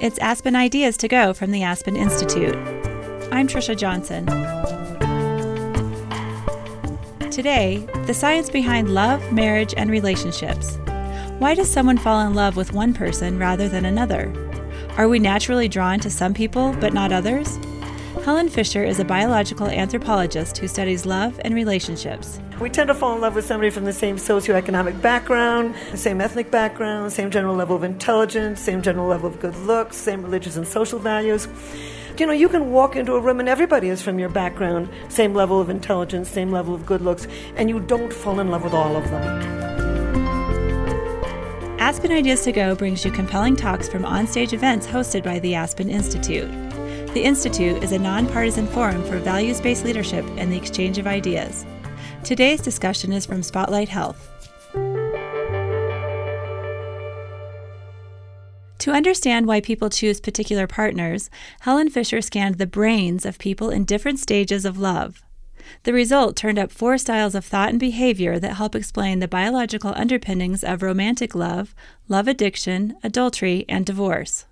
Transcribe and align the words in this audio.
It's 0.00 0.16
Aspen 0.18 0.54
Ideas 0.54 0.96
to 0.98 1.08
Go 1.08 1.34
from 1.34 1.50
the 1.50 1.64
Aspen 1.64 1.96
Institute. 1.96 2.54
I'm 3.32 3.48
Trisha 3.48 3.76
Johnson. 3.76 4.26
Today, 7.32 7.84
the 8.06 8.14
science 8.14 8.48
behind 8.48 8.94
love, 8.94 9.32
marriage, 9.32 9.74
and 9.76 9.90
relationships. 9.90 10.78
Why 11.40 11.54
does 11.56 11.68
someone 11.68 11.98
fall 11.98 12.24
in 12.24 12.34
love 12.34 12.54
with 12.54 12.72
one 12.72 12.94
person 12.94 13.40
rather 13.40 13.68
than 13.68 13.84
another? 13.84 14.32
Are 14.96 15.08
we 15.08 15.18
naturally 15.18 15.66
drawn 15.66 15.98
to 15.98 16.10
some 16.10 16.32
people 16.32 16.76
but 16.78 16.94
not 16.94 17.10
others? 17.10 17.58
Helen 18.28 18.50
Fisher 18.50 18.84
is 18.84 19.00
a 19.00 19.06
biological 19.06 19.68
anthropologist 19.68 20.58
who 20.58 20.68
studies 20.68 21.06
love 21.06 21.40
and 21.46 21.54
relationships. 21.54 22.38
We 22.60 22.68
tend 22.68 22.88
to 22.88 22.94
fall 22.94 23.14
in 23.14 23.22
love 23.22 23.34
with 23.34 23.46
somebody 23.46 23.70
from 23.70 23.86
the 23.86 23.92
same 23.94 24.16
socioeconomic 24.16 25.00
background, 25.00 25.74
the 25.90 25.96
same 25.96 26.20
ethnic 26.20 26.50
background, 26.50 27.10
same 27.10 27.30
general 27.30 27.56
level 27.56 27.74
of 27.74 27.84
intelligence, 27.84 28.60
same 28.60 28.82
general 28.82 29.06
level 29.06 29.30
of 29.30 29.40
good 29.40 29.56
looks, 29.56 29.96
same 29.96 30.20
religious 30.20 30.56
and 30.56 30.68
social 30.68 30.98
values. 30.98 31.48
You 32.18 32.26
know, 32.26 32.34
you 32.34 32.50
can 32.50 32.70
walk 32.70 32.96
into 32.96 33.14
a 33.14 33.20
room 33.22 33.40
and 33.40 33.48
everybody 33.48 33.88
is 33.88 34.02
from 34.02 34.18
your 34.18 34.28
background, 34.28 34.90
same 35.08 35.32
level 35.32 35.58
of 35.58 35.70
intelligence, 35.70 36.28
same 36.28 36.52
level 36.52 36.74
of 36.74 36.84
good 36.84 37.00
looks, 37.00 37.26
and 37.56 37.70
you 37.70 37.80
don't 37.80 38.12
fall 38.12 38.40
in 38.40 38.50
love 38.50 38.62
with 38.62 38.74
all 38.74 38.94
of 38.94 39.04
them. 39.04 39.24
Aspen 41.80 42.12
Ideas 42.12 42.42
to 42.42 42.52
Go 42.52 42.74
brings 42.74 43.06
you 43.06 43.10
compelling 43.10 43.56
talks 43.56 43.88
from 43.88 44.02
onstage 44.02 44.52
events 44.52 44.86
hosted 44.86 45.24
by 45.24 45.38
the 45.38 45.54
Aspen 45.54 45.88
Institute. 45.88 46.67
The 47.14 47.24
Institute 47.24 47.82
is 47.82 47.92
a 47.92 47.98
nonpartisan 47.98 48.66
forum 48.66 49.02
for 49.04 49.18
values 49.18 49.62
based 49.62 49.82
leadership 49.82 50.26
and 50.36 50.52
the 50.52 50.56
exchange 50.58 50.98
of 50.98 51.06
ideas. 51.06 51.64
Today's 52.22 52.60
discussion 52.60 53.12
is 53.12 53.24
from 53.24 53.42
Spotlight 53.42 53.88
Health. 53.88 54.30
To 58.80 58.92
understand 58.92 59.46
why 59.46 59.60
people 59.62 59.88
choose 59.88 60.20
particular 60.20 60.66
partners, 60.66 61.30
Helen 61.60 61.88
Fisher 61.88 62.20
scanned 62.20 62.56
the 62.56 62.66
brains 62.66 63.24
of 63.24 63.38
people 63.38 63.70
in 63.70 63.84
different 63.86 64.18
stages 64.18 64.66
of 64.66 64.78
love. 64.78 65.24
The 65.84 65.94
result 65.94 66.36
turned 66.36 66.58
up 66.58 66.70
four 66.70 66.98
styles 66.98 67.34
of 67.34 67.44
thought 67.44 67.70
and 67.70 67.80
behavior 67.80 68.38
that 68.38 68.56
help 68.56 68.76
explain 68.76 69.18
the 69.18 69.28
biological 69.28 69.94
underpinnings 69.96 70.62
of 70.62 70.82
romantic 70.82 71.34
love, 71.34 71.74
love 72.06 72.28
addiction, 72.28 72.96
adultery, 73.02 73.64
and 73.66 73.86
divorce. 73.86 74.44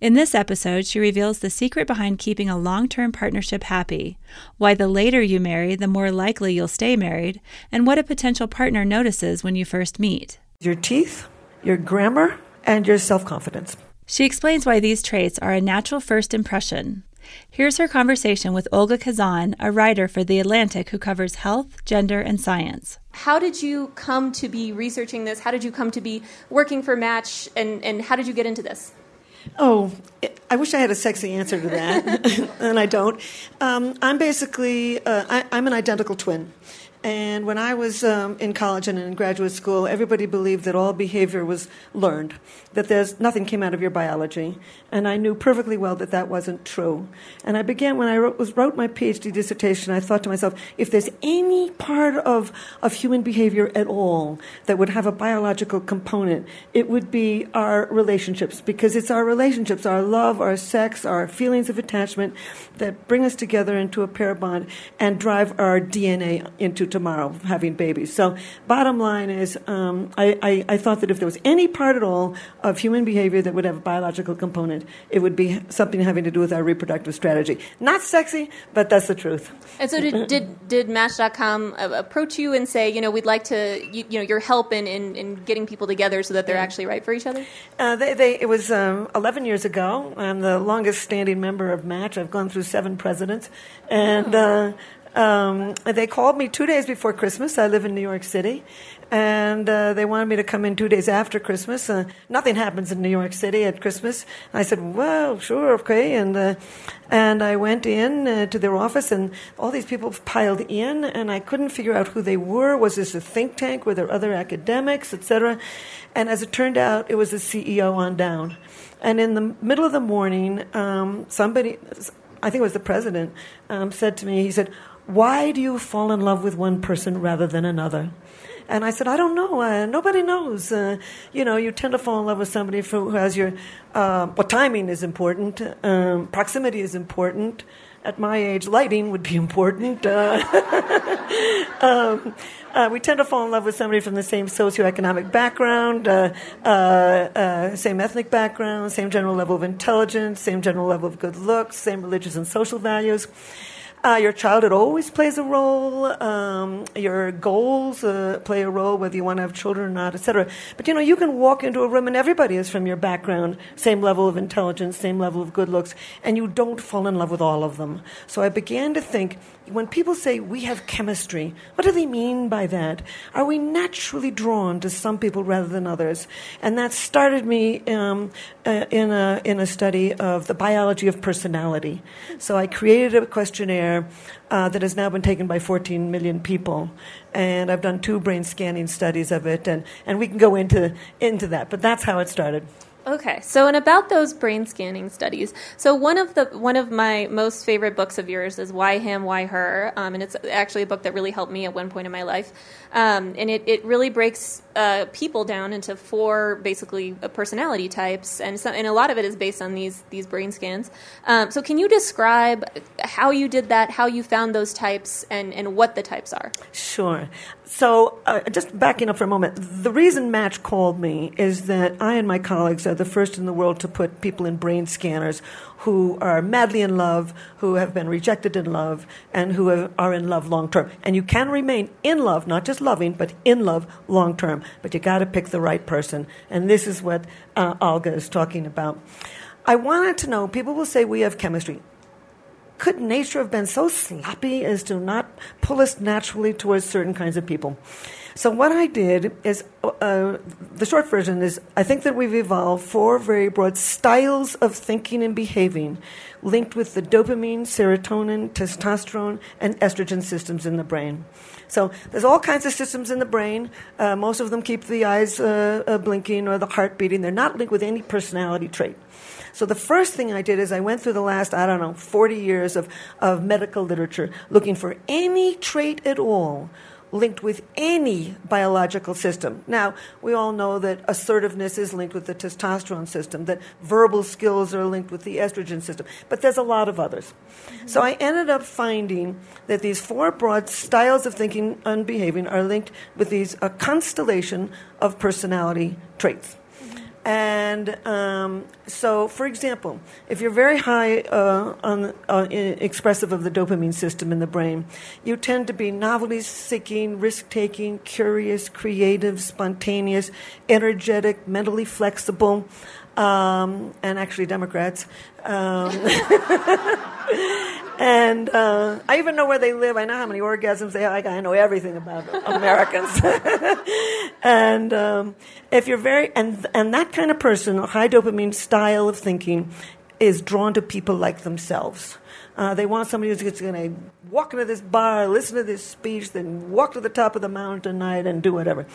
In 0.00 0.14
this 0.14 0.34
episode, 0.34 0.86
she 0.86 0.98
reveals 0.98 1.38
the 1.38 1.50
secret 1.50 1.86
behind 1.86 2.18
keeping 2.18 2.48
a 2.48 2.58
long 2.58 2.88
term 2.88 3.12
partnership 3.12 3.64
happy, 3.64 4.18
why 4.58 4.74
the 4.74 4.88
later 4.88 5.22
you 5.22 5.40
marry, 5.40 5.76
the 5.76 5.86
more 5.86 6.10
likely 6.10 6.54
you'll 6.54 6.68
stay 6.68 6.96
married, 6.96 7.40
and 7.70 7.86
what 7.86 7.98
a 7.98 8.04
potential 8.04 8.46
partner 8.46 8.84
notices 8.84 9.42
when 9.42 9.56
you 9.56 9.64
first 9.64 9.98
meet. 9.98 10.38
Your 10.60 10.74
teeth, 10.74 11.28
your 11.62 11.76
grammar, 11.76 12.38
and 12.64 12.86
your 12.86 12.98
self 12.98 13.24
confidence. 13.24 13.76
She 14.06 14.24
explains 14.24 14.64
why 14.64 14.80
these 14.80 15.02
traits 15.02 15.38
are 15.40 15.52
a 15.52 15.60
natural 15.60 16.00
first 16.00 16.32
impression. 16.32 17.02
Here's 17.50 17.78
her 17.78 17.88
conversation 17.88 18.52
with 18.52 18.68
Olga 18.70 18.98
Khazan, 18.98 19.54
a 19.58 19.72
writer 19.72 20.06
for 20.06 20.22
The 20.22 20.38
Atlantic 20.38 20.90
who 20.90 20.98
covers 20.98 21.36
health, 21.36 21.84
gender, 21.84 22.20
and 22.20 22.40
science. 22.40 22.98
How 23.12 23.38
did 23.38 23.62
you 23.62 23.88
come 23.94 24.30
to 24.32 24.48
be 24.48 24.72
researching 24.72 25.24
this? 25.24 25.40
How 25.40 25.50
did 25.50 25.64
you 25.64 25.72
come 25.72 25.90
to 25.90 26.00
be 26.00 26.22
working 26.50 26.82
for 26.82 26.94
Match? 26.96 27.48
And, 27.56 27.84
and 27.84 28.02
how 28.02 28.14
did 28.14 28.26
you 28.26 28.32
get 28.32 28.46
into 28.46 28.62
this? 28.62 28.92
Oh, 29.58 29.92
I 30.50 30.56
wish 30.56 30.74
I 30.74 30.78
had 30.78 30.90
a 30.90 30.94
sexy 30.94 31.32
answer 31.32 31.60
to 31.60 31.68
that, 31.68 32.50
and 32.60 32.78
I 32.78 32.86
don't. 32.86 33.20
Um, 33.60 33.94
I'm 34.02 34.18
basically 34.18 35.04
uh, 35.04 35.24
I, 35.28 35.44
I'm 35.52 35.66
an 35.66 35.72
identical 35.72 36.14
twin. 36.14 36.52
And 37.06 37.46
when 37.46 37.56
I 37.56 37.72
was 37.74 38.02
um, 38.02 38.36
in 38.40 38.52
college 38.52 38.88
and 38.88 38.98
in 38.98 39.14
graduate 39.14 39.52
school, 39.52 39.86
everybody 39.86 40.26
believed 40.26 40.64
that 40.64 40.74
all 40.74 40.92
behavior 40.92 41.44
was 41.44 41.68
learned, 41.94 42.34
that 42.72 42.88
there's 42.88 43.20
nothing 43.20 43.44
came 43.44 43.62
out 43.62 43.72
of 43.74 43.80
your 43.80 43.90
biology. 43.90 44.58
And 44.90 45.06
I 45.06 45.16
knew 45.16 45.36
perfectly 45.36 45.76
well 45.76 45.94
that 45.94 46.10
that 46.10 46.26
wasn't 46.26 46.64
true. 46.64 47.06
And 47.44 47.56
I 47.56 47.62
began 47.62 47.96
when 47.96 48.08
I 48.08 48.16
wrote, 48.16 48.40
was, 48.40 48.56
wrote 48.56 48.74
my 48.74 48.88
PhD 48.88 49.32
dissertation. 49.32 49.92
I 49.92 50.00
thought 50.00 50.24
to 50.24 50.28
myself, 50.28 50.54
if 50.78 50.90
there's 50.90 51.08
any 51.22 51.70
part 51.70 52.16
of 52.16 52.50
of 52.82 52.94
human 52.94 53.22
behavior 53.22 53.70
at 53.76 53.86
all 53.86 54.40
that 54.64 54.76
would 54.76 54.88
have 54.88 55.06
a 55.06 55.12
biological 55.12 55.78
component, 55.78 56.44
it 56.74 56.90
would 56.90 57.12
be 57.12 57.46
our 57.54 57.86
relationships, 57.86 58.60
because 58.60 58.96
it's 58.96 59.12
our 59.12 59.24
relationships, 59.24 59.86
our 59.86 60.02
love, 60.02 60.40
our 60.40 60.56
sex, 60.56 61.04
our 61.04 61.28
feelings 61.28 61.70
of 61.70 61.78
attachment, 61.78 62.34
that 62.78 63.06
bring 63.06 63.24
us 63.24 63.36
together 63.36 63.78
into 63.78 64.02
a 64.02 64.08
pair 64.08 64.34
bond 64.34 64.66
and 64.98 65.20
drive 65.20 65.56
our 65.60 65.80
DNA 65.80 66.44
into 66.58 66.84
tomorrow 66.96 67.28
having 67.44 67.74
babies. 67.74 68.12
So, 68.12 68.36
bottom 68.66 68.98
line 68.98 69.28
is, 69.28 69.58
um, 69.66 70.10
I, 70.16 70.38
I, 70.42 70.64
I, 70.66 70.76
thought 70.78 71.02
that 71.02 71.10
if 71.10 71.18
there 71.18 71.26
was 71.26 71.38
any 71.44 71.68
part 71.68 71.94
at 71.94 72.02
all 72.02 72.34
of 72.62 72.78
human 72.78 73.04
behavior 73.04 73.42
that 73.42 73.52
would 73.52 73.66
have 73.66 73.76
a 73.76 73.80
biological 73.80 74.34
component, 74.34 74.86
it 75.10 75.18
would 75.18 75.36
be 75.36 75.60
something 75.68 76.00
having 76.00 76.24
to 76.24 76.30
do 76.30 76.40
with 76.40 76.54
our 76.54 76.62
reproductive 76.62 77.14
strategy. 77.14 77.58
Not 77.80 78.00
sexy, 78.00 78.48
but 78.72 78.88
that's 78.88 79.08
the 79.08 79.14
truth. 79.14 79.52
And 79.78 79.90
so, 79.90 80.00
did 80.00 80.26
did, 80.32 80.68
did 80.68 80.88
Match.com 80.88 81.74
approach 81.78 82.38
you 82.38 82.54
and 82.54 82.66
say, 82.66 82.88
you 82.88 83.02
know, 83.02 83.10
we'd 83.10 83.26
like 83.26 83.44
to, 83.44 83.86
you, 83.92 84.04
you 84.08 84.18
know, 84.18 84.24
your 84.24 84.40
help 84.40 84.72
in, 84.72 84.86
in, 84.86 85.16
in, 85.16 85.34
getting 85.44 85.66
people 85.66 85.86
together 85.86 86.22
so 86.22 86.32
that 86.32 86.46
they're 86.46 86.56
actually 86.56 86.86
right 86.86 87.04
for 87.04 87.12
each 87.12 87.26
other? 87.26 87.44
Uh, 87.78 87.96
they, 87.96 88.14
they, 88.14 88.40
it 88.40 88.48
was 88.48 88.70
um, 88.72 89.08
11 89.14 89.44
years 89.44 89.66
ago. 89.66 90.14
I'm 90.16 90.40
the 90.40 90.58
longest 90.58 91.02
standing 91.02 91.40
member 91.40 91.72
of 91.72 91.84
Match. 91.84 92.16
I've 92.16 92.30
gone 92.30 92.48
through 92.48 92.62
seven 92.62 92.96
presidents, 92.96 93.50
and. 93.90 94.34
Oh. 94.34 94.38
Uh, 94.38 94.72
um, 95.16 95.74
they 95.84 96.06
called 96.06 96.36
me 96.36 96.46
two 96.48 96.66
days 96.66 96.86
before 96.86 97.12
Christmas. 97.12 97.58
I 97.58 97.66
live 97.66 97.84
in 97.84 97.94
New 97.94 98.02
York 98.02 98.22
City. 98.22 98.62
And 99.10 99.68
uh, 99.68 99.94
they 99.94 100.04
wanted 100.04 100.26
me 100.26 100.36
to 100.36 100.42
come 100.42 100.64
in 100.64 100.74
two 100.74 100.88
days 100.88 101.08
after 101.08 101.38
Christmas. 101.38 101.88
Uh, 101.88 102.04
nothing 102.28 102.56
happens 102.56 102.90
in 102.90 103.00
New 103.00 103.08
York 103.08 103.32
City 103.32 103.62
at 103.64 103.80
Christmas. 103.80 104.26
I 104.52 104.62
said, 104.62 104.94
well, 104.94 105.38
sure, 105.38 105.74
okay. 105.74 106.14
And, 106.14 106.36
uh, 106.36 106.54
and 107.08 107.42
I 107.42 107.54
went 107.54 107.86
in 107.86 108.26
uh, 108.26 108.46
to 108.46 108.58
their 108.58 108.76
office, 108.76 109.12
and 109.12 109.30
all 109.58 109.70
these 109.70 109.86
people 109.86 110.12
piled 110.24 110.60
in, 110.62 111.04
and 111.04 111.30
I 111.30 111.38
couldn't 111.38 111.68
figure 111.68 111.94
out 111.94 112.08
who 112.08 112.20
they 112.20 112.36
were. 112.36 112.76
Was 112.76 112.96
this 112.96 113.14
a 113.14 113.20
think 113.20 113.56
tank? 113.56 113.86
Were 113.86 113.94
there 113.94 114.10
other 114.10 114.32
academics, 114.32 115.14
etc.? 115.14 115.58
And 116.16 116.28
as 116.28 116.42
it 116.42 116.50
turned 116.50 116.76
out, 116.76 117.08
it 117.08 117.14
was 117.14 117.30
the 117.30 117.36
CEO 117.36 117.94
on 117.94 118.16
down. 118.16 118.56
And 119.00 119.20
in 119.20 119.34
the 119.34 119.54
middle 119.62 119.84
of 119.84 119.92
the 119.92 120.00
morning, 120.00 120.64
um, 120.74 121.26
somebody, 121.28 121.78
I 122.42 122.50
think 122.50 122.56
it 122.56 122.62
was 122.62 122.72
the 122.72 122.80
president, 122.80 123.32
um, 123.68 123.92
said 123.92 124.16
to 124.16 124.26
me, 124.26 124.42
he 124.42 124.50
said, 124.50 124.72
why 125.06 125.52
do 125.52 125.60
you 125.60 125.78
fall 125.78 126.12
in 126.12 126.20
love 126.20 126.42
with 126.42 126.56
one 126.56 126.80
person 126.80 127.20
rather 127.20 127.46
than 127.46 127.64
another? 127.64 128.10
And 128.68 128.84
I 128.84 128.90
said, 128.90 129.06
I 129.06 129.16
don't 129.16 129.34
know. 129.34 129.62
Uh, 129.62 129.86
nobody 129.86 130.22
knows. 130.22 130.72
Uh, 130.72 130.96
you 131.32 131.44
know, 131.44 131.56
you 131.56 131.70
tend 131.70 131.92
to 131.92 131.98
fall 131.98 132.20
in 132.20 132.26
love 132.26 132.38
with 132.38 132.48
somebody 132.48 132.80
who 132.80 133.10
has 133.10 133.36
your, 133.36 133.52
uh, 133.94 134.26
well, 134.36 134.48
timing 134.48 134.88
is 134.88 135.02
important, 135.02 135.62
um, 135.84 136.26
proximity 136.28 136.80
is 136.80 136.94
important. 136.94 137.64
At 138.04 138.20
my 138.20 138.36
age, 138.36 138.68
lighting 138.68 139.10
would 139.10 139.24
be 139.24 139.34
important. 139.34 140.06
Uh, 140.06 140.40
um, 141.80 142.36
uh, 142.72 142.88
we 142.90 143.00
tend 143.00 143.18
to 143.18 143.24
fall 143.24 143.44
in 143.46 143.50
love 143.50 143.64
with 143.64 143.74
somebody 143.74 143.98
from 143.98 144.14
the 144.14 144.22
same 144.22 144.46
socioeconomic 144.46 145.32
background, 145.32 146.06
uh, 146.06 147.74
same 147.74 148.00
ethnic 148.00 148.30
background, 148.30 148.92
same 148.92 149.10
general 149.10 149.34
level 149.34 149.56
of 149.56 149.64
intelligence, 149.64 150.40
same 150.40 150.62
general 150.62 150.86
level 150.86 151.08
of 151.08 151.18
good 151.18 151.34
looks, 151.34 151.74
same 151.74 152.00
religious 152.00 152.36
and 152.36 152.46
social 152.46 152.78
values. 152.78 153.26
Uh, 154.04 154.16
your 154.16 154.32
childhood 154.32 154.72
always 154.72 155.10
plays 155.10 155.36
a 155.36 155.42
role. 155.42 156.04
Um, 156.22 156.84
your 156.94 157.32
goals 157.32 158.04
uh, 158.04 158.40
play 158.44 158.62
a 158.62 158.70
role, 158.70 158.96
whether 158.96 159.16
you 159.16 159.24
want 159.24 159.38
to 159.38 159.42
have 159.42 159.52
children 159.52 159.86
or 159.90 159.92
not, 159.92 160.14
etc. 160.14 160.48
But 160.76 160.86
you 160.86 160.94
know, 160.94 161.00
you 161.00 161.16
can 161.16 161.38
walk 161.38 161.64
into 161.64 161.80
a 161.80 161.88
room 161.88 162.06
and 162.06 162.16
everybody 162.16 162.56
is 162.56 162.70
from 162.70 162.86
your 162.86 162.96
background, 162.96 163.56
same 163.74 164.00
level 164.00 164.28
of 164.28 164.36
intelligence, 164.36 164.96
same 164.96 165.18
level 165.18 165.42
of 165.42 165.52
good 165.52 165.68
looks, 165.68 165.94
and 166.22 166.36
you 166.36 166.46
don't 166.46 166.80
fall 166.80 167.06
in 167.06 167.16
love 167.16 167.30
with 167.30 167.40
all 167.40 167.64
of 167.64 167.78
them. 167.78 168.02
So 168.26 168.42
I 168.42 168.48
began 168.48 168.94
to 168.94 169.00
think 169.00 169.38
when 169.68 169.86
people 169.86 170.14
say 170.14 170.40
we 170.40 170.62
have 170.62 170.86
chemistry, 170.86 171.54
what 171.74 171.84
do 171.84 171.92
they 171.92 172.06
mean 172.06 172.48
by 172.48 172.66
that? 172.66 173.02
Are 173.34 173.44
we 173.44 173.58
naturally 173.58 174.30
drawn 174.30 174.80
to 174.80 174.90
some 174.90 175.18
people 175.18 175.44
rather 175.44 175.68
than 175.68 175.86
others? 175.86 176.26
And 176.62 176.78
that 176.78 176.92
started 176.92 177.44
me 177.44 177.80
um, 177.86 178.30
uh, 178.64 178.86
in, 178.90 179.10
a, 179.10 179.40
in 179.44 179.60
a 179.60 179.66
study 179.66 180.14
of 180.14 180.46
the 180.46 180.54
biology 180.54 181.08
of 181.08 181.20
personality. 181.20 182.02
So 182.38 182.56
I 182.56 182.66
created 182.66 183.22
a 183.22 183.26
questionnaire 183.26 184.08
uh, 184.50 184.68
that 184.68 184.82
has 184.82 184.96
now 184.96 185.10
been 185.10 185.22
taken 185.22 185.46
by 185.46 185.58
14 185.58 186.10
million 186.10 186.40
people. 186.40 186.90
And 187.34 187.70
I've 187.70 187.82
done 187.82 188.00
two 188.00 188.20
brain 188.20 188.44
scanning 188.44 188.86
studies 188.86 189.32
of 189.32 189.46
it, 189.46 189.68
and, 189.68 189.84
and 190.06 190.18
we 190.18 190.28
can 190.28 190.38
go 190.38 190.54
into, 190.54 190.94
into 191.20 191.46
that. 191.48 191.70
But 191.70 191.82
that's 191.82 192.04
how 192.04 192.18
it 192.20 192.28
started. 192.28 192.66
Okay, 193.06 193.38
so 193.40 193.68
and 193.68 193.76
about 193.76 194.08
those 194.08 194.34
brain 194.34 194.66
scanning 194.66 195.10
studies. 195.10 195.54
So 195.76 195.94
one 195.94 196.18
of 196.18 196.34
the 196.34 196.46
one 196.46 196.74
of 196.74 196.90
my 196.90 197.28
most 197.30 197.64
favorite 197.64 197.94
books 197.94 198.18
of 198.18 198.28
yours 198.28 198.58
is 198.58 198.72
Why 198.72 198.98
Him, 198.98 199.22
Why 199.22 199.46
Her, 199.46 199.92
um, 199.94 200.14
and 200.14 200.24
it's 200.24 200.34
actually 200.50 200.82
a 200.82 200.86
book 200.86 201.04
that 201.04 201.14
really 201.14 201.30
helped 201.30 201.52
me 201.52 201.66
at 201.66 201.72
one 201.72 201.88
point 201.88 202.06
in 202.06 202.12
my 202.12 202.24
life. 202.24 202.52
Um, 202.92 203.36
and 203.38 203.48
it, 203.48 203.62
it 203.66 203.84
really 203.84 204.10
breaks 204.10 204.60
uh, 204.74 205.06
people 205.12 205.44
down 205.44 205.72
into 205.72 205.94
four 205.94 206.56
basically 206.56 207.14
uh, 207.22 207.28
personality 207.28 207.88
types, 207.88 208.40
and 208.40 208.58
so, 208.58 208.70
and 208.70 208.88
a 208.88 208.92
lot 208.92 209.10
of 209.10 209.18
it 209.18 209.24
is 209.24 209.36
based 209.36 209.62
on 209.62 209.74
these 209.74 210.02
these 210.10 210.26
brain 210.26 210.50
scans. 210.50 210.90
Um, 211.28 211.52
so 211.52 211.62
can 211.62 211.78
you 211.78 211.88
describe 211.88 212.64
how 213.04 213.30
you 213.30 213.46
did 213.46 213.68
that, 213.68 213.90
how 213.90 214.06
you 214.06 214.24
found 214.24 214.52
those 214.52 214.72
types, 214.72 215.24
and 215.30 215.54
and 215.54 215.76
what 215.76 215.94
the 215.94 216.02
types 216.02 216.32
are? 216.32 216.50
Sure. 216.72 217.28
So 217.66 218.18
uh, 218.26 218.40
just 218.50 218.76
backing 218.76 219.08
up 219.08 219.16
for 219.16 219.24
a 219.24 219.28
moment, 219.28 219.58
the 219.58 219.92
reason 219.92 220.30
Match 220.30 220.62
called 220.62 220.98
me 220.98 221.32
is 221.36 221.66
that 221.66 221.94
I 222.00 222.14
and 222.14 222.26
my 222.26 222.38
colleagues 222.38 222.86
are 222.86 222.95
the 222.96 223.04
first 223.04 223.38
in 223.38 223.46
the 223.46 223.52
world 223.52 223.80
to 223.80 223.88
put 223.88 224.20
people 224.20 224.46
in 224.46 224.56
brain 224.56 224.86
scanners 224.86 225.42
who 225.78 226.18
are 226.20 226.42
madly 226.42 226.80
in 226.80 226.96
love, 226.96 227.32
who 227.58 227.74
have 227.74 227.94
been 227.94 228.08
rejected 228.08 228.56
in 228.56 228.72
love, 228.72 229.06
and 229.32 229.52
who 229.52 229.68
have, 229.68 229.92
are 229.98 230.12
in 230.12 230.28
love 230.28 230.48
long 230.48 230.70
term. 230.70 230.90
And 231.02 231.14
you 231.14 231.22
can 231.22 231.48
remain 231.48 231.90
in 232.02 232.18
love, 232.18 232.46
not 232.46 232.64
just 232.64 232.80
loving, 232.80 233.12
but 233.12 233.32
in 233.44 233.64
love 233.64 233.86
long 234.08 234.36
term. 234.36 234.62
But 234.82 234.94
you 234.94 235.00
got 235.00 235.18
to 235.18 235.26
pick 235.26 235.48
the 235.48 235.60
right 235.60 235.84
person. 235.84 236.26
And 236.50 236.68
this 236.68 236.86
is 236.86 237.02
what 237.02 237.24
uh, 237.54 237.74
Olga 237.80 238.12
is 238.12 238.28
talking 238.28 238.66
about. 238.66 239.00
I 239.64 239.76
wanted 239.76 240.18
to 240.18 240.30
know 240.30 240.48
people 240.48 240.74
will 240.74 240.86
say 240.86 241.04
we 241.04 241.20
have 241.20 241.38
chemistry 241.38 241.82
could 242.78 243.00
nature 243.00 243.38
have 243.38 243.50
been 243.50 243.66
so 243.66 243.88
sloppy 243.88 244.64
as 244.64 244.82
to 244.84 244.98
not 245.00 245.30
pull 245.60 245.80
us 245.80 246.00
naturally 246.00 246.52
towards 246.52 246.84
certain 246.84 247.14
kinds 247.14 247.36
of 247.36 247.46
people? 247.46 247.78
So 248.36 248.50
what 248.50 248.70
I 248.70 248.86
did 248.86 249.34
is 249.44 249.64
uh, 249.82 250.36
the 250.74 250.84
short 250.84 251.08
version 251.08 251.40
is 251.40 251.58
I 251.74 251.82
think 251.82 252.02
that 252.02 252.14
we've 252.14 252.34
evolved 252.34 252.84
four 252.84 253.18
very 253.18 253.48
broad 253.48 253.78
styles 253.78 254.56
of 254.56 254.74
thinking 254.74 255.22
and 255.22 255.34
behaving, 255.34 255.96
linked 256.42 256.76
with 256.76 256.92
the 256.92 257.00
dopamine, 257.00 257.62
serotonin, 257.62 258.50
testosterone, 258.50 259.40
and 259.58 259.80
estrogen 259.80 260.22
systems 260.22 260.66
in 260.66 260.76
the 260.76 260.84
brain. 260.84 261.24
So 261.68 261.90
there's 262.10 262.24
all 262.24 262.38
kinds 262.38 262.66
of 262.66 262.74
systems 262.74 263.10
in 263.10 263.20
the 263.20 263.24
brain. 263.24 263.70
Uh, 263.98 264.16
most 264.16 264.40
of 264.40 264.50
them 264.50 264.60
keep 264.60 264.84
the 264.84 265.06
eyes 265.06 265.40
uh, 265.40 265.82
uh 265.86 265.96
blinking 265.96 266.46
or 266.46 266.58
the 266.58 266.66
heart 266.66 266.98
beating. 266.98 267.22
They're 267.22 267.30
not 267.30 267.56
linked 267.56 267.72
with 267.72 267.82
any 267.82 268.02
personality 268.02 268.68
trait. 268.68 268.96
So 269.54 269.64
the 269.64 269.74
first 269.74 270.12
thing 270.12 270.34
I 270.34 270.42
did 270.42 270.58
is 270.58 270.72
I 270.72 270.80
went 270.80 271.00
through 271.00 271.14
the 271.14 271.22
last, 271.22 271.54
I 271.54 271.64
don't 271.64 271.80
know, 271.80 271.94
40 271.94 272.36
years 272.36 272.76
of, 272.76 272.86
of 273.18 273.42
medical 273.42 273.82
literature 273.82 274.30
looking 274.50 274.74
for 274.74 274.98
any 275.08 275.54
trait 275.54 276.06
at 276.06 276.18
all 276.18 276.68
linked 277.18 277.42
with 277.42 277.62
any 277.76 278.36
biological 278.48 279.14
system. 279.14 279.64
Now, 279.66 279.94
we 280.22 280.32
all 280.34 280.52
know 280.52 280.78
that 280.78 281.00
assertiveness 281.08 281.78
is 281.78 281.92
linked 281.92 282.14
with 282.14 282.26
the 282.26 282.34
testosterone 282.34 283.08
system, 283.08 283.44
that 283.46 283.60
verbal 283.82 284.22
skills 284.22 284.74
are 284.74 284.84
linked 284.84 285.10
with 285.10 285.22
the 285.22 285.38
estrogen 285.38 285.82
system, 285.82 286.06
but 286.28 286.40
there's 286.40 286.56
a 286.56 286.62
lot 286.62 286.88
of 286.88 287.00
others. 287.00 287.32
Mm-hmm. 287.32 287.86
So 287.88 288.02
I 288.02 288.12
ended 288.12 288.50
up 288.50 288.62
finding 288.62 289.38
that 289.66 289.82
these 289.82 290.00
four 290.00 290.30
broad 290.30 290.68
styles 290.68 291.26
of 291.26 291.34
thinking 291.34 291.80
and 291.84 292.06
behaving 292.06 292.46
are 292.46 292.62
linked 292.62 292.90
with 293.16 293.30
these 293.30 293.56
a 293.62 293.70
constellation 293.70 294.70
of 295.00 295.18
personality 295.18 295.96
traits. 296.18 296.56
And 297.26 297.98
um, 298.06 298.66
so, 298.86 299.26
for 299.26 299.46
example, 299.46 299.98
if 300.28 300.40
you're 300.40 300.48
very 300.48 300.78
high 300.78 301.22
uh, 301.22 301.74
on, 301.82 302.14
uh, 302.28 302.46
expressive 302.50 303.32
of 303.32 303.42
the 303.42 303.50
dopamine 303.50 303.92
system 303.92 304.30
in 304.30 304.38
the 304.38 304.46
brain, 304.46 304.84
you 305.24 305.36
tend 305.36 305.66
to 305.66 305.72
be 305.72 305.90
novelty 305.90 306.40
seeking, 306.40 307.18
risk 307.18 307.50
taking, 307.50 307.98
curious, 307.98 308.68
creative, 308.68 309.40
spontaneous, 309.40 310.30
energetic, 310.68 311.48
mentally 311.48 311.84
flexible, 311.84 312.68
um, 313.16 313.92
and 314.04 314.20
actually 314.20 314.46
Democrats. 314.46 315.06
Um, 315.42 315.90
and 317.98 318.48
uh, 318.48 319.00
I 319.08 319.18
even 319.18 319.36
know 319.36 319.46
where 319.46 319.58
they 319.58 319.72
live. 319.72 319.96
I 319.96 320.04
know 320.04 320.14
how 320.14 320.26
many 320.26 320.40
orgasms 320.40 320.92
they 320.92 321.02
have. 321.02 321.26
I 321.26 321.40
know 321.40 321.52
everything 321.52 321.96
about 321.96 322.24
Americans. 322.46 323.20
and 324.42 324.92
um, 324.92 325.36
if 325.70 325.88
you're 325.88 325.98
very 325.98 326.34
and 326.34 326.66
and 326.74 326.94
that 326.94 327.12
kind 327.12 327.30
of 327.30 327.38
person, 327.38 327.78
a 327.78 327.86
high 327.86 328.08
dopamine 328.08 328.54
style 328.54 329.08
of 329.08 329.18
thinking, 329.18 329.72
is 330.20 330.40
drawn 330.40 330.74
to 330.74 330.82
people 330.82 331.16
like 331.16 331.40
themselves. 331.40 332.18
Uh, 332.56 332.74
they 332.74 332.86
want 332.86 333.08
somebody 333.08 333.30
who's 333.30 333.60
going 333.60 333.74
to 333.74 333.94
walk 334.30 334.54
into 334.54 334.64
this 334.64 334.80
bar, 334.80 335.28
listen 335.28 335.56
to 335.56 335.62
this 335.62 335.84
speech, 335.84 336.32
then 336.32 336.70
walk 336.70 336.94
to 336.94 337.00
the 337.00 337.10
top 337.10 337.36
of 337.36 337.42
the 337.42 337.48
mountain 337.48 337.92
tonight 337.92 338.26
and 338.26 338.42
do 338.42 338.52
whatever. 338.52 338.86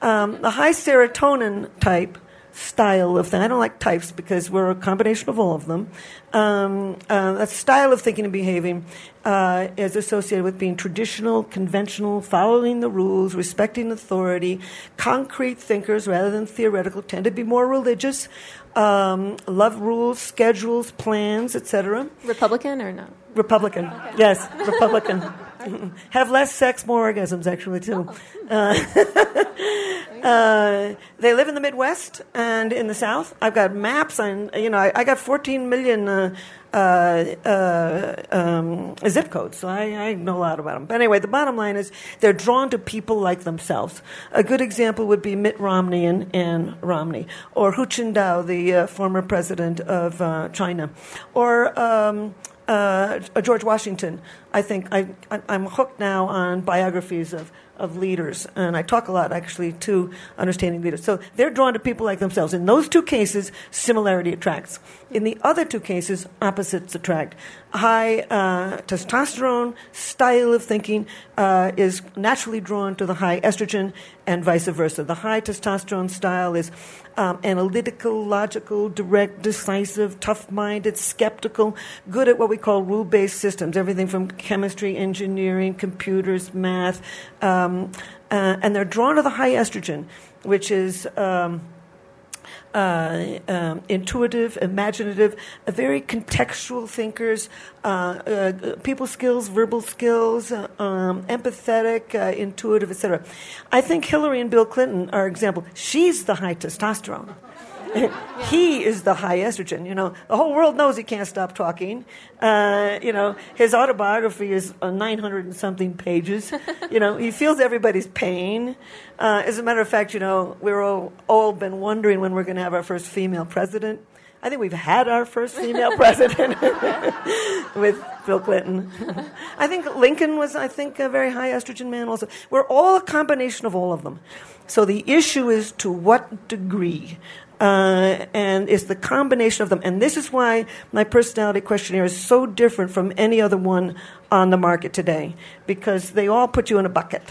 Um, 0.00 0.40
the 0.40 0.50
high 0.50 0.70
serotonin 0.70 1.68
type 1.80 2.18
style 2.52 3.16
of 3.16 3.28
thing. 3.28 3.40
I 3.40 3.48
don't 3.48 3.58
like 3.58 3.78
types 3.78 4.12
because 4.12 4.50
we're 4.50 4.70
a 4.70 4.74
combination 4.74 5.28
of 5.28 5.38
all 5.38 5.54
of 5.54 5.66
them. 5.66 5.90
Um, 6.32 6.96
uh, 7.08 7.32
that 7.34 7.48
style 7.48 7.92
of 7.92 8.00
thinking 8.00 8.24
and 8.24 8.32
behaving 8.32 8.84
uh, 9.24 9.68
is 9.76 9.96
associated 9.96 10.44
with 10.44 10.58
being 10.58 10.76
traditional, 10.76 11.44
conventional, 11.44 12.20
following 12.20 12.80
the 12.80 12.88
rules, 12.88 13.34
respecting 13.34 13.90
authority, 13.90 14.60
concrete 14.96 15.58
thinkers 15.58 16.06
rather 16.06 16.30
than 16.30 16.46
theoretical, 16.46 17.02
tend 17.02 17.24
to 17.24 17.30
be 17.30 17.42
more 17.42 17.66
religious, 17.66 18.28
um, 18.76 19.36
love 19.46 19.80
rules, 19.80 20.18
schedules, 20.18 20.92
plans, 20.92 21.56
etc. 21.56 22.08
Republican 22.24 22.80
or 22.80 22.92
not? 22.92 23.10
Republican, 23.34 23.86
okay. 23.86 24.14
yes, 24.18 24.48
Republican. 24.66 25.22
Have 26.10 26.30
less 26.30 26.52
sex, 26.52 26.86
more 26.86 27.12
orgasms, 27.12 27.46
actually, 27.46 27.80
too. 27.80 28.08
Oh. 28.08 28.16
Uh, 28.50 30.24
uh, 30.26 30.94
they 31.18 31.34
live 31.34 31.48
in 31.48 31.54
the 31.54 31.60
Midwest 31.60 32.22
and 32.34 32.72
in 32.72 32.86
the 32.86 32.94
South. 32.94 33.34
I've 33.40 33.54
got 33.54 33.74
maps, 33.74 34.18
and 34.18 34.50
you 34.54 34.70
know, 34.70 34.78
I, 34.78 34.92
I 34.94 35.04
got 35.04 35.18
14 35.18 35.68
million 35.68 36.08
uh, 36.08 36.34
uh, 36.72 37.24
uh, 37.44 38.22
um, 38.30 38.94
zip 39.08 39.30
codes, 39.30 39.58
so 39.58 39.68
I, 39.68 40.10
I, 40.10 40.14
know 40.14 40.36
a 40.36 40.38
lot 40.38 40.60
about 40.60 40.74
them. 40.74 40.86
But 40.86 40.94
anyway, 40.94 41.18
the 41.18 41.28
bottom 41.28 41.56
line 41.56 41.76
is 41.76 41.90
they're 42.20 42.32
drawn 42.32 42.70
to 42.70 42.78
people 42.78 43.18
like 43.18 43.40
themselves. 43.40 44.02
A 44.30 44.44
good 44.44 44.60
example 44.60 45.06
would 45.08 45.22
be 45.22 45.34
Mitt 45.34 45.58
Romney 45.58 46.06
and 46.06 46.34
Ann 46.34 46.76
Romney, 46.80 47.26
or 47.54 47.72
Hu 47.72 47.86
Jintao, 47.86 48.46
the 48.46 48.74
uh, 48.74 48.86
former 48.86 49.20
president 49.22 49.80
of 49.80 50.20
uh, 50.22 50.48
China, 50.50 50.90
or 51.34 51.78
um, 51.78 52.34
uh, 52.70 53.18
George 53.42 53.64
Washington. 53.64 54.20
I 54.52 54.62
think 54.62 54.86
I, 54.92 55.08
am 55.48 55.66
hooked 55.66 55.98
now 55.98 56.26
on 56.26 56.60
biographies 56.60 57.32
of, 57.32 57.50
of 57.76 57.96
leaders, 57.96 58.46
and 58.54 58.76
I 58.76 58.82
talk 58.82 59.08
a 59.08 59.12
lot 59.12 59.32
actually 59.32 59.72
to 59.88 60.12
understanding 60.38 60.80
leaders. 60.80 61.02
So 61.02 61.18
they're 61.34 61.50
drawn 61.50 61.72
to 61.72 61.80
people 61.80 62.06
like 62.06 62.20
themselves. 62.20 62.54
In 62.54 62.66
those 62.66 62.88
two 62.88 63.02
cases, 63.02 63.50
similarity 63.72 64.32
attracts. 64.32 64.78
In 65.10 65.24
the 65.24 65.36
other 65.42 65.64
two 65.64 65.80
cases, 65.80 66.28
opposites 66.40 66.94
attract. 66.94 67.34
High 67.70 68.20
uh, 68.20 68.78
testosterone 68.82 69.74
style 69.90 70.52
of 70.52 70.62
thinking 70.64 71.06
uh, 71.36 71.72
is 71.76 72.02
naturally 72.16 72.60
drawn 72.60 72.94
to 72.96 73.06
the 73.06 73.14
high 73.14 73.40
estrogen, 73.40 73.92
and 74.30 74.44
vice 74.44 74.68
versa. 74.68 75.02
The 75.02 75.16
high 75.16 75.40
testosterone 75.40 76.08
style 76.08 76.54
is 76.54 76.70
um, 77.16 77.40
analytical, 77.42 78.24
logical, 78.24 78.88
direct, 78.88 79.42
decisive, 79.42 80.20
tough 80.20 80.52
minded, 80.52 80.96
skeptical, 80.96 81.76
good 82.08 82.28
at 82.28 82.38
what 82.38 82.48
we 82.48 82.56
call 82.56 82.84
rule 82.84 83.04
based 83.04 83.40
systems, 83.40 83.76
everything 83.76 84.06
from 84.06 84.30
chemistry, 84.30 84.96
engineering, 84.96 85.74
computers, 85.74 86.54
math. 86.54 87.02
Um, 87.42 87.90
uh, 88.30 88.56
and 88.62 88.74
they're 88.74 88.84
drawn 88.84 89.16
to 89.16 89.22
the 89.22 89.30
high 89.30 89.50
estrogen, 89.50 90.04
which 90.44 90.70
is. 90.70 91.08
Um, 91.16 91.62
uh, 92.74 93.38
um, 93.48 93.82
intuitive, 93.88 94.58
imaginative, 94.62 95.36
very 95.66 96.00
contextual 96.00 96.88
thinkers, 96.88 97.48
uh, 97.84 97.88
uh, 97.88 98.76
people 98.82 99.06
skills, 99.06 99.48
verbal 99.48 99.80
skills, 99.80 100.52
um, 100.52 101.22
empathetic, 101.24 102.14
intuitive, 102.36 102.90
etc. 102.90 103.22
I 103.72 103.80
think 103.80 104.04
Hillary 104.04 104.40
and 104.40 104.50
Bill 104.50 104.66
Clinton 104.66 105.10
are 105.10 105.26
example. 105.26 105.64
She's 105.74 106.24
the 106.24 106.36
high 106.36 106.54
testosterone. 106.54 107.34
he 108.48 108.84
is 108.84 109.02
the 109.02 109.14
high 109.14 109.38
estrogen. 109.38 109.86
You 109.86 109.94
know, 109.94 110.14
the 110.28 110.36
whole 110.36 110.54
world 110.54 110.76
knows 110.76 110.96
he 110.96 111.02
can't 111.02 111.26
stop 111.26 111.54
talking. 111.54 112.04
Uh, 112.40 112.98
you 113.02 113.12
know, 113.12 113.36
his 113.54 113.74
autobiography 113.74 114.52
is 114.52 114.74
uh, 114.82 114.90
900 114.90 115.46
and 115.46 115.56
something 115.56 115.94
pages. 115.94 116.52
you 116.90 117.00
know, 117.00 117.16
he 117.16 117.30
feels 117.30 117.60
everybody's 117.60 118.06
pain. 118.08 118.76
Uh, 119.18 119.42
as 119.44 119.58
a 119.58 119.62
matter 119.62 119.80
of 119.80 119.88
fact, 119.88 120.14
you 120.14 120.20
know, 120.20 120.56
we're 120.60 120.80
all, 120.80 121.12
all 121.28 121.52
been 121.52 121.80
wondering 121.80 122.20
when 122.20 122.32
we're 122.32 122.44
going 122.44 122.56
to 122.56 122.62
have 122.62 122.74
our 122.74 122.82
first 122.82 123.06
female 123.06 123.44
president. 123.44 124.00
I 124.42 124.48
think 124.48 124.60
we've 124.60 124.72
had 124.72 125.06
our 125.06 125.26
first 125.26 125.54
female 125.54 125.92
president 125.96 126.60
with 127.74 128.02
Bill 128.24 128.40
Clinton. 128.40 128.90
I 129.58 129.66
think 129.66 129.94
Lincoln 129.96 130.38
was, 130.38 130.56
I 130.56 130.68
think, 130.68 130.98
a 130.98 131.08
very 131.08 131.30
high 131.30 131.50
estrogen 131.50 131.90
man 131.90 132.08
also. 132.08 132.26
We're 132.48 132.66
all 132.66 132.96
a 132.96 133.02
combination 133.02 133.66
of 133.66 133.74
all 133.74 133.92
of 133.92 134.02
them. 134.02 134.20
So 134.66 134.84
the 134.84 135.04
issue 135.06 135.50
is 135.50 135.72
to 135.72 135.90
what 135.90 136.48
degree 136.48 137.18
uh, 137.60 138.26
and 138.32 138.68
it's 138.68 138.84
the 138.84 138.96
combination 138.96 139.62
of 139.62 139.68
them. 139.68 139.80
And 139.84 140.00
this 140.00 140.16
is 140.16 140.32
why 140.32 140.66
my 140.92 141.04
personality 141.04 141.60
questionnaire 141.60 142.04
is 142.04 142.18
so 142.18 142.46
different 142.46 142.90
from 142.90 143.12
any 143.16 143.40
other 143.40 143.58
one 143.58 143.96
on 144.32 144.50
the 144.50 144.56
market 144.56 144.92
today, 144.92 145.36
because 145.66 146.12
they 146.12 146.26
all 146.26 146.48
put 146.48 146.70
you 146.70 146.78
in 146.78 146.86
a 146.86 146.88
bucket. 146.88 147.22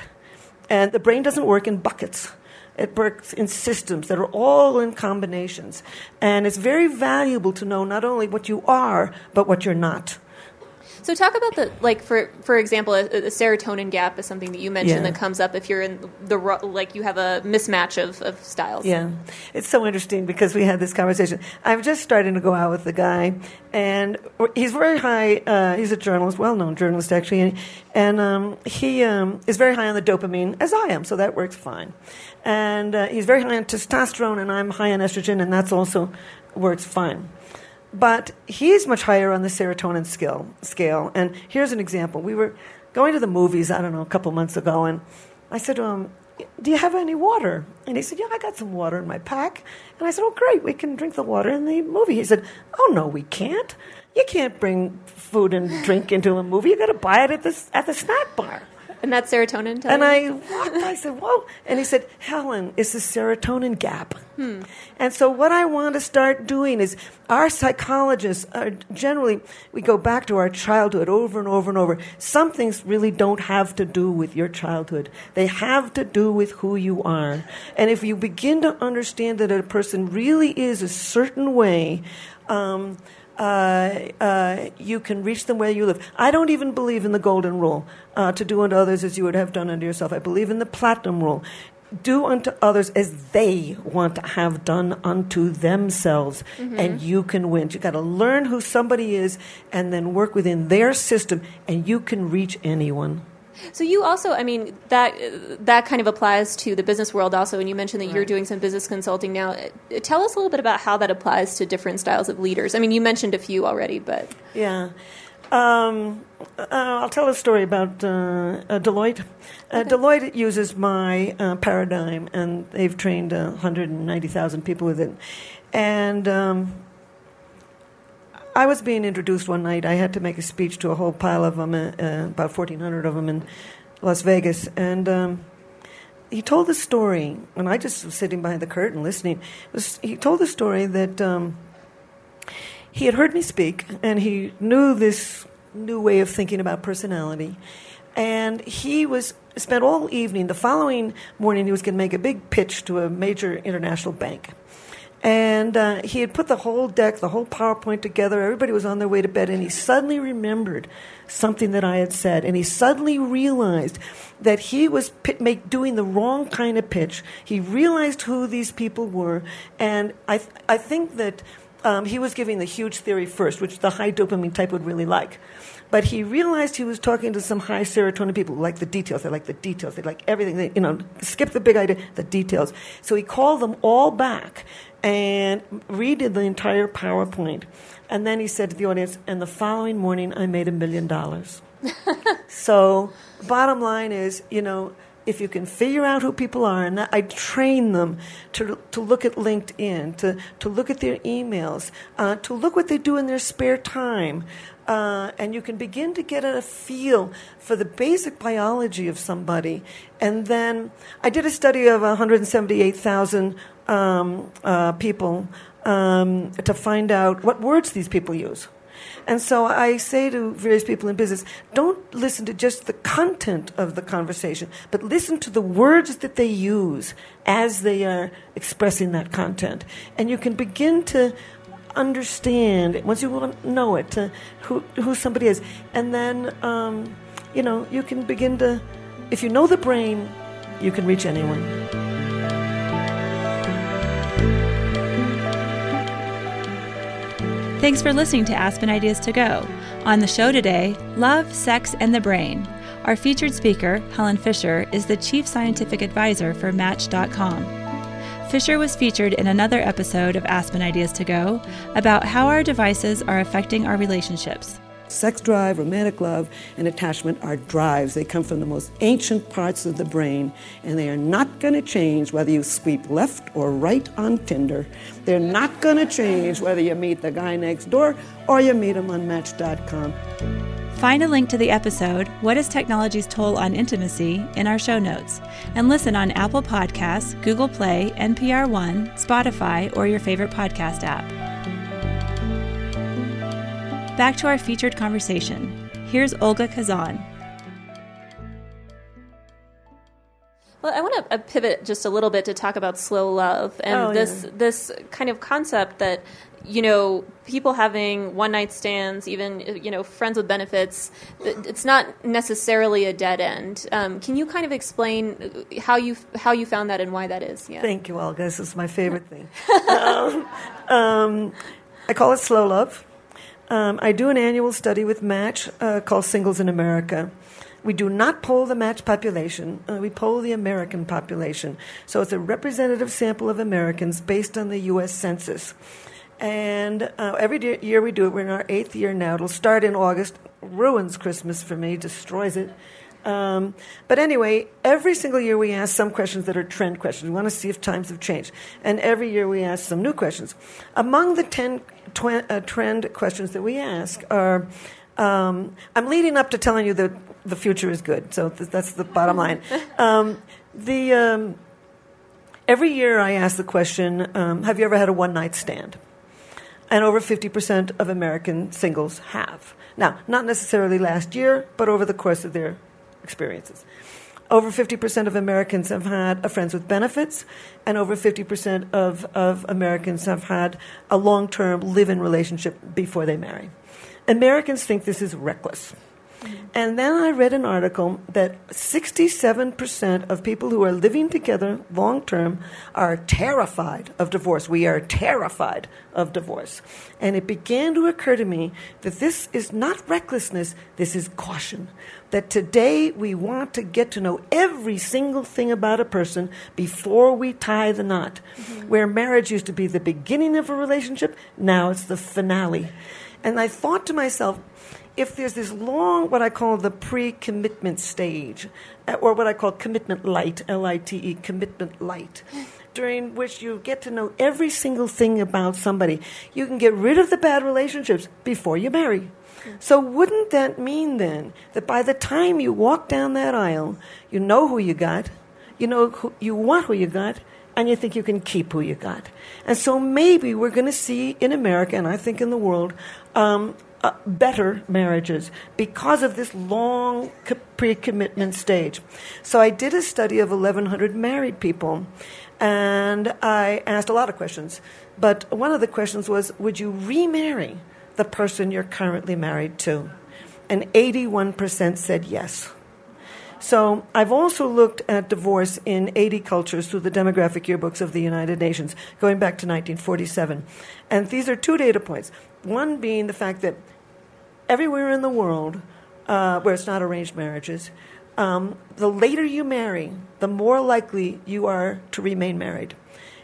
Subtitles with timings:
[0.69, 2.31] And the brain doesn't work in buckets.
[2.77, 5.83] It works in systems that are all in combinations.
[6.21, 10.17] And it's very valuable to know not only what you are, but what you're not.
[11.01, 14.60] So talk about the like for for example, a, a serotonin gap is something that
[14.62, 15.12] you mentioned Yeah.
[15.12, 18.86] that comes up if you're in the like you have a mismatch of, of styles.
[18.86, 19.12] Yeah,
[19.53, 21.39] it's so interesting because we had this conversation.
[21.63, 23.34] I'm just starting to go out with the guy,
[23.74, 24.18] and
[24.56, 25.38] he's very high.
[25.38, 27.58] Uh, he's a journalist, well-known journalist actually, and,
[27.96, 31.36] and um, he um, is very high on the dopamine, as I am, so that
[31.36, 31.94] works fine.
[32.46, 36.12] And uh, he's very high on testosterone, and I'm high on estrogen, and that's also
[36.56, 37.29] works fine.
[37.93, 40.48] But he's much higher on the serotonin scale.
[40.62, 42.22] Scale, and here's an example.
[42.22, 42.55] We were
[42.93, 45.01] going to the movies, I don't know, a couple months ago, and
[45.50, 46.12] I said to him,
[46.62, 49.17] "Do you have any water?" And he said, "Yeah, I got some water in my
[49.17, 49.63] pack."
[49.98, 52.46] And I said, "Oh, great, we can drink the water in the movie." He said,
[52.77, 53.75] "Oh no, we can't.
[54.15, 56.69] You can't bring food and drink into a movie.
[56.69, 58.62] You got to buy it at the at the snack bar."
[59.01, 59.86] And that's serotonin.
[59.86, 60.03] And?
[60.03, 61.46] I walked, I said, whoa.
[61.65, 64.15] And he said, Helen, it's the serotonin gap.
[64.98, 66.96] And so what I want to start doing is
[67.29, 69.41] our psychologists are generally,
[69.74, 71.98] we go back to our childhood over and over and over.
[72.18, 75.10] Some things really don't have to do with your childhood.
[75.34, 77.44] They have to do with who you are.
[77.75, 82.01] And if you begin to understand that a person really is a certain way,
[82.48, 82.98] um,
[83.39, 86.12] uh, uh, you can reach them where you live.
[86.17, 89.24] I don't even believe in the golden rule uh, to do unto others as you
[89.24, 90.12] would have done unto yourself.
[90.12, 91.41] I believe in the platinum rule.
[92.03, 96.43] Do unto others as they want to have done unto themselves,
[96.77, 97.69] and you can win.
[97.72, 99.39] You got to learn who somebody is,
[99.72, 103.25] and then work within their system, and you can reach anyone.
[103.72, 105.13] So you also, I mean, that
[105.66, 107.60] that kind of applies to the business world also.
[107.60, 109.51] And you mentioned that you're doing some business consulting now.
[109.51, 109.70] Uh,
[110.01, 112.75] Tell us a little bit about how that applies to different styles of leaders.
[112.75, 114.89] I mean, you mentioned a few already, but Yeah.
[115.51, 116.24] Um,
[116.58, 118.08] uh, I'll tell a story about uh,
[118.70, 119.25] uh, Deloitte.
[119.72, 125.12] Uh, Deloitte uses my uh, paradigm, and they've trained uh, 190,000 people with it.
[125.74, 126.74] And um,
[128.60, 129.86] I was being introduced one night.
[129.86, 132.58] I had to make a speech to a whole pile of them, uh, uh, about
[132.58, 133.46] 1,400 of them in
[134.01, 134.68] Las Vegas.
[134.75, 135.46] And um,
[136.30, 139.39] he told the story, and I just was sitting behind the curtain listening.
[139.72, 141.22] Was, he told the story that.
[141.22, 141.58] Um,
[142.92, 147.56] he had heard me speak and he knew this new way of thinking about personality
[148.16, 152.20] and he was spent all evening the following morning he was going to make a
[152.20, 154.50] big pitch to a major international bank
[155.22, 158.42] and uh, he had put the whole deck the whole powerpoint together.
[158.42, 160.88] Everybody was on their way to bed and he suddenly remembered
[161.28, 162.46] something that i had said.
[162.46, 164.00] And he suddenly realized
[164.42, 167.24] that he was pit- make, doing the wrong kind of pitch.
[167.44, 169.44] He realized who these people were
[169.78, 171.44] and i, th- I think that
[171.84, 175.06] um, he was giving the huge theory first, which the high dopamine type would really
[175.06, 175.40] like.
[175.91, 179.24] But he realized he was talking to some high serotonin people who like the details.
[179.24, 179.96] They like the details.
[179.96, 180.58] They like everything.
[180.58, 182.74] They, you know, skip the big idea, the details.
[183.01, 184.65] So he called them all back
[185.03, 187.63] and redid the entire PowerPoint.
[188.10, 191.08] And then he said to the audience, and the following morning I made a million
[191.08, 191.62] dollars.
[192.50, 193.13] So,
[193.48, 194.93] bottom line is, you know,
[195.26, 198.18] if you can figure out who people are, and I train them
[198.54, 202.88] to, to look at LinkedIn, to, to look at their emails, uh, to look what
[202.88, 204.44] they do in their spare time,
[204.88, 209.84] uh, and you can begin to get a feel for the basic biology of somebody.
[210.20, 213.56] And then I did a study of 178,000
[213.88, 215.48] um, uh, people
[215.86, 218.68] um, to find out what words these people use.
[219.28, 223.72] And so I say to various people in business, don't listen to just the content
[223.78, 227.14] of the conversation, but listen to the words that they use
[227.46, 229.86] as they are expressing that content.
[230.18, 231.36] And you can begin to
[231.96, 235.62] understand, once you know it, to who, who somebody is.
[235.94, 237.16] And then, um,
[237.54, 238.82] you know, you can begin to,
[239.32, 240.30] if you know the brain,
[240.82, 242.09] you can reach anyone.
[247.79, 249.65] Thanks for listening to Aspen Ideas to Go.
[250.03, 252.67] On the show today, Love, Sex, and the Brain.
[253.05, 257.63] Our featured speaker, Helen Fisher, is the Chief Scientific Advisor for Match.com.
[258.50, 261.62] Fisher was featured in another episode of Aspen Ideas to Go
[261.95, 264.81] about how our devices are affecting our relationships.
[265.12, 268.13] Sex drive, romantic love, and attachment are drives.
[268.13, 270.51] They come from the most ancient parts of the brain,
[270.84, 274.86] and they are not going to change whether you sweep left or right on Tinder.
[275.25, 278.16] They're not going to change whether you meet the guy next door
[278.48, 280.13] or you meet him on Match.com.
[281.00, 285.00] Find a link to the episode, What is Technology's Toll on Intimacy, in our show
[285.00, 285.39] notes,
[285.75, 291.49] and listen on Apple Podcasts, Google Play, NPR One, Spotify, or your favorite podcast app.
[294.20, 295.90] Back to our featured conversation.
[296.12, 297.26] Here's Olga Khazan.
[300.82, 303.96] Well, I want to pivot just a little bit to talk about slow love and
[303.96, 304.50] Oh, this yeah.
[304.58, 306.22] this kind of concept that
[306.66, 311.12] you know people having one night stands, even you know friends with benefits.
[311.40, 313.88] It's not necessarily a dead end.
[313.94, 317.42] Um, can you kind of explain how you how you found that and why that
[317.42, 317.70] is?
[317.70, 317.80] Yeah.
[317.80, 318.44] Thank you, Olga.
[318.44, 319.48] This is my favorite thing.
[319.90, 320.46] um,
[320.90, 321.54] um,
[322.10, 323.06] I call it slow love.
[323.70, 327.30] Um, I do an annual study with Match uh, called Singles in America.
[327.84, 329.84] We do not poll the match population.
[329.88, 331.78] Uh, we poll the American population.
[332.06, 335.14] So it's a representative sample of Americans based on the U.S.
[335.14, 335.74] Census.
[336.40, 338.34] And uh, every de- year we do it.
[338.34, 339.36] We're in our eighth year now.
[339.36, 340.38] It'll start in August.
[340.62, 342.72] Ruins Christmas for me, destroys it.
[343.26, 343.74] Um,
[344.08, 347.30] but anyway, every single year we ask some questions that are trend questions.
[347.30, 348.52] We want to see if times have changed.
[348.84, 350.56] And every year we ask some new questions.
[350.96, 351.82] Among the 10
[352.14, 354.68] twen- uh, trend questions that we ask are
[355.18, 357.12] um, I'm leading up to telling you that
[357.46, 358.34] the future is good.
[358.34, 359.62] So th- that's the bottom line.
[359.98, 360.42] Um,
[360.74, 361.56] the, um,
[362.68, 365.98] every year I ask the question um, Have you ever had a one night stand?
[366.90, 369.76] and over 50% of American singles have.
[369.96, 372.78] Now, not necessarily last year, but over the course of their
[373.24, 373.86] experiences.
[374.52, 377.46] Over 50% of Americans have had a friends with benefits,
[377.86, 380.78] and over 50% of, of Americans have had
[381.12, 383.70] a long term live in relationship before they marry.
[384.28, 385.94] Americans think this is reckless.
[386.42, 386.66] Mm-hmm.
[386.74, 392.22] And then I read an article that 67% of people who are living together long
[392.22, 392.60] term
[392.96, 394.70] are terrified of divorce.
[394.70, 396.82] We are terrified of divorce.
[397.20, 398.72] And it began to occur to me
[399.02, 401.90] that this is not recklessness, this is caution.
[402.31, 407.33] That today we want to get to know every single thing about a person before
[407.33, 408.39] we tie the knot.
[408.88, 412.89] Where marriage used to be the beginning of a relationship, now it's the finale.
[413.43, 414.59] And I thought to myself,
[415.17, 418.69] if there's this long, what I call the pre commitment stage,
[419.07, 422.43] uh, or what I call commitment light, L I T E, commitment light,
[422.93, 426.21] during which you get to know every single thing about somebody,
[426.53, 429.29] you can get rid of the bad relationships before you marry.
[429.80, 433.98] So, wouldn't that mean then that by the time you walk down that aisle,
[434.32, 435.30] you know who you got,
[435.78, 437.39] you know who, you want who you got,
[437.75, 439.30] and you think you can keep who you got.
[439.66, 442.94] And so maybe we're going to see in America, and I think in the world,
[443.36, 447.32] um, uh, better marriages because of this long
[447.78, 449.01] pre-commitment stage.
[449.44, 452.06] So I did a study of 1,100 married people,
[452.60, 454.82] and I asked a lot of questions.
[455.18, 457.78] But one of the questions was, would you remarry
[458.20, 460.12] the person you're currently married to?
[460.70, 462.72] And 81% said yes.
[463.60, 468.22] So I've also looked at divorce in 80 cultures through the demographic yearbooks of the
[468.22, 470.64] United Nations, going back to 1947.
[471.10, 472.32] And these are two data points.
[472.64, 473.75] One being the fact that
[474.70, 475.82] everywhere in the world
[476.27, 477.90] uh, where it's not arranged marriages,
[478.38, 482.96] um, the later you marry, the more likely you are to remain married.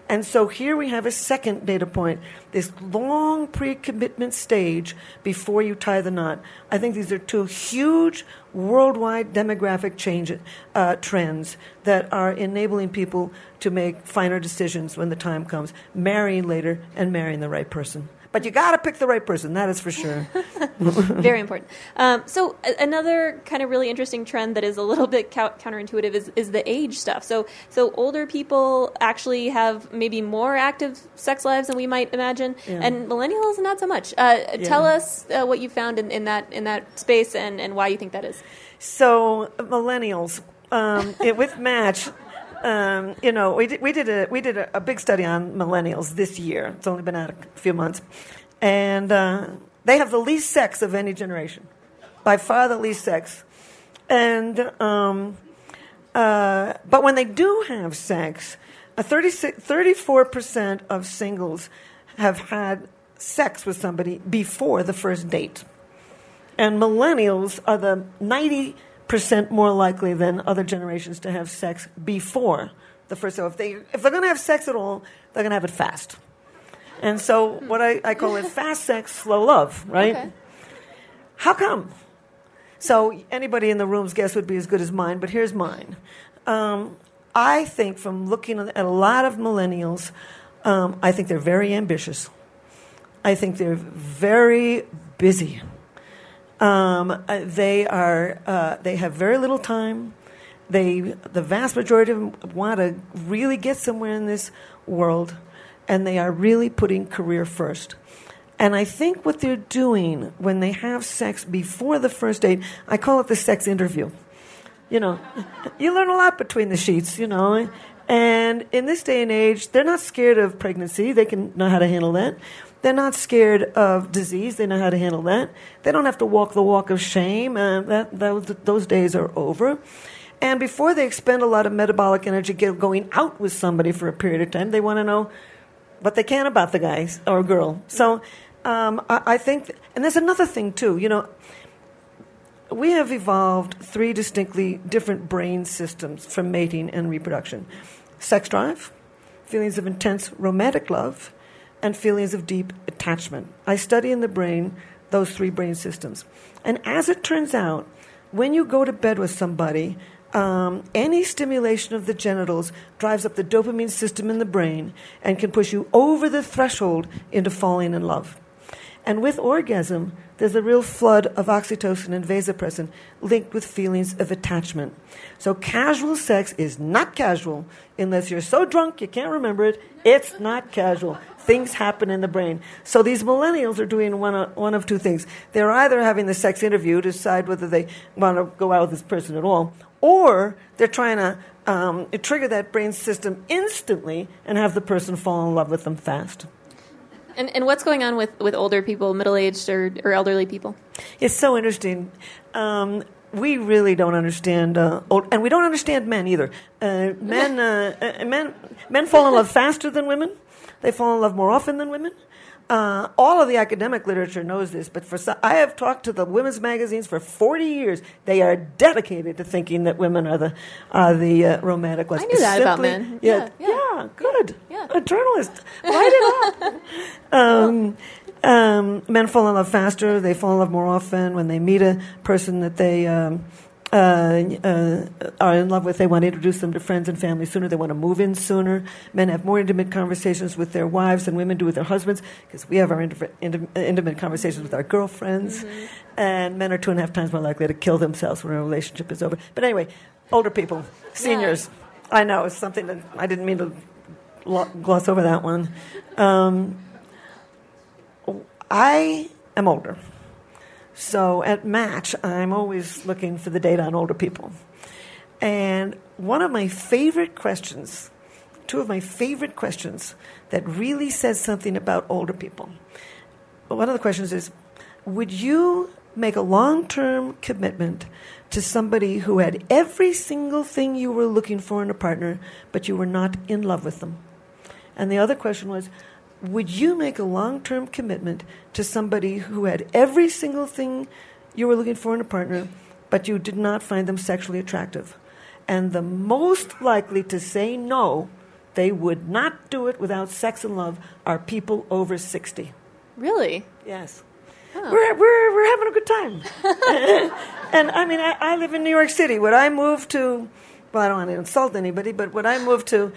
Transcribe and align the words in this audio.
And 0.08 0.24
so 0.24 0.48
here 0.48 0.78
we 0.78 0.89
have 0.89 1.08
a 1.08 1.12
second 1.12 1.65
data 1.65 1.88
point 1.88 2.20
this 2.52 2.72
long 2.80 3.48
pre 3.48 3.74
commitment 3.74 4.34
stage 4.34 4.96
before 5.24 5.62
you 5.62 5.74
tie 5.74 6.02
the 6.02 6.12
knot. 6.12 6.41
I 6.72 6.78
think 6.78 6.94
these 6.94 7.12
are 7.12 7.18
two 7.18 7.46
huge 7.46 8.24
worldwide 8.54 9.34
demographic 9.34 9.98
change, 9.98 10.32
uh, 10.76 10.96
trends 10.98 11.58
that 11.86 12.12
are 12.13 12.32
enabling 12.32 12.89
people 12.89 13.32
to 13.62 13.72
make 13.72 14.06
finer 14.06 14.39
decisions 14.39 14.96
when 14.96 15.10
the 15.10 15.15
time 15.15 15.44
comes, 15.44 15.74
marrying 15.96 16.48
later 16.48 16.80
and 16.96 17.12
marrying 17.12 17.39
the 17.39 17.50
right 17.50 17.70
person. 17.70 18.08
But 18.36 18.43
you 18.43 18.52
got 18.52 18.71
to 18.71 18.78
pick 18.80 18.98
the 18.98 19.08
right 19.08 19.26
person, 19.26 19.54
that 19.54 19.69
is 19.69 19.80
for 19.80 19.91
sure. 19.91 20.28
Very 20.80 21.39
important. 21.39 21.69
Um, 21.95 22.24
so 22.26 22.58
a- 22.65 22.84
another 22.84 23.41
kind 23.45 23.63
of 23.63 23.69
really 23.69 23.89
interesting 23.89 24.26
trend 24.26 24.58
that 24.58 24.65
is 24.65 24.76
a 24.76 24.82
little 24.82 25.08
bit 25.08 25.32
cou- 25.32 25.52
counterintuitive 25.58 26.13
is, 26.13 26.30
is 26.36 26.52
the 26.52 26.69
age 26.69 26.98
stuff. 27.00 27.24
So 27.24 27.48
so 27.69 27.93
older 27.93 28.28
people 28.28 28.93
actually 29.00 29.48
have 29.48 29.93
maybe 29.93 30.21
more 30.21 30.54
active 30.58 31.00
sex 31.15 31.45
lives 31.45 31.67
than 31.69 31.78
we 31.78 31.88
might 31.88 32.13
imagine, 32.13 32.58
Yeah. 32.67 32.82
and 32.84 33.08
millennials 33.08 33.58
not 33.58 33.80
so 33.80 33.88
much. 33.88 34.13
Uh, 34.17 34.58
Tell 34.65 34.86
us 34.86 35.26
uh, 35.32 35.45
what 35.45 35.60
you 35.62 35.69
found 35.69 35.98
in, 35.98 36.12
in 36.12 36.26
that 36.26 36.52
in 36.52 36.65
that 36.65 37.00
space 37.00 37.36
and, 37.36 37.62
and 37.62 37.74
why 37.74 37.88
you 37.88 37.95
think 37.98 38.12
that 38.12 38.26
is. 38.26 38.43
So 38.80 39.50
millennials, 39.60 40.41
um, 40.74 41.15
it, 41.24 41.38
with 41.38 41.58
Match, 41.58 42.10
um, 42.65 43.15
you 43.21 43.32
know, 43.32 43.54
we 43.54 43.67
did, 43.67 43.80
we 43.80 43.91
did 43.91 44.10
a 44.10 44.28
we 44.32 44.41
did 44.41 44.58
a, 44.58 44.78
a 44.78 44.82
big 44.82 44.99
study 44.99 45.23
on 45.23 45.54
millennials 45.54 46.15
this 46.15 46.39
year. 46.39 46.73
It's 46.78 46.88
only 46.88 47.04
been 47.04 47.15
out 47.15 47.30
a 47.30 47.60
few 47.60 47.73
months, 47.73 48.01
and 48.60 49.12
uh, 49.12 49.49
they 49.86 49.99
have 49.99 50.10
the 50.10 50.17
least 50.17 50.49
sex 50.49 50.82
of 50.82 50.95
any 50.95 51.13
generation, 51.13 51.67
by 52.23 52.38
far 52.38 52.67
the 52.67 52.78
least 52.78 53.06
sex, 53.06 53.43
and 54.10 54.60
um, 54.82 55.38
uh, 56.15 56.73
but 56.89 57.04
when 57.04 57.13
they 57.13 57.23
do 57.23 57.65
have 57.67 57.95
sex, 57.95 58.58
a 58.97 59.04
34 59.04 60.25
percent 60.25 60.82
of 60.89 61.06
singles 61.06 61.69
have 62.17 62.39
had 62.49 62.88
sex 63.19 63.67
with 63.67 63.78
somebody 63.78 64.17
before 64.28 64.82
the 64.82 64.93
first 64.93 65.30
date. 65.30 65.63
And 66.58 66.82
millennials 66.82 67.60
are 67.67 67.78
the 67.78 68.06
90% 69.08 69.52
more 69.52 69.72
likely 69.72 70.13
than 70.13 70.41
other 70.46 70.63
generations 70.63 71.20
to 71.20 71.32
have 71.32 71.50
sex 71.50 71.88
before 72.04 72.72
the 73.08 73.15
first 73.15 73.36
so 73.36 73.46
if 73.46 73.58
they 73.58 73.74
if 73.94 74.02
they're 74.02 74.12
going 74.12 74.24
to 74.24 74.28
have 74.28 74.39
sex 74.39 74.68
at 74.68 74.76
all 74.76 75.04
they're 75.34 75.44
going 75.44 75.52
to 75.52 75.56
have 75.56 75.63
it 75.63 75.72
fast. 75.72 76.18
And 77.02 77.20
so 77.20 77.60
what 77.68 77.82
I, 77.82 78.02
I 78.04 78.15
call 78.15 78.36
it 78.36 78.46
fast 78.46 78.86
sex 78.86 79.13
slow 79.13 79.44
love 79.44 79.86
right? 79.88 80.15
Okay. 80.15 80.32
how 81.38 81.54
come? 81.54 81.91
So 82.80 83.24
anybody 83.32 83.70
in 83.70 83.78
the 83.78 83.88
room's 83.88 84.13
guess 84.13 84.36
would 84.36 84.48
be 84.48 84.58
as 84.58 84.65
good 84.68 84.82
as 84.82 84.91
mine 84.91 85.20
but 85.20 85.30
here's 85.30 85.54
mine. 85.54 85.96
Um, 86.48 86.98
i 87.34 87.65
think 87.65 87.98
from 87.98 88.30
looking 88.30 88.60
at 88.60 88.78
a 88.78 88.89
lot 88.89 89.26
of 89.26 89.36
millennials 89.36 90.12
um, 90.63 90.98
i 91.02 91.12
think 91.12 91.28
they're 91.28 91.39
very 91.39 91.74
ambitious. 91.74 92.30
I 93.24 93.34
think 93.34 93.58
they're 93.58 93.76
very 93.76 94.86
busy 95.18 95.62
um, 96.60 97.12
uh, 97.12 97.41
they 97.44 97.86
are 97.86 98.39
uh, 98.46 98.78
they 98.82 98.96
have 98.96 99.13
very 99.13 99.38
little 99.38 99.60
time. 99.60 100.13
They 100.70 101.02
the 101.02 101.41
vast 101.41 101.76
majority 101.76 102.12
of 102.12 102.20
them 102.20 102.54
want 102.54 102.80
to 102.80 102.96
really 103.13 103.58
get 103.58 103.78
somewhere 103.78 104.13
in 104.13 104.26
this 104.26 104.52
world, 104.88 105.36
and 105.88 106.08
they 106.08 106.18
are 106.18 106.32
really 106.32 106.70
putting 106.70 107.08
career 107.08 107.46
first. 107.46 107.96
And 108.58 108.76
I 108.76 108.86
think 108.86 109.26
what 109.26 109.41
they're 109.41 109.58
doing 109.58 110.34
when 110.38 110.62
they 110.62 110.72
have 110.72 111.04
sex 111.04 111.44
before 111.44 112.00
the 112.00 112.10
first 112.10 112.41
date, 112.41 112.63
I 112.88 112.98
call 112.98 113.20
it 113.20 113.28
the 113.28 113.36
sex 113.36 113.68
interview. 113.68 114.12
You 114.89 115.02
know, 115.02 115.20
you 115.80 115.94
learn 115.94 116.10
a 116.10 116.15
lot 116.15 116.38
between 116.38 116.70
the 116.70 116.78
sheets, 116.78 117.20
you 117.20 117.28
know. 117.28 117.70
And 118.08 118.65
in 118.72 118.86
this 118.86 119.04
day 119.04 119.24
and 119.24 119.32
age, 119.32 119.70
they're 119.70 119.84
not 119.84 120.00
scared 120.00 120.38
of 120.38 120.60
pregnancy. 120.60 121.12
They 121.12 121.26
can 121.26 121.52
know 121.56 121.70
how 121.70 121.80
to 121.80 121.88
handle 121.88 122.13
that. 122.13 122.38
They're 122.86 122.93
not 122.93 123.15
scared 123.15 123.63
of 123.74 124.12
disease. 124.12 124.58
They 124.58 124.67
know 124.67 124.78
how 124.78 124.91
to 124.91 124.98
handle 125.00 125.24
that. 125.24 125.50
They 125.82 125.91
don't 125.91 126.06
have 126.06 126.19
to 126.19 126.26
walk 126.28 126.54
the 126.54 126.62
walk 126.62 126.91
of 126.91 127.02
shame. 127.02 127.58
Uh, 127.58 127.82
that, 127.82 128.19
those, 128.19 128.45
those 128.45 128.86
days 128.86 129.15
are 129.15 129.32
over. 129.36 129.80
And 130.39 130.60
before 130.60 130.93
they 130.93 131.04
expend 131.04 131.41
a 131.41 131.48
lot 131.48 131.65
of 131.65 131.74
metabolic 131.74 132.28
energy 132.28 132.54
going 132.54 133.10
out 133.13 133.41
with 133.41 133.54
somebody 133.54 133.91
for 133.91 134.08
a 134.08 134.13
period 134.13 134.41
of 134.41 134.52
time, 134.52 134.69
they 134.69 134.82
want 134.82 134.98
to 134.98 135.04
know 135.04 135.32
what 136.02 136.13
they 136.13 136.21
can 136.21 136.45
about 136.45 136.74
the 136.74 136.78
guy 136.78 137.10
or 137.26 137.41
girl. 137.41 137.82
So 137.88 138.21
um, 138.63 139.04
I, 139.10 139.21
I, 139.26 139.38
think, 139.39 139.71
and 139.95 140.04
there's 140.04 140.15
another 140.15 140.45
thing 140.45 140.71
too. 140.71 140.98
You 140.98 141.10
know, 141.10 141.30
we 142.69 142.91
have 142.91 143.12
evolved 143.12 143.78
three 143.82 144.13
distinctly 144.13 144.80
different 144.88 145.28
brain 145.28 145.65
systems 145.65 146.28
for 146.28 146.43
mating 146.43 146.91
and 146.91 147.10
reproduction: 147.10 147.65
sex 148.19 148.48
drive, 148.48 148.93
feelings 149.43 149.80
of 149.80 149.88
intense 149.88 150.32
romantic 150.38 150.91
love, 150.91 151.34
and 151.82 151.96
feelings 151.96 152.34
of 152.34 152.48
deep 152.48 152.74
attachment. 152.88 153.48
I 153.68 153.76
study 153.76 154.12
in 154.12 154.22
the 154.22 154.28
brain 154.28 154.76
those 155.12 155.32
three 155.32 155.50
brain 155.50 155.76
systems. 155.76 156.26
And 156.64 156.80
as 156.86 157.10
it 157.10 157.24
turns 157.24 157.54
out, 157.54 157.88
when 158.32 158.54
you 158.54 158.66
go 158.66 158.84
to 158.84 158.92
bed 158.92 159.20
with 159.20 159.32
somebody, 159.32 159.98
um, 160.34 160.84
any 160.94 161.24
stimulation 161.24 161.96
of 161.96 162.06
the 162.06 162.14
genitals 162.14 162.74
drives 162.98 163.26
up 163.26 163.36
the 163.36 163.44
dopamine 163.44 163.90
system 163.90 164.30
in 164.30 164.40
the 164.40 164.46
brain 164.46 164.94
and 165.22 165.40
can 165.40 165.52
push 165.52 165.72
you 165.72 165.88
over 165.94 166.28
the 166.28 166.44
threshold 166.44 167.08
into 167.32 167.50
falling 167.50 167.94
in 167.94 168.04
love. 168.04 168.38
And 169.06 169.22
with 169.22 169.38
orgasm, 169.38 170.14
there's 170.38 170.56
a 170.56 170.62
real 170.62 170.82
flood 170.82 171.28
of 171.28 171.46
oxytocin 171.46 172.12
and 172.12 172.26
vasopressin 172.26 172.90
linked 173.22 173.54
with 173.54 173.64
feelings 173.64 174.20
of 174.20 174.32
attachment. 174.32 174.96
So 175.38 175.54
casual 175.54 176.16
sex 176.16 176.54
is 176.58 176.80
not 176.80 177.16
casual 177.16 177.66
unless 177.98 178.30
you're 178.30 178.42
so 178.42 178.66
drunk 178.66 179.00
you 179.00 179.08
can't 179.08 179.32
remember 179.32 179.66
it. 179.66 179.82
It's 180.04 180.40
not 180.40 180.72
casual. 180.72 181.18
Things 181.46 181.74
happen 181.74 182.10
in 182.10 182.22
the 182.22 182.28
brain. 182.28 182.60
So 182.84 183.04
these 183.04 183.24
millennials 183.24 183.78
are 183.78 183.86
doing 183.86 184.20
one 184.20 184.34
of, 184.34 184.56
one 184.58 184.74
of 184.74 184.88
two 184.88 184.98
things. 184.98 185.28
They're 185.52 185.72
either 185.72 186.02
having 186.02 186.26
the 186.26 186.34
sex 186.34 186.64
interview 186.64 187.02
to 187.02 187.12
decide 187.12 187.48
whether 187.48 187.68
they 187.68 187.88
want 188.16 188.38
to 188.38 188.46
go 188.58 188.74
out 188.74 188.82
with 188.82 188.92
this 188.92 189.04
person 189.04 189.38
at 189.38 189.44
all, 189.44 189.72
or 190.02 190.58
they're 190.78 190.88
trying 190.88 191.18
to 191.18 191.38
um, 191.68 192.08
trigger 192.24 192.48
that 192.48 192.72
brain 192.72 192.92
system 192.92 193.46
instantly 193.48 194.28
and 194.44 194.58
have 194.58 194.74
the 194.74 194.82
person 194.82 195.16
fall 195.16 195.48
in 195.48 195.54
love 195.54 195.70
with 195.70 195.84
them 195.84 195.96
fast. 195.96 196.48
And, 197.38 197.54
and 197.56 197.66
what's 197.66 197.84
going 197.84 198.04
on 198.04 198.16
with, 198.16 198.38
with 198.40 198.56
older 198.56 198.82
people, 198.82 199.14
middle 199.14 199.36
aged 199.36 199.70
or, 199.70 199.94
or 200.04 200.14
elderly 200.14 200.46
people? 200.46 200.76
It's 201.20 201.36
so 201.36 201.58
interesting. 201.58 202.12
Um, 202.54 203.04
we 203.34 203.58
really 203.58 203.96
don't 203.96 204.16
understand, 204.16 204.78
uh, 204.78 205.02
old, 205.10 205.28
and 205.32 205.44
we 205.44 205.50
don't 205.50 205.64
understand 205.64 206.08
men 206.08 206.28
either. 206.28 206.52
Uh, 206.82 207.12
men, 207.20 207.60
uh, 207.60 208.16
uh, 208.22 208.26
men, 208.26 208.54
men 208.90 209.06
fall 209.06 209.28
in 209.28 209.34
love 209.34 209.52
faster 209.62 209.90
than 209.90 210.08
women. 210.08 210.32
They 210.86 210.91
fall 210.91 211.15
in 211.15 211.21
love 211.21 211.36
more 211.36 211.50
often 211.50 211.80
than 211.80 211.89
women. 211.89 212.12
Uh, 212.69 213.10
all 213.17 213.41
of 213.41 213.48
the 213.48 213.58
academic 213.58 214.06
literature 214.06 214.43
knows 214.43 214.69
this, 214.69 214.88
but 214.88 215.04
for 215.04 215.17
some, 215.17 215.36
I 215.41 215.56
have 215.56 215.76
talked 215.76 216.04
to 216.04 216.13
the 216.13 216.26
women's 216.26 216.62
magazines 216.62 217.08
for 217.08 217.19
40 217.19 217.65
years. 217.65 218.02
They 218.26 218.43
are 218.43 218.56
dedicated 218.56 219.38
to 219.38 219.43
thinking 219.43 219.86
that 219.86 219.98
women 219.98 220.28
are 220.28 220.38
the 220.38 220.54
are 220.91 221.15
the 221.15 221.43
uh, 221.43 221.62
romantic 221.62 222.12
ones. 222.12 222.21
I 222.21 222.26
knew 222.28 222.38
that 222.38 222.58
Simply, 222.58 222.63
about 222.63 222.82
men. 222.82 223.19
Yeah, 223.24 223.50
yeah, 223.58 223.67
yeah 223.67 224.08
good. 224.15 224.56
Yeah. 224.69 224.86
A 224.91 225.02
journalist. 225.02 225.54
Write 225.84 226.12
it 226.13 226.63
up. 226.63 226.82
um, 227.34 227.98
um, 228.43 229.02
men 229.08 229.26
fall 229.26 229.48
in 229.48 229.56
love 229.56 229.69
faster. 229.69 230.19
They 230.19 230.36
fall 230.36 230.52
in 230.52 230.60
love 230.60 230.69
more 230.69 230.86
often 230.86 231.34
when 231.34 231.48
they 231.48 231.58
meet 231.58 231.82
a 231.82 232.00
person 232.24 232.60
that 232.60 232.78
they. 232.78 233.08
Um, 233.08 233.43
uh, 233.96 234.58
uh, 234.68 235.32
are 235.40 235.56
in 235.56 235.70
love 235.70 235.86
with. 235.86 235.98
They 235.98 236.08
want 236.08 236.24
to 236.24 236.28
introduce 236.28 236.60
them 236.60 236.74
to 236.74 236.82
friends 236.82 237.08
and 237.08 237.18
family 237.18 237.46
sooner. 237.46 237.70
They 237.70 237.78
want 237.78 237.92
to 237.92 237.96
move 237.96 238.20
in 238.20 238.36
sooner. 238.36 238.84
Men 239.14 239.30
have 239.30 239.46
more 239.46 239.58
intimate 239.58 239.90
conversations 239.90 240.58
with 240.58 240.74
their 240.74 240.86
wives 240.86 241.26
than 241.26 241.36
women 241.36 241.56
do 241.56 241.64
with 241.64 241.76
their 241.76 241.86
husbands 241.86 242.22
because 242.46 242.68
we 242.68 242.76
have 242.76 242.92
our 242.92 243.02
intimate 243.02 244.18
conversations 244.18 244.64
with 244.64 244.74
our 244.74 244.84
girlfriends. 244.84 245.64
Mm-hmm. 245.64 245.86
And 246.18 246.58
men 246.58 246.74
are 246.74 246.78
two 246.78 246.92
and 246.92 247.00
a 247.00 247.04
half 247.04 247.14
times 247.14 247.32
more 247.32 247.42
likely 247.42 247.68
to 247.68 247.74
kill 247.74 247.98
themselves 247.98 248.44
when 248.44 248.54
a 248.54 248.62
relationship 248.62 249.14
is 249.14 249.24
over. 249.24 249.38
But 249.54 249.64
anyway, 249.64 249.88
older 250.30 250.50
people, 250.50 250.84
seniors. 251.14 251.70
Yeah. 252.12 252.20
I 252.20 252.24
know 252.26 252.44
it's 252.44 252.58
something 252.58 252.88
that 252.88 252.98
I 253.18 253.28
didn't 253.28 253.46
mean 253.46 253.60
to 253.60 253.72
gloss 254.44 255.08
over 255.08 255.22
that 255.22 255.42
one. 255.42 255.70
Um, 256.18 256.78
I 258.70 259.30
am 259.56 259.70
older. 259.70 259.98
So 260.96 261.44
at 261.44 261.66
Match, 261.66 262.16
I'm 262.24 262.54
always 262.54 263.06
looking 263.06 263.38
for 263.38 263.50
the 263.50 263.60
data 263.60 263.84
on 263.84 263.94
older 263.94 264.14
people. 264.14 264.54
And 265.42 265.98
one 266.16 266.42
of 266.42 266.52
my 266.52 266.70
favorite 266.70 267.36
questions, 267.36 268.10
two 268.66 268.80
of 268.80 268.88
my 268.88 269.02
favorite 269.02 269.58
questions 269.58 270.16
that 270.52 270.66
really 270.66 271.10
says 271.10 271.40
something 271.40 271.76
about 271.76 272.06
older 272.08 272.32
people. 272.32 272.70
One 273.68 273.90
of 273.90 273.94
the 273.94 274.00
questions 274.00 274.32
is 274.32 274.52
Would 275.06 275.34
you 275.34 275.92
make 276.16 276.38
a 276.38 276.42
long 276.42 276.88
term 276.88 277.34
commitment 277.42 278.06
to 278.52 278.62
somebody 278.62 279.18
who 279.18 279.40
had 279.40 279.66
every 279.70 280.14
single 280.14 280.64
thing 280.64 280.96
you 280.96 281.12
were 281.12 281.26
looking 281.26 281.60
for 281.60 281.84
in 281.84 281.90
a 281.90 281.94
partner, 281.94 282.40
but 282.72 282.88
you 282.88 282.96
were 282.96 283.06
not 283.06 283.36
in 283.50 283.64
love 283.64 283.84
with 283.84 284.00
them? 284.00 284.18
And 284.96 285.12
the 285.12 285.18
other 285.18 285.36
question 285.36 285.68
was 285.68 285.90
would 286.41 286.69
you 286.69 286.95
make 286.95 287.19
a 287.19 287.24
long 287.24 287.62
term 287.62 287.88
commitment 287.88 288.43
to 288.74 288.84
somebody 288.84 289.39
who 289.39 289.65
had 289.65 289.88
every 289.93 290.30
single 290.30 290.67
thing 290.67 291.08
you 291.56 291.67
were 291.67 291.76
looking 291.76 291.95
for 291.95 292.13
in 292.13 292.21
a 292.21 292.26
partner, 292.26 292.67
but 293.10 293.28
you 293.28 293.39
did 293.39 293.58
not 293.58 293.82
find 293.82 294.08
them 294.08 294.17
sexually 294.17 294.60
attractive? 294.60 295.17
And 295.67 295.93
the 295.93 296.02
most 296.02 296.82
likely 296.82 297.24
to 297.24 297.39
say 297.39 297.78
no, 297.78 298.30
they 298.76 298.91
would 298.91 299.30
not 299.30 299.69
do 299.69 299.88
it 299.88 300.00
without 300.00 300.30
sex 300.30 300.63
and 300.63 300.78
love, 300.78 301.00
are 301.26 301.39
people 301.39 301.88
over 301.89 302.17
60. 302.17 302.74
Really? 303.17 303.65
Yes. 303.86 304.24
We're, 304.76 305.13
we're, 305.15 305.56
we're 305.56 305.69
having 305.69 305.88
a 305.88 305.91
good 305.91 306.06
time. 306.06 306.41
and 307.74 307.91
I 307.91 308.06
mean, 308.06 308.19
I, 308.19 308.36
I 308.39 308.56
live 308.58 308.74
in 308.74 308.84
New 308.84 308.89
York 308.89 309.10
City. 309.10 309.39
Would 309.39 309.54
I 309.54 309.69
move 309.69 310.08
to, 310.10 310.50
well, 310.91 311.04
I 311.04 311.08
don't 311.08 311.17
want 311.17 311.30
to 311.30 311.36
insult 311.38 311.76
anybody, 311.78 312.12
but 312.12 312.34
would 312.34 312.45
I 312.45 312.63
moved 312.63 312.88
to 312.88 313.13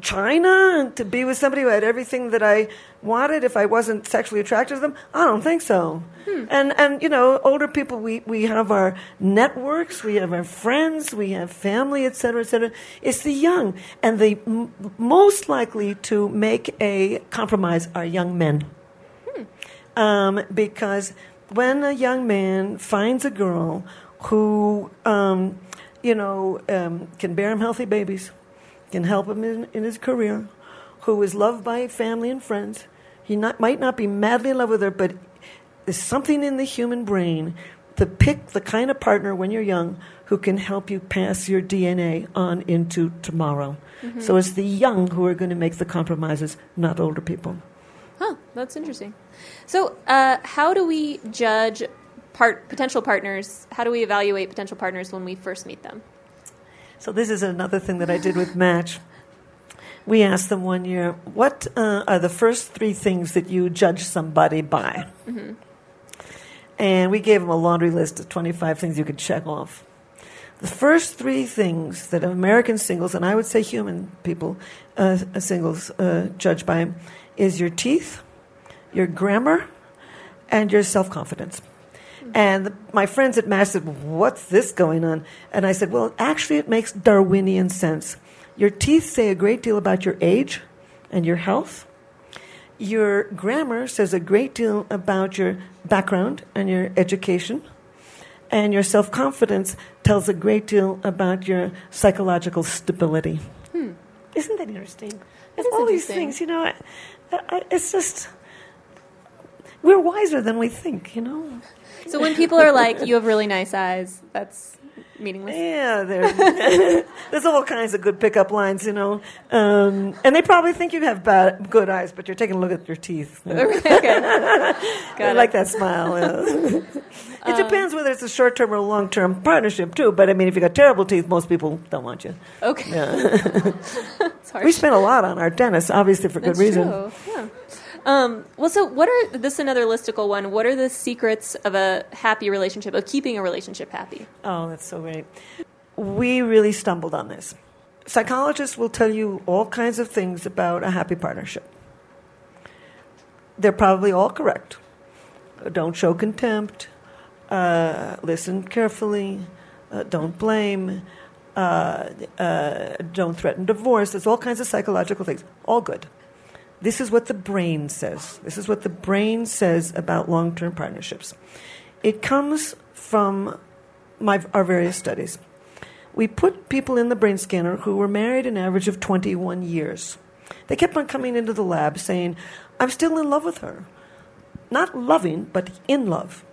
China 0.00 0.92
to 0.94 1.04
be 1.04 1.24
with 1.24 1.36
somebody 1.36 1.62
who 1.62 1.68
had 1.68 1.84
everything 1.84 2.30
that 2.30 2.42
I 2.42 2.68
wanted 3.02 3.44
if 3.44 3.56
I 3.56 3.66
wasn't 3.66 4.06
sexually 4.06 4.40
attracted 4.40 4.76
to 4.76 4.80
them? 4.80 4.94
I 5.14 5.24
don't 5.24 5.42
think 5.42 5.62
so. 5.62 6.02
Hmm. 6.24 6.44
And 6.50 6.78
and 6.78 7.02
you 7.02 7.08
know, 7.08 7.40
older 7.44 7.68
people 7.68 7.98
we 7.98 8.20
we 8.26 8.44
have 8.44 8.70
our 8.70 8.96
networks, 9.18 10.04
we 10.04 10.16
have 10.16 10.32
our 10.32 10.44
friends, 10.44 11.14
we 11.14 11.30
have 11.32 11.50
family, 11.50 12.04
et 12.04 12.16
cetera, 12.16 12.40
et 12.40 12.48
cetera. 12.48 12.70
It's 13.00 13.22
the 13.22 13.32
young, 13.32 13.74
and 14.02 14.18
the 14.18 14.38
m- 14.46 14.72
most 14.98 15.48
likely 15.48 15.94
to 16.10 16.28
make 16.28 16.74
a 16.80 17.20
compromise 17.30 17.88
are 17.94 18.04
young 18.04 18.38
men, 18.38 18.64
hmm. 19.28 19.44
um, 19.96 20.42
because 20.52 21.14
when 21.48 21.82
a 21.84 21.92
young 21.92 22.26
man 22.26 22.78
finds 22.78 23.24
a 23.24 23.30
girl 23.30 23.84
who 24.24 24.90
um, 25.04 25.58
you 26.02 26.14
know 26.14 26.60
um, 26.68 27.08
can 27.18 27.34
bear 27.34 27.50
him 27.50 27.60
healthy 27.60 27.84
babies 27.84 28.30
can 28.92 29.04
help 29.04 29.28
him 29.28 29.42
in, 29.42 29.66
in 29.72 29.82
his 29.82 29.98
career, 29.98 30.46
who 31.00 31.20
is 31.22 31.34
loved 31.34 31.64
by 31.64 31.88
family 31.88 32.30
and 32.30 32.42
friends. 32.42 32.84
He 33.24 33.34
not, 33.34 33.58
might 33.58 33.80
not 33.80 33.96
be 33.96 34.06
madly 34.06 34.50
in 34.50 34.58
love 34.58 34.68
with 34.68 34.82
her, 34.82 34.90
but 34.90 35.14
there's 35.84 35.96
something 35.96 36.44
in 36.44 36.58
the 36.58 36.64
human 36.64 37.04
brain 37.04 37.54
to 37.96 38.06
pick 38.06 38.48
the 38.48 38.60
kind 38.60 38.90
of 38.90 39.00
partner 39.00 39.34
when 39.34 39.50
you're 39.50 39.62
young 39.62 39.98
who 40.26 40.38
can 40.38 40.56
help 40.56 40.90
you 40.90 41.00
pass 41.00 41.48
your 41.48 41.60
DNA 41.60 42.26
on 42.34 42.62
into 42.62 43.12
tomorrow. 43.22 43.76
Mm-hmm. 44.02 44.20
So 44.20 44.36
it's 44.36 44.52
the 44.52 44.64
young 44.64 45.08
who 45.08 45.26
are 45.26 45.34
going 45.34 45.50
to 45.50 45.56
make 45.56 45.76
the 45.76 45.84
compromises, 45.84 46.56
not 46.76 47.00
older 47.00 47.20
people. 47.20 47.56
Huh, 48.18 48.36
that's 48.54 48.76
interesting. 48.76 49.14
So, 49.66 49.96
uh, 50.06 50.38
how 50.42 50.72
do 50.74 50.86
we 50.86 51.18
judge 51.30 51.82
part, 52.32 52.68
potential 52.68 53.02
partners? 53.02 53.66
How 53.72 53.84
do 53.84 53.90
we 53.90 54.02
evaluate 54.02 54.48
potential 54.48 54.76
partners 54.76 55.12
when 55.12 55.24
we 55.24 55.34
first 55.34 55.66
meet 55.66 55.82
them? 55.82 56.02
So 57.02 57.10
this 57.10 57.30
is 57.30 57.42
another 57.42 57.80
thing 57.80 57.98
that 57.98 58.08
I 58.10 58.16
did 58.16 58.36
with 58.36 58.54
Match. 58.54 59.00
We 60.06 60.22
asked 60.22 60.50
them 60.50 60.62
one 60.62 60.84
year, 60.84 61.16
"What 61.34 61.66
uh, 61.76 62.04
are 62.06 62.20
the 62.20 62.28
first 62.28 62.70
three 62.74 62.92
things 62.92 63.32
that 63.32 63.50
you 63.50 63.68
judge 63.70 64.04
somebody 64.04 64.62
by?" 64.62 65.08
Mm-hmm. 65.26 65.54
And 66.78 67.10
we 67.10 67.18
gave 67.18 67.40
them 67.40 67.50
a 67.50 67.56
laundry 67.56 67.90
list 67.90 68.20
of 68.20 68.28
25 68.28 68.78
things 68.78 68.98
you 68.98 69.04
could 69.04 69.18
check 69.18 69.48
off. 69.48 69.82
The 70.60 70.68
first 70.68 71.18
three 71.18 71.44
things 71.44 72.06
that 72.10 72.22
American 72.22 72.78
singles, 72.78 73.16
and 73.16 73.26
I 73.26 73.34
would 73.34 73.46
say 73.46 73.62
human 73.62 74.12
people, 74.22 74.56
uh, 74.96 75.16
singles, 75.40 75.90
uh, 75.98 76.28
judge 76.38 76.64
by 76.64 76.92
is 77.36 77.58
your 77.58 77.70
teeth, 77.70 78.22
your 78.92 79.08
grammar, 79.08 79.66
and 80.50 80.70
your 80.70 80.84
self 80.84 81.10
confidence. 81.10 81.62
And 82.34 82.66
the, 82.66 82.72
my 82.92 83.06
friends 83.06 83.38
at 83.38 83.46
Match 83.46 83.68
said, 83.68 84.02
What's 84.04 84.46
this 84.46 84.72
going 84.72 85.04
on? 85.04 85.24
And 85.52 85.66
I 85.66 85.72
said, 85.72 85.90
Well, 85.90 86.14
actually, 86.18 86.58
it 86.58 86.68
makes 86.68 86.92
Darwinian 86.92 87.68
sense. 87.68 88.16
Your 88.56 88.70
teeth 88.70 89.10
say 89.10 89.30
a 89.30 89.34
great 89.34 89.62
deal 89.62 89.76
about 89.76 90.04
your 90.04 90.16
age 90.20 90.60
and 91.10 91.24
your 91.26 91.36
health. 91.36 91.86
Your 92.78 93.24
grammar 93.24 93.86
says 93.86 94.12
a 94.12 94.20
great 94.20 94.54
deal 94.54 94.86
about 94.90 95.38
your 95.38 95.58
background 95.84 96.42
and 96.54 96.68
your 96.68 96.90
education. 96.96 97.62
And 98.50 98.72
your 98.74 98.82
self 98.82 99.10
confidence 99.10 99.76
tells 100.02 100.28
a 100.28 100.34
great 100.34 100.66
deal 100.66 101.00
about 101.04 101.48
your 101.48 101.72
psychological 101.90 102.62
stability. 102.62 103.40
Hmm. 103.72 103.92
Isn't 104.34 104.58
that 104.58 104.68
interesting? 104.68 105.20
That 105.56 105.66
all 105.72 105.86
these 105.86 106.06
things, 106.06 106.40
you 106.40 106.46
know, 106.46 106.72
it's 107.70 107.92
just, 107.92 108.28
we're 109.82 109.98
wiser 109.98 110.40
than 110.40 110.58
we 110.58 110.68
think, 110.68 111.14
you 111.16 111.22
know? 111.22 111.60
So 112.06 112.20
when 112.20 112.34
people 112.34 112.58
are 112.58 112.72
like, 112.72 113.06
"You 113.06 113.14
have 113.14 113.24
really 113.24 113.46
nice 113.46 113.74
eyes," 113.74 114.20
that's 114.32 114.76
meaningless. 115.18 115.56
Yeah, 115.56 116.02
there's, 116.04 117.04
there's 117.30 117.44
all 117.46 117.62
kinds 117.62 117.94
of 117.94 118.00
good 118.00 118.20
pickup 118.20 118.50
lines, 118.50 118.84
you 118.86 118.92
know. 118.92 119.20
Um, 119.50 120.14
and 120.24 120.34
they 120.34 120.42
probably 120.42 120.72
think 120.72 120.92
you 120.92 121.00
have 121.02 121.24
bad, 121.24 121.70
good 121.70 121.88
eyes, 121.88 122.12
but 122.12 122.28
you're 122.28 122.34
taking 122.34 122.56
a 122.56 122.58
look 122.58 122.72
at 122.72 122.86
your 122.88 122.96
teeth. 122.96 123.40
you 123.46 123.54
know. 123.54 123.70
okay. 123.70 124.72
I 125.20 125.32
like 125.32 125.52
that 125.52 125.68
smile. 125.68 126.18
yeah. 126.18 126.80
it 127.46 127.56
depends 127.56 127.94
whether 127.94 128.10
it's 128.10 128.22
a 128.22 128.28
short 128.28 128.56
term 128.56 128.72
or 128.72 128.76
a 128.76 128.82
long 128.82 129.08
term 129.08 129.40
partnership, 129.42 129.94
too. 129.94 130.12
But 130.12 130.28
I 130.28 130.34
mean, 130.34 130.48
if 130.48 130.54
you 130.54 130.60
got 130.60 130.74
terrible 130.74 131.04
teeth, 131.04 131.28
most 131.28 131.48
people 131.48 131.80
don't 131.90 132.04
want 132.04 132.24
you. 132.24 132.34
Okay. 132.62 132.90
Yeah. 132.90 133.72
We 134.62 134.72
spend 134.72 134.94
a 134.94 134.98
lot 134.98 135.24
on 135.24 135.38
our 135.38 135.50
dentists, 135.50 135.90
obviously 135.90 136.28
for 136.28 136.40
good 136.40 136.50
That's 136.50 136.58
reason. 136.58 136.88
True. 136.88 137.12
Yeah. 137.28 137.48
Um, 138.04 138.44
well, 138.56 138.70
so 138.70 138.84
what 138.84 139.08
are 139.08 139.38
this 139.38 139.54
is 139.54 139.58
another 139.60 139.84
listicle 139.84 140.28
one? 140.28 140.50
What 140.50 140.66
are 140.66 140.74
the 140.74 140.88
secrets 140.88 141.54
of 141.56 141.74
a 141.74 142.04
happy 142.12 142.50
relationship, 142.50 142.94
of 142.94 143.06
keeping 143.06 143.38
a 143.38 143.42
relationship 143.42 143.90
happy? 143.90 144.26
Oh, 144.44 144.68
that's 144.68 144.84
so 144.84 145.00
great. 145.00 145.24
We 145.96 146.42
really 146.42 146.72
stumbled 146.72 147.14
on 147.14 147.28
this. 147.28 147.54
Psychologists 148.06 148.76
will 148.76 148.88
tell 148.88 149.10
you 149.10 149.42
all 149.46 149.66
kinds 149.66 149.98
of 150.00 150.08
things 150.08 150.44
about 150.46 150.82
a 150.82 150.90
happy 150.90 151.14
partnership. 151.14 151.68
They're 153.56 153.70
probably 153.70 154.10
all 154.10 154.30
correct. 154.30 154.78
Don't 155.70 155.94
show 155.94 156.12
contempt, 156.12 156.88
uh, 157.50 158.16
listen 158.22 158.64
carefully, 158.64 159.46
uh, 159.92 160.02
don't 160.02 160.36
blame, 160.36 161.02
uh, 161.54 162.08
uh, 162.38 162.96
don't 163.12 163.36
threaten 163.36 163.64
divorce. 163.64 164.10
There's 164.10 164.26
all 164.26 164.38
kinds 164.38 164.58
of 164.58 164.66
psychological 164.66 165.24
things. 165.24 165.44
All 165.64 165.80
good. 165.80 166.06
This 166.82 167.00
is 167.00 167.12
what 167.12 167.26
the 167.26 167.34
brain 167.34 167.88
says. 167.88 168.38
This 168.42 168.58
is 168.58 168.66
what 168.66 168.82
the 168.82 168.88
brain 168.88 169.46
says 169.46 169.92
about 169.94 170.28
long 170.28 170.54
term 170.54 170.74
partnerships. 170.74 171.32
It 172.02 172.22
comes 172.22 172.74
from 172.92 173.58
my, 174.18 174.44
our 174.52 174.64
various 174.64 174.96
studies. 174.96 175.38
We 176.12 176.26
put 176.26 176.68
people 176.68 176.98
in 176.98 177.08
the 177.08 177.16
brain 177.16 177.38
scanner 177.38 177.76
who 177.76 177.96
were 177.96 178.08
married 178.08 178.46
an 178.46 178.58
average 178.58 178.88
of 178.88 178.98
21 178.98 179.62
years. 179.62 180.18
They 180.66 180.76
kept 180.76 180.96
on 180.96 181.06
coming 181.06 181.36
into 181.36 181.52
the 181.52 181.62
lab 181.62 181.98
saying, 181.98 182.36
I'm 182.80 182.90
still 182.90 183.16
in 183.16 183.30
love 183.30 183.44
with 183.44 183.58
her. 183.58 183.84
Not 184.70 184.98
loving, 184.98 185.44
but 185.44 185.70
in 185.86 186.08
love. 186.08 186.44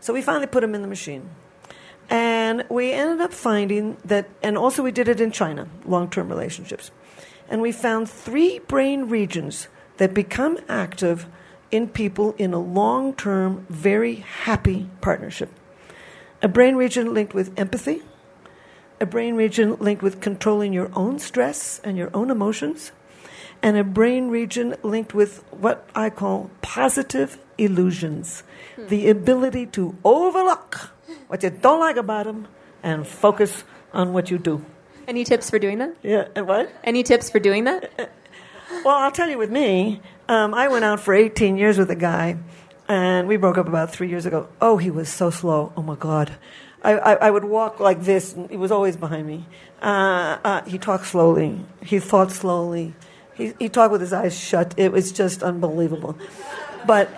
So 0.00 0.12
we 0.12 0.20
finally 0.20 0.48
put 0.48 0.62
them 0.62 0.74
in 0.74 0.82
the 0.82 0.88
machine. 0.88 1.30
And 2.10 2.64
we 2.68 2.92
ended 2.92 3.20
up 3.20 3.32
finding 3.32 3.96
that, 4.04 4.28
and 4.42 4.58
also 4.58 4.82
we 4.82 4.92
did 4.92 5.08
it 5.08 5.20
in 5.20 5.30
China, 5.30 5.68
long 5.84 6.10
term 6.10 6.28
relationships. 6.28 6.90
And 7.48 7.62
we 7.62 7.70
found 7.70 8.10
three 8.10 8.58
brain 8.58 9.08
regions 9.08 9.68
that 9.96 10.14
become 10.14 10.58
active 10.68 11.26
in 11.70 11.88
people 11.88 12.34
in 12.38 12.52
a 12.52 12.58
long 12.58 13.14
term, 13.14 13.66
very 13.68 14.16
happy 14.16 14.88
partnership. 15.00 15.50
A 16.42 16.48
brain 16.48 16.76
region 16.76 17.12
linked 17.14 17.34
with 17.34 17.58
empathy, 17.58 18.02
a 19.00 19.06
brain 19.06 19.34
region 19.34 19.76
linked 19.76 20.02
with 20.02 20.20
controlling 20.20 20.72
your 20.72 20.90
own 20.94 21.18
stress 21.18 21.80
and 21.82 21.96
your 21.96 22.10
own 22.14 22.30
emotions, 22.30 22.92
and 23.62 23.76
a 23.76 23.84
brain 23.84 24.28
region 24.28 24.76
linked 24.82 25.14
with 25.14 25.42
what 25.50 25.88
I 25.94 26.10
call 26.10 26.50
positive 26.62 27.38
illusions 27.58 28.42
hmm. 28.76 28.86
the 28.88 29.08
ability 29.08 29.66
to 29.66 29.96
overlook 30.04 30.90
what 31.28 31.42
you 31.42 31.50
don't 31.50 31.80
like 31.80 31.96
about 31.96 32.26
them 32.26 32.48
and 32.82 33.06
focus 33.06 33.64
on 33.92 34.12
what 34.12 34.30
you 34.30 34.38
do. 34.38 34.64
Any 35.08 35.24
tips 35.24 35.50
for 35.50 35.58
doing 35.58 35.78
that? 35.78 35.94
Yeah, 36.02 36.28
and 36.34 36.46
what? 36.46 36.70
Any 36.84 37.02
tips 37.02 37.30
for 37.30 37.38
doing 37.38 37.64
that? 37.64 37.92
Uh, 37.98 38.02
uh, 38.02 38.06
Well, 38.70 38.96
I'll 38.96 39.12
tell 39.12 39.28
you 39.28 39.38
with 39.38 39.50
me, 39.50 40.00
um, 40.28 40.54
I 40.54 40.68
went 40.68 40.84
out 40.84 41.00
for 41.00 41.14
18 41.14 41.56
years 41.56 41.78
with 41.78 41.90
a 41.90 41.96
guy, 41.96 42.36
and 42.88 43.28
we 43.28 43.36
broke 43.36 43.58
up 43.58 43.68
about 43.68 43.92
three 43.92 44.08
years 44.08 44.26
ago. 44.26 44.48
Oh, 44.60 44.76
he 44.76 44.90
was 44.90 45.08
so 45.08 45.30
slow. 45.30 45.72
Oh, 45.76 45.82
my 45.82 45.94
God. 45.94 46.32
I, 46.82 46.92
I, 46.92 47.12
I 47.14 47.30
would 47.30 47.44
walk 47.44 47.80
like 47.80 48.02
this, 48.02 48.32
and 48.32 48.50
he 48.50 48.56
was 48.56 48.70
always 48.70 48.96
behind 48.96 49.26
me. 49.26 49.46
Uh, 49.82 50.38
uh, 50.44 50.62
he 50.62 50.78
talked 50.78 51.06
slowly, 51.06 51.60
he 51.82 51.98
thought 51.98 52.32
slowly, 52.32 52.94
he, 53.34 53.52
he 53.58 53.68
talked 53.68 53.92
with 53.92 54.00
his 54.00 54.12
eyes 54.12 54.38
shut. 54.38 54.74
It 54.76 54.92
was 54.92 55.12
just 55.12 55.42
unbelievable. 55.42 56.16
But 56.86 57.08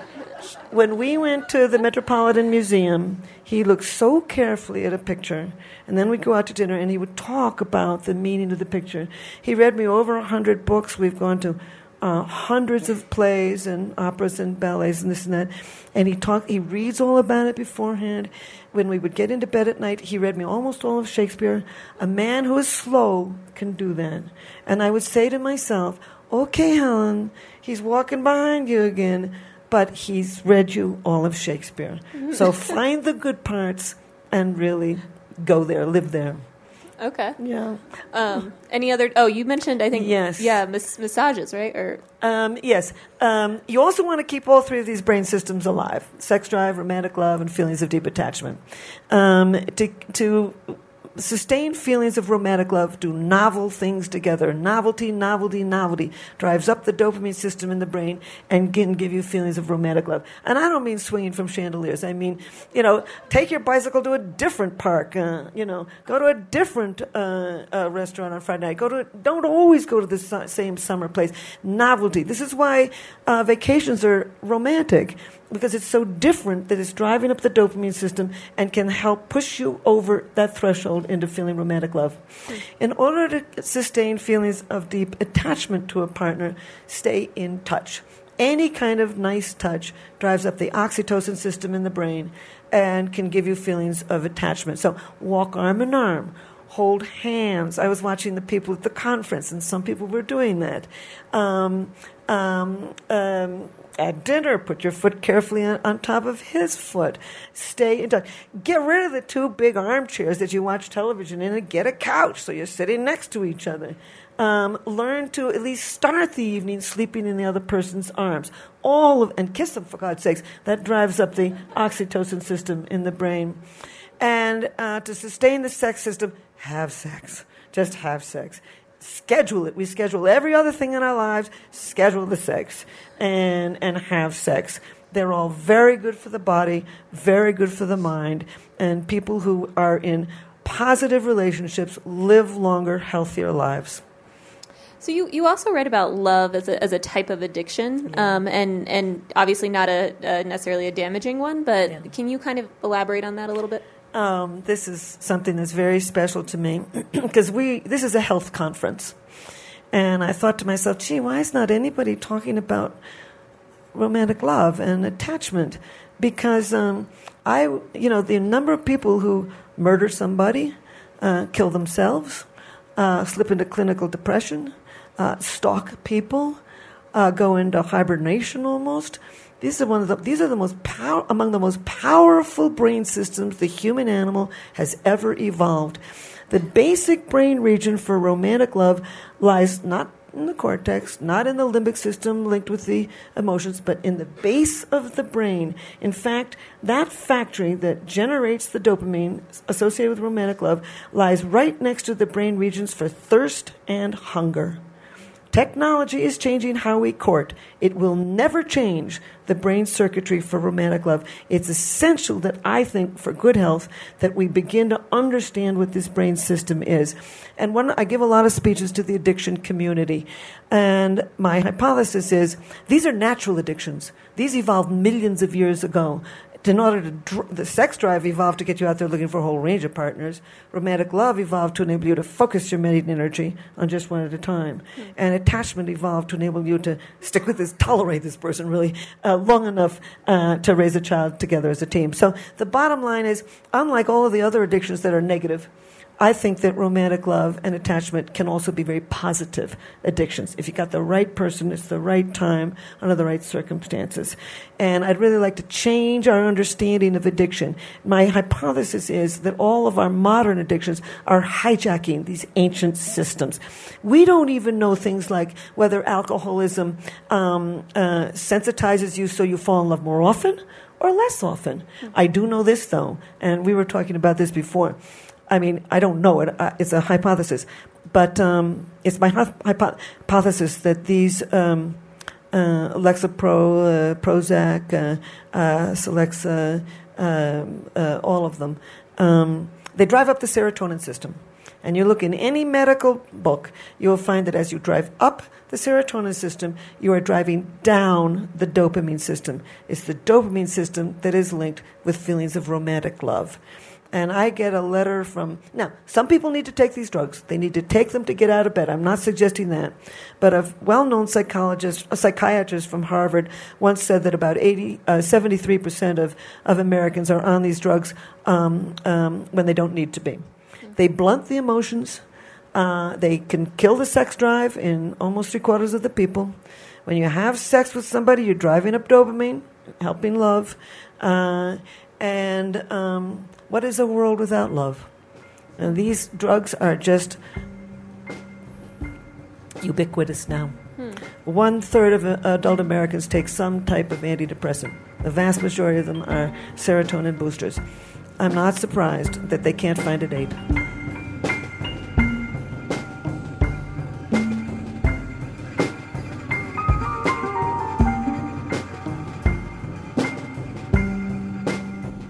when 0.71 0.97
we 0.97 1.17
went 1.17 1.49
to 1.51 1.69
the 1.69 1.79
Metropolitan 1.79 2.51
Museum, 2.51 3.23
he 3.49 3.65
looked 3.65 3.85
so 3.85 4.21
carefully 4.21 4.85
at 4.85 4.93
a 4.93 4.99
picture, 4.99 5.51
and 5.87 5.97
then 5.97 6.11
we'd 6.11 6.21
go 6.21 6.35
out 6.35 6.47
to 6.49 6.53
dinner, 6.53 6.77
and 6.77 6.91
he 6.91 6.99
would 6.99 7.17
talk 7.17 7.63
about 7.63 8.05
the 8.05 8.13
meaning 8.13 8.53
of 8.53 8.59
the 8.59 8.67
picture. 8.67 9.09
He 9.41 9.55
read 9.55 9.75
me 9.75 9.87
over 9.87 10.19
a 10.19 10.23
hundred 10.23 10.67
books. 10.67 10.99
We've 10.99 11.19
gone 11.19 11.41
to 11.41 11.59
uh, 12.03 12.25
hundreds 12.25 12.91
of 12.91 13.09
plays 13.09 13.67
and 13.67 13.95
operas 13.97 14.39
and 14.39 14.61
ballets 14.61 15.01
and 15.01 15.11
this 15.11 15.25
and 15.25 15.33
that, 15.33 15.49
and 15.95 16.07
he 16.07 16.15
talk. 16.15 16.47
He 16.47 16.59
reads 16.59 17.01
all 17.01 17.17
about 17.17 17.47
it 17.47 17.57
beforehand. 17.57 18.29
When 18.73 18.89
we 18.89 18.99
would 18.99 19.15
get 19.15 19.31
into 19.31 19.47
bed 19.47 19.67
at 19.67 19.81
night, 19.81 20.01
he 20.01 20.19
read 20.19 20.37
me 20.37 20.45
almost 20.45 20.85
all 20.85 20.99
of 20.99 21.09
Shakespeare. 21.09 21.65
A 22.01 22.07
man 22.07 22.45
who 22.45 22.59
is 22.59 22.69
slow 22.69 23.35
can 23.55 23.73
do 23.73 23.95
that, 23.95 24.25
and 24.67 24.83
I 24.83 24.91
would 24.91 25.05
say 25.05 25.31
to 25.31 25.39
myself, 25.39 25.99
"Okay, 26.31 26.77
Helen, 26.77 27.31
he's 27.59 27.81
walking 27.81 28.23
behind 28.23 28.69
you 28.69 28.83
again." 28.83 29.35
But 29.70 29.90
he's 29.90 30.44
read 30.44 30.74
you 30.74 31.00
all 31.04 31.24
of 31.26 31.37
Shakespeare. 31.37 32.00
So 32.33 32.52
find 32.74 33.04
the 33.04 33.12
good 33.12 33.44
parts 33.44 33.94
and 34.33 34.59
really 34.59 34.98
go 35.44 35.64
there, 35.64 35.87
live 35.87 36.12
there. 36.12 36.37
Okay. 37.00 37.33
Yeah. 37.38 37.76
Um, 38.12 38.52
any 38.70 38.90
other? 38.90 39.12
Oh, 39.14 39.26
you 39.26 39.44
mentioned 39.44 39.83
I 39.83 39.88
think. 39.88 40.07
Yes. 40.09 40.40
Yeah, 40.40 40.64
mas- 40.64 40.98
massages, 40.98 41.54
right? 41.54 41.74
Or 41.76 42.00
Um, 42.22 42.59
yes. 42.62 42.92
Um, 43.20 43.61
you 43.68 43.81
also 43.81 44.02
want 44.04 44.18
to 44.18 44.24
keep 44.24 44.48
all 44.48 44.62
three 44.62 44.81
of 44.81 44.87
these 44.87 45.00
brain 45.00 45.22
systems 45.22 45.64
alive 45.64 46.09
sex 46.18 46.48
drive, 46.48 46.76
romantic 46.76 47.16
love, 47.16 47.40
and 47.40 47.52
feelings 47.52 47.83
of 47.83 47.88
deep 47.88 48.04
attachment. 48.04 48.59
Um, 49.11 49.52
to, 49.76 49.88
to 50.14 50.54
sustain 51.18 51.74
feelings 51.74 52.16
of 52.16 52.31
romantic 52.31 52.72
love, 52.72 53.00
do 53.00 53.12
novel 53.12 53.70
things 53.70 54.09
together. 54.09 54.52
Novelty, 54.52 55.12
novelty, 55.12 55.64
novelty 55.64 56.12
drives 56.38 56.68
up 56.68 56.85
the 56.85 56.92
dopamine 56.92 57.35
system 57.35 57.70
in 57.70 57.78
the 57.78 57.87
brain 57.87 58.20
and 58.48 58.72
can 58.72 58.94
give 58.94 59.12
you 59.12 59.22
feelings 59.22 59.59
of 59.59 59.70
romantic 59.70 60.09
love. 60.09 60.24
And 60.44 60.59
I 60.59 60.68
don't 60.68 60.85
mean 60.85 60.98
swinging 60.98 61.33
from 61.33 61.46
chandeliers. 61.48 62.04
I 62.04 62.12
mean, 62.12 62.38
you 62.72 62.83
know, 62.83 63.04
take 63.28 63.50
your 63.50 63.61
bicycle 63.61 64.02
to 64.02 64.12
a 64.12 64.18
different 64.18 64.78
park. 64.78 65.16
Uh, 65.16 65.50
you 65.54 65.66
know, 65.66 65.87
go 66.07 66.18
to 66.18 66.26
a 66.26 66.35
different 66.35 67.02
uh, 67.14 67.64
uh, 67.72 67.90
restaurant 67.90 68.35
on 68.35 68.40
Friday 68.40 68.66
night. 68.66 68.76
Go 68.76 68.88
to 68.88 69.07
don't 69.22 69.44
always 69.44 69.87
go 69.87 70.00
to 70.00 70.07
the 70.07 70.18
su- 70.18 70.46
same 70.46 70.76
summer 70.76 71.09
place. 71.09 71.33
Novelty. 71.62 72.22
This 72.22 72.40
is 72.40 72.54
why 72.54 72.90
uh, 73.26 73.42
vacations 73.42 74.04
are 74.04 74.31
romantic 74.42 75.16
because 75.53 75.75
it's 75.75 75.87
so 75.87 76.05
different 76.05 76.69
that 76.69 76.79
it's 76.79 76.93
driving 76.93 77.31
up 77.31 77.41
the 77.41 77.51
dopamine 77.51 77.95
system 77.95 78.31
and 78.57 78.73
can 78.73 78.89
help 78.89 79.29
push 79.29 79.59
you 79.59 79.81
over 79.85 80.25
that 80.35 80.57
threshold 80.57 81.07
into 81.07 81.27
feeling 81.27 81.57
romantic 81.57 81.95
love. 81.95 82.17
In 82.81 82.93
order 82.93 83.41
to 83.41 83.63
sustain 83.63 84.19
feelings 84.19 84.65
of 84.69 84.89
deep 84.89 85.21
attachment 85.21 85.89
to 85.91 86.03
a 86.03 86.07
partner, 86.07 86.55
stay 86.87 87.31
in 87.35 87.61
touch. 87.61 88.03
Any 88.39 88.69
kind 88.69 89.01
of 89.01 89.19
nice 89.19 89.53
touch 89.53 89.93
drives 90.19 90.47
up 90.47 90.59
the 90.59 90.71
oxytocin 90.71 91.37
system 91.37 91.75
in 91.75 91.83
the 91.83 91.91
brain 91.91 92.31
and 92.71 93.13
can 93.13 93.31
give 93.31 93.47
you 93.47 93.57
feelings 93.57 94.03
of 94.03 94.25
attachment. 94.25 94.79
So, 94.79 94.97
walk 95.21 95.57
arm 95.57 95.81
in 95.81 95.93
arm, 95.93 96.35
hold 96.69 97.05
hands. 97.05 97.79
I 97.79 97.89
was 97.89 98.01
watching 98.01 98.37
the 98.37 98.41
people 98.41 98.75
at 98.75 98.83
the 98.83 98.91
conference, 98.91 99.51
and 99.51 99.63
some 99.63 99.83
people 99.83 100.07
were 100.07 100.23
doing 100.23 100.61
that. 100.61 100.87
Um, 101.33 101.91
um, 102.29 102.95
um, 103.11 103.71
at 103.99 104.25
dinner, 104.25 104.59
put 104.59 104.85
your 104.85 104.93
foot 104.93 105.21
carefully 105.21 105.65
on, 105.65 105.81
on 105.85 105.99
top 105.99 106.25
of 106.25 106.41
his 106.41 106.77
foot. 106.77 107.19
Stay 107.53 108.03
in 108.03 108.11
touch. 108.11 108.29
Get 108.63 108.81
rid 108.81 109.07
of 109.07 109.13
the 109.13 109.21
two 109.21 109.49
big 109.49 109.77
armchairs 109.77 110.39
that 110.39 110.53
you 110.53 110.63
watch 110.63 110.89
television 110.89 111.43
in 111.43 111.53
and 111.53 111.69
get 111.69 111.87
a 111.87 111.93
couch 111.93 112.41
so 112.41 112.53
you're 112.53 112.67
sitting 112.67 113.05
next 113.05 113.33
to 113.33 113.45
each 113.45 113.67
other. 113.67 113.97
Um, 114.39 114.79
learn 114.87 115.31
to 115.31 115.49
at 115.51 115.63
least 115.63 115.93
start 115.93 116.35
the 116.35 116.45
evening 116.45 116.81
sleeping 116.81 117.27
in 117.27 117.37
the 117.37 117.45
other 117.45 117.61
person's 117.61 118.11
arms. 118.13 118.53
All 118.83 119.23
of 119.23 119.33
and 119.37 119.53
kiss 119.53 119.73
them 119.73 119.85
for 119.85 119.97
God's 119.97 120.23
sakes. 120.23 120.43
That 120.65 120.85
drives 120.85 121.19
up 121.19 121.35
the 121.35 121.51
oxytocin 121.77 122.43
system 122.43 122.87
in 122.91 123.03
the 123.03 123.13
brain. 123.13 123.61
And 124.21 124.71
uh, 124.79 125.01
to 125.01 125.15
sustain 125.15 125.63
the 125.63 125.69
sex 125.69 126.03
system, 126.03 126.33
have 126.57 126.93
sex. 126.93 127.45
Just 127.73 127.97
have 127.97 128.23
sex 128.25 128.61
schedule 129.01 129.67
it. 129.67 129.77
We 129.77 129.85
schedule 129.85 130.27
every 130.29 130.55
other 130.55 130.73
thing 130.73 130.93
in 130.93 131.03
our 131.03 131.15
lives, 131.15 131.51
schedule 131.71 132.27
the 132.27 132.37
sex, 132.37 132.85
and, 133.19 133.79
and 133.83 133.99
have 133.99 134.35
sex. 134.35 134.81
They're 135.13 135.33
all 135.33 135.49
very 135.49 135.97
good 135.97 136.17
for 136.17 136.29
the 136.29 136.39
body, 136.39 136.85
very 137.13 137.53
good 137.53 137.73
for 137.73 137.87
the 137.87 137.97
mind, 137.97 138.45
and 138.79 139.07
people 139.07 139.41
who 139.41 139.73
are 139.77 139.97
in 139.97 140.29
positive 140.65 141.25
relationships 141.25 141.99
live 142.05 142.57
longer, 142.57 142.99
healthier 142.99 143.53
lives. 143.53 144.03
So 145.01 145.13
you, 145.13 145.29
you 145.33 145.47
also 145.47 145.71
read 145.73 145.87
about 145.87 146.15
love 146.15 146.55
as 146.55 146.69
a, 146.69 146.83
as 146.83 146.93
a 146.93 146.99
type 146.99 147.31
of 147.31 147.41
addiction, 147.41 148.13
um, 148.19 148.47
and 148.49 148.87
and 148.89 149.23
obviously 149.37 149.69
not 149.69 149.89
a, 149.89 150.13
a 150.23 150.45
necessarily 150.45 150.89
a 150.89 150.93
damaging 150.93 151.39
one, 151.39 151.63
but 151.65 151.91
Yeah. 151.91 152.01
can 152.13 152.29
you 152.29 152.39
kind 152.39 152.59
of 152.59 152.69
elaborate 152.83 153.25
on 153.25 153.37
that 153.37 153.49
a 153.49 153.53
little 153.53 153.71
bit? 153.71 153.83
Um, 154.14 154.62
this 154.62 154.88
is 154.88 155.18
something 155.21 155.57
that's 155.57 155.73
very 155.73 156.01
special 156.01 156.44
to 156.44 156.59
me 156.59 156.83
because 157.12 157.51
we 157.51 157.81
this 157.81 158.03
is 158.03 158.14
a 158.14 158.21
health 158.21 158.53
conference, 158.53 159.14
and 159.92 160.25
I 160.25 160.33
thought 160.33 160.59
to 160.61 160.66
myself, 160.66 160.99
"Gee, 160.99 161.21
why 161.21 161.40
is 161.40 161.53
not 161.53 161.71
anybody 161.71 162.16
talking 162.16 162.59
about 162.59 162.97
romantic 163.94 164.42
love 164.42 164.81
and 164.81 165.05
attachment?" 165.05 165.79
Because 166.21 166.75
um, 166.75 167.09
I, 167.47 167.62
you 167.94 168.09
know, 168.09 168.23
the 168.23 168.38
number 168.40 168.73
of 168.73 168.85
people 168.85 169.21
who 169.21 169.51
murder 169.77 170.09
somebody, 170.09 170.75
uh, 171.23 171.47
kill 171.53 171.71
themselves, 171.71 172.44
uh, 172.97 173.25
slip 173.25 173.51
into 173.51 173.64
clinical 173.64 174.09
depression, 174.09 174.75
uh, 175.18 175.38
stalk 175.38 176.03
people, 176.05 176.59
uh, 177.14 177.31
go 177.31 177.57
into 177.57 177.81
hibernation 177.83 178.66
almost. 178.66 179.18
These 179.61 179.81
are 179.81 179.87
one 179.87 180.03
of 180.03 180.09
the 180.09 180.16
these 180.16 180.40
are 180.40 180.49
the 180.49 180.57
most 180.57 180.83
power 180.85 181.27
among 181.29 181.51
the 181.51 181.59
most 181.59 181.85
powerful 181.85 182.71
brain 182.71 183.05
systems 183.05 183.57
the 183.57 183.66
human 183.66 184.09
animal 184.09 184.51
has 184.75 184.97
ever 185.05 185.37
evolved. 185.37 185.99
The 186.51 186.61
basic 186.61 187.29
brain 187.29 187.61
region 187.61 187.99
for 187.99 188.18
romantic 188.18 188.77
love 188.77 189.07
lies 189.40 189.83
not 189.83 190.11
in 190.33 190.47
the 190.47 190.55
cortex, 190.55 191.21
not 191.21 191.47
in 191.47 191.57
the 191.57 191.71
limbic 191.71 191.97
system 191.97 192.44
linked 192.44 192.71
with 192.71 192.87
the 192.87 193.09
emotions, 193.37 193.81
but 193.81 193.99
in 194.05 194.18
the 194.18 194.25
base 194.25 194.85
of 194.85 195.16
the 195.16 195.23
brain. 195.23 195.75
In 196.01 196.12
fact, 196.12 196.57
that 196.83 197.11
factory 197.11 197.75
that 197.75 198.07
generates 198.07 198.66
the 198.66 198.81
dopamine 198.81 199.42
associated 199.66 200.11
with 200.11 200.21
romantic 200.21 200.62
love 200.62 200.87
lies 201.12 201.44
right 201.44 201.81
next 201.81 202.05
to 202.05 202.14
the 202.14 202.27
brain 202.27 202.57
regions 202.57 202.94
for 202.94 203.09
thirst 203.09 203.73
and 203.87 204.14
hunger. 204.14 204.79
Technology 205.51 206.23
is 206.23 206.37
changing 206.37 206.77
how 206.77 206.99
we 206.99 207.13
court. 207.13 207.55
It 207.81 207.97
will 207.97 208.15
never 208.15 208.63
change 208.63 209.21
the 209.47 209.55
brain 209.55 209.87
circuitry 209.87 210.41
for 210.41 210.59
romantic 210.59 211.07
love. 211.07 211.25
It's 211.49 211.71
essential 211.71 212.39
that 212.41 212.61
I 212.65 212.85
think 212.85 213.19
for 213.19 213.33
good 213.33 213.57
health 213.57 213.89
that 214.19 214.37
we 214.37 214.47
begin 214.47 214.91
to 214.91 215.01
understand 215.11 215.79
what 215.79 215.93
this 215.93 216.07
brain 216.07 216.37
system 216.37 216.83
is. 216.83 217.15
And 217.57 217.75
when 217.75 217.93
I 217.93 218.05
give 218.05 218.21
a 218.21 218.27
lot 218.27 218.45
of 218.45 218.53
speeches 218.53 218.93
to 218.93 219.03
the 219.03 219.15
addiction 219.15 219.57
community, 219.57 220.27
and 220.71 221.27
my 221.39 221.61
hypothesis 221.61 222.31
is 222.31 222.59
these 222.89 223.07
are 223.07 223.13
natural 223.13 223.59
addictions. 223.59 224.13
These 224.37 224.55
evolved 224.55 224.93
millions 224.93 225.43
of 225.43 225.57
years 225.57 225.83
ago 225.83 226.23
in 226.64 226.79
order 226.79 227.01
to 227.01 227.11
dr- 227.11 227.55
the 227.55 227.64
sex 227.64 227.97
drive 227.97 228.27
evolved 228.27 228.59
to 228.59 228.64
get 228.64 228.81
you 228.81 228.87
out 228.87 228.99
there 228.99 229.09
looking 229.09 229.29
for 229.29 229.38
a 229.38 229.42
whole 229.42 229.59
range 229.59 229.85
of 229.85 229.94
partners. 229.94 230.40
Romantic 230.73 231.12
love 231.12 231.38
evolved 231.38 231.77
to 231.77 231.83
enable 231.83 232.07
you 232.07 232.14
to 232.14 232.23
focus 232.23 232.71
your 232.71 232.79
mating 232.79 233.09
energy 233.09 233.57
on 233.77 233.88
just 233.88 234.11
one 234.11 234.25
at 234.25 234.35
a 234.35 234.38
time, 234.38 234.83
mm. 234.97 235.07
and 235.16 235.35
attachment 235.35 235.88
evolved 235.88 236.31
to 236.31 236.37
enable 236.37 236.66
you 236.66 236.79
to 236.79 236.99
stick 237.21 237.47
with 237.47 237.59
this, 237.59 237.75
tolerate 237.79 238.23
this 238.23 238.37
person 238.37 238.68
really 238.68 238.94
uh, 239.25 239.37
long 239.37 239.66
enough 239.66 240.01
uh, 240.27 240.57
to 240.59 240.75
raise 240.75 240.97
a 240.97 241.01
child 241.01 241.38
together 241.40 241.71
as 241.71 241.81
a 241.81 241.87
team. 241.87 242.12
So 242.12 242.35
the 242.57 242.66
bottom 242.66 243.03
line 243.03 243.27
is, 243.27 243.44
unlike 243.73 244.09
all 244.09 244.27
of 244.27 244.33
the 244.33 244.42
other 244.42 244.62
addictions 244.62 245.03
that 245.03 245.14
are 245.14 245.23
negative 245.23 245.68
I 246.20 246.33
think 246.33 246.61
that 246.61 246.76
romantic 246.76 247.26
love 247.28 247.61
and 247.62 247.74
attachment 247.74 248.35
can 248.35 248.48
also 248.48 248.72
be 248.72 248.83
very 248.83 249.00
positive 249.00 249.76
addictions. 250.02 250.54
If 250.59 250.66
you 250.66 250.74
got 250.74 250.90
the 250.90 251.02
right 251.02 251.33
person, 251.33 251.70
it's 251.70 251.87
the 251.87 252.00
right 252.00 252.33
time, 252.35 252.74
under 253.00 253.14
the 253.14 253.24
right 253.24 253.42
circumstances. 253.42 254.37
And 254.81 255.04
I'd 255.04 255.20
really 255.20 255.37
like 255.37 255.57
to 255.57 255.62
change 255.64 256.26
our 256.26 256.44
understanding 256.44 257.14
of 257.14 257.24
addiction. 257.24 257.76
My 258.04 258.26
hypothesis 258.26 259.11
is 259.11 259.40
that 259.40 259.54
all 259.59 259.87
of 259.87 259.98
our 259.98 260.11
modern 260.11 260.59
addictions 260.59 261.02
are 261.26 261.42
hijacking 261.42 262.24
these 262.24 262.46
ancient 262.57 262.96
systems. 262.96 263.61
We 264.02 264.24
don't 264.24 264.48
even 264.48 264.78
know 264.78 264.96
things 264.96 265.31
like 265.31 265.57
whether 265.76 266.07
alcoholism 266.09 266.98
um, 267.31 267.85
uh, 267.94 268.33
sensitizes 268.33 269.18
you 269.18 269.28
so 269.28 269.44
you 269.44 269.57
fall 269.57 269.83
in 269.83 269.88
love 269.88 270.02
more 270.02 270.22
often 270.22 270.61
or 271.00 271.12
less 271.12 271.44
often. 271.44 271.85
I 272.14 272.26
do 272.26 272.46
know 272.46 272.64
this 272.64 272.87
though, 272.87 273.18
and 273.40 273.64
we 273.64 273.72
were 273.72 273.85
talking 273.85 274.16
about 274.16 274.37
this 274.37 274.50
before 274.50 274.96
I 275.51 275.59
mean, 275.59 275.85
I 275.91 276.01
don't 276.01 276.21
know 276.21 276.41
it. 276.41 276.61
Uh, 276.61 276.73
it's 276.79 276.93
a 276.93 277.01
hypothesis, 277.01 277.67
but 278.13 278.39
um, 278.41 278.87
it's 279.05 279.19
my 279.19 279.29
hypothesis 279.29 280.79
that 280.79 281.05
these 281.05 281.43
um, 281.53 281.97
uh, 282.53 282.95
Lexapro, 282.95 284.13
uh, 284.13 284.15
Prozac, 284.17 284.93
uh, 284.93 285.21
uh 285.57 285.93
Celexa, 285.93 286.85
all 288.23 288.47
of 288.47 288.59
them, 288.59 288.79
um, 289.19 289.71
they 289.97 290.07
drive 290.07 290.29
up 290.29 290.41
the 290.41 290.47
serotonin 290.47 291.01
system. 291.01 291.35
And 291.83 291.97
you 291.97 292.05
look 292.05 292.23
in 292.23 292.35
any 292.35 292.65
medical 292.65 293.23
book, 293.33 293.71
you'll 293.99 294.17
find 294.17 294.47
that 294.47 294.55
as 294.55 294.73
you 294.73 294.79
drive 294.79 295.11
up 295.21 295.43
the 295.69 295.77
serotonin 295.77 296.35
system, 296.35 296.77
you 297.01 297.13
are 297.13 297.21
driving 297.21 297.71
down 297.83 298.49
the 298.55 298.67
dopamine 298.67 299.21
system. 299.21 299.63
It's 299.87 300.03
the 300.03 300.15
dopamine 300.15 300.69
system 300.69 301.17
that 301.21 301.35
is 301.35 301.53
linked 301.53 301.83
with 302.05 302.17
feelings 302.17 302.57
of 302.57 302.69
romantic 302.69 303.23
love 303.23 303.59
and 304.12 304.33
I 304.33 304.51
get 304.51 304.75
a 304.75 304.81
letter 304.81 305.23
from. 305.25 305.59
Now, 305.75 305.92
some 306.07 306.29
people 306.29 306.51
need 306.51 306.66
to 306.66 306.73
take 306.73 306.94
these 306.94 307.11
drugs. 307.11 307.42
They 307.49 307.59
need 307.59 307.75
to 307.75 307.83
take 307.83 308.11
them 308.11 308.25
to 308.25 308.35
get 308.35 308.49
out 308.49 308.66
of 308.66 308.75
bed. 308.75 308.88
I'm 308.88 309.05
not 309.05 309.18
suggesting 309.18 309.68
that. 309.68 309.92
But 310.40 310.55
a 310.55 310.73
well 310.81 311.05
known 311.05 311.27
psychologist, 311.27 312.07
a 312.11 312.16
psychiatrist 312.16 312.88
from 312.88 313.05
Harvard, 313.05 313.49
once 313.81 314.03
said 314.03 314.23
that 314.23 314.35
about 314.35 314.57
80, 314.59 315.01
uh, 315.07 315.12
73% 315.18 316.18
of, 316.18 316.35
of 316.64 316.79
Americans 316.79 317.31
are 317.31 317.42
on 317.42 317.62
these 317.62 317.81
drugs 317.81 318.14
um, 318.47 318.94
um, 319.05 319.47
when 319.51 319.66
they 319.66 319.75
don't 319.75 319.92
need 319.92 320.12
to 320.14 320.21
be. 320.21 320.38
They 320.97 321.09
blunt 321.09 321.47
the 321.47 321.57
emotions, 321.57 322.23
uh, 322.75 323.16
they 323.16 323.38
can 323.38 323.66
kill 323.77 323.97
the 323.97 324.07
sex 324.07 324.37
drive 324.37 324.77
in 324.77 325.16
almost 325.21 325.51
three 325.51 325.61
quarters 325.61 325.94
of 325.94 326.03
the 326.03 326.11
people. 326.11 326.55
When 327.05 327.16
you 327.16 327.25
have 327.25 327.59
sex 327.59 327.94
with 327.94 328.05
somebody, 328.05 328.44
you're 328.44 328.55
driving 328.55 328.94
up 328.94 329.09
dopamine, 329.09 329.62
helping 330.01 330.35
love. 330.35 330.77
Uh, 331.21 331.79
and 332.20 332.90
um, 332.92 333.48
what 333.68 333.85
is 333.85 333.98
a 333.98 334.07
world 334.07 334.38
without 334.40 334.72
love? 334.72 335.07
And 335.78 335.96
these 335.96 336.28
drugs 336.28 336.74
are 336.74 336.96
just 336.96 337.38
ubiquitous 339.83 340.48
now. 340.48 340.66
Hmm. 340.96 341.12
One 341.44 341.81
third 341.81 342.12
of 342.12 342.24
uh, 342.24 342.38
adult 342.42 342.81
Americans 342.81 343.26
take 343.28 343.48
some 343.48 343.85
type 343.85 344.11
of 344.11 344.20
antidepressant. 344.20 344.92
The 345.22 345.31
vast 345.31 345.62
majority 345.62 346.00
of 346.00 346.07
them 346.07 346.22
are 346.22 346.54
serotonin 346.74 347.38
boosters. 347.38 347.78
I'm 348.40 348.54
not 348.54 348.74
surprised 348.74 349.48
that 349.50 349.62
they 349.62 349.72
can't 349.72 350.00
find 350.00 350.22
a 350.22 350.28
date. 350.28 350.52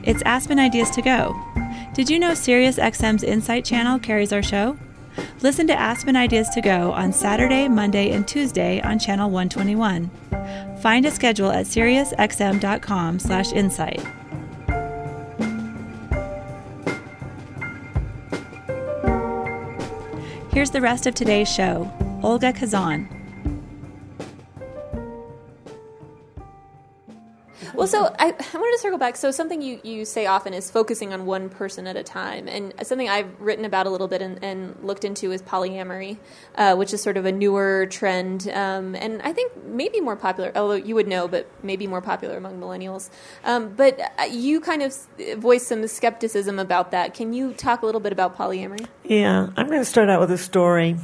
It's 0.08 0.22
Aspen 0.24 0.58
Ideas 0.58 0.90
to 0.92 1.02
Go. 1.02 1.38
Did 1.92 2.08
you 2.08 2.18
know 2.18 2.30
SiriusXM's 2.30 3.22
Insight 3.22 3.62
channel 3.62 3.98
carries 3.98 4.32
our 4.32 4.42
show? 4.42 4.78
Listen 5.42 5.66
to 5.66 5.78
Aspen 5.78 6.16
Ideas 6.16 6.48
to 6.54 6.62
Go 6.62 6.92
on 6.92 7.12
Saturday, 7.12 7.68
Monday, 7.68 8.12
and 8.12 8.26
Tuesday 8.26 8.80
on 8.80 8.98
channel 8.98 9.28
121. 9.28 10.10
Find 10.80 11.04
a 11.04 11.10
schedule 11.10 11.50
at 11.50 11.66
SiriusXM.com/insight. 11.66 14.00
Here's 20.50 20.70
the 20.70 20.80
rest 20.80 21.06
of 21.06 21.14
today's 21.14 21.52
show. 21.52 21.92
Olga 22.22 22.54
Khazan. 22.54 23.17
Well, 27.78 27.86
so 27.86 28.12
I, 28.18 28.26
I 28.30 28.58
wanted 28.58 28.72
to 28.72 28.78
circle 28.80 28.98
back. 28.98 29.14
So 29.14 29.30
something 29.30 29.62
you, 29.62 29.78
you 29.84 30.04
say 30.04 30.26
often 30.26 30.52
is 30.52 30.68
focusing 30.68 31.12
on 31.12 31.26
one 31.26 31.48
person 31.48 31.86
at 31.86 31.94
a 31.94 32.02
time, 32.02 32.48
and 32.48 32.74
something 32.82 33.08
I've 33.08 33.40
written 33.40 33.64
about 33.64 33.86
a 33.86 33.90
little 33.90 34.08
bit 34.08 34.20
and, 34.20 34.42
and 34.42 34.76
looked 34.82 35.04
into 35.04 35.30
is 35.30 35.42
polyamory, 35.42 36.18
uh, 36.56 36.74
which 36.74 36.92
is 36.92 37.00
sort 37.00 37.16
of 37.16 37.24
a 37.24 37.30
newer 37.30 37.86
trend, 37.86 38.48
um, 38.48 38.96
and 38.96 39.22
I 39.22 39.32
think 39.32 39.52
maybe 39.64 40.00
more 40.00 40.16
popular. 40.16 40.50
Although 40.56 40.74
you 40.74 40.96
would 40.96 41.06
know, 41.06 41.28
but 41.28 41.46
maybe 41.62 41.86
more 41.86 42.02
popular 42.02 42.36
among 42.36 42.58
millennials. 42.58 43.10
Um, 43.44 43.74
but 43.76 44.00
uh, 44.18 44.24
you 44.24 44.60
kind 44.60 44.82
of 44.82 44.92
voiced 45.36 45.68
some 45.68 45.86
skepticism 45.86 46.58
about 46.58 46.90
that. 46.90 47.14
Can 47.14 47.32
you 47.32 47.52
talk 47.52 47.82
a 47.82 47.86
little 47.86 48.00
bit 48.00 48.10
about 48.10 48.36
polyamory? 48.36 48.88
Yeah, 49.04 49.50
I'm 49.56 49.68
going 49.68 49.78
to 49.78 49.84
start 49.84 50.08
out 50.08 50.18
with 50.18 50.32
a 50.32 50.38
story. 50.38 50.96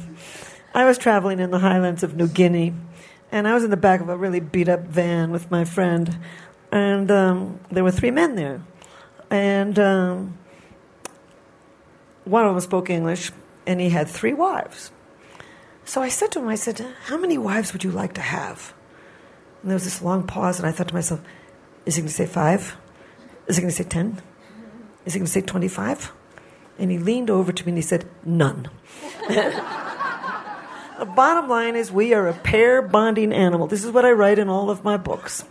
I 0.73 0.83
was 0.83 0.97
traveling 0.97 1.39
in 1.39 1.51
the 1.51 1.59
highlands 1.59 2.03
of 2.03 2.17
New 2.17 2.27
Guinea, 2.27 2.73
and 3.31 3.47
I 3.47 3.53
was 3.53 3.63
in 3.63 3.69
the 3.69 3.77
back 3.77 4.01
of 4.01 4.09
a 4.09 4.17
really 4.17 4.41
beat 4.41 4.67
up 4.67 4.81
van 4.81 5.31
with 5.31 5.49
my 5.49 5.63
friend 5.63 6.19
and 6.75 7.09
um, 7.09 7.59
there 7.71 7.85
were 7.85 7.91
three 7.91 8.11
men 8.11 8.35
there. 8.35 8.61
And 9.31 9.79
um, 9.79 10.37
one 12.25 12.45
of 12.45 12.53
them 12.53 12.59
spoke 12.59 12.89
English, 12.89 13.31
and 13.65 13.79
he 13.79 13.89
had 13.89 14.09
three 14.09 14.33
wives. 14.33 14.91
So 15.85 16.01
I 16.01 16.09
said 16.09 16.33
to 16.33 16.39
him, 16.39 16.49
I 16.49 16.55
said, 16.55 16.85
How 17.05 17.15
many 17.15 17.37
wives 17.37 17.71
would 17.71 17.85
you 17.85 17.91
like 17.91 18.13
to 18.15 18.21
have? 18.21 18.73
And 19.61 19.71
there 19.71 19.75
was 19.75 19.85
this 19.85 20.01
long 20.01 20.27
pause, 20.27 20.59
and 20.59 20.67
I 20.67 20.73
thought 20.73 20.89
to 20.89 20.93
myself, 20.93 21.21
Is 21.85 21.95
he 21.95 22.01
going 22.01 22.09
to 22.09 22.13
say 22.13 22.25
five? 22.25 22.75
Is 23.47 23.55
he 23.55 23.61
going 23.61 23.71
to 23.71 23.75
say 23.75 23.87
ten? 23.87 24.21
Is 25.05 25.13
he 25.13 25.19
going 25.19 25.27
to 25.27 25.31
say 25.31 25.41
25? 25.41 26.11
And 26.77 26.91
he 26.91 26.97
leaned 26.97 27.29
over 27.29 27.53
to 27.53 27.65
me 27.65 27.69
and 27.69 27.77
he 27.77 27.83
said, 27.83 28.05
None. 28.25 28.69
the 29.29 31.05
bottom 31.15 31.47
line 31.47 31.77
is 31.77 31.89
we 31.89 32.13
are 32.13 32.27
a 32.27 32.33
pair 32.33 32.81
bonding 32.81 33.31
animal. 33.31 33.67
This 33.67 33.85
is 33.85 33.91
what 33.91 34.03
I 34.03 34.11
write 34.11 34.39
in 34.39 34.49
all 34.49 34.69
of 34.69 34.83
my 34.83 34.97
books 34.97 35.45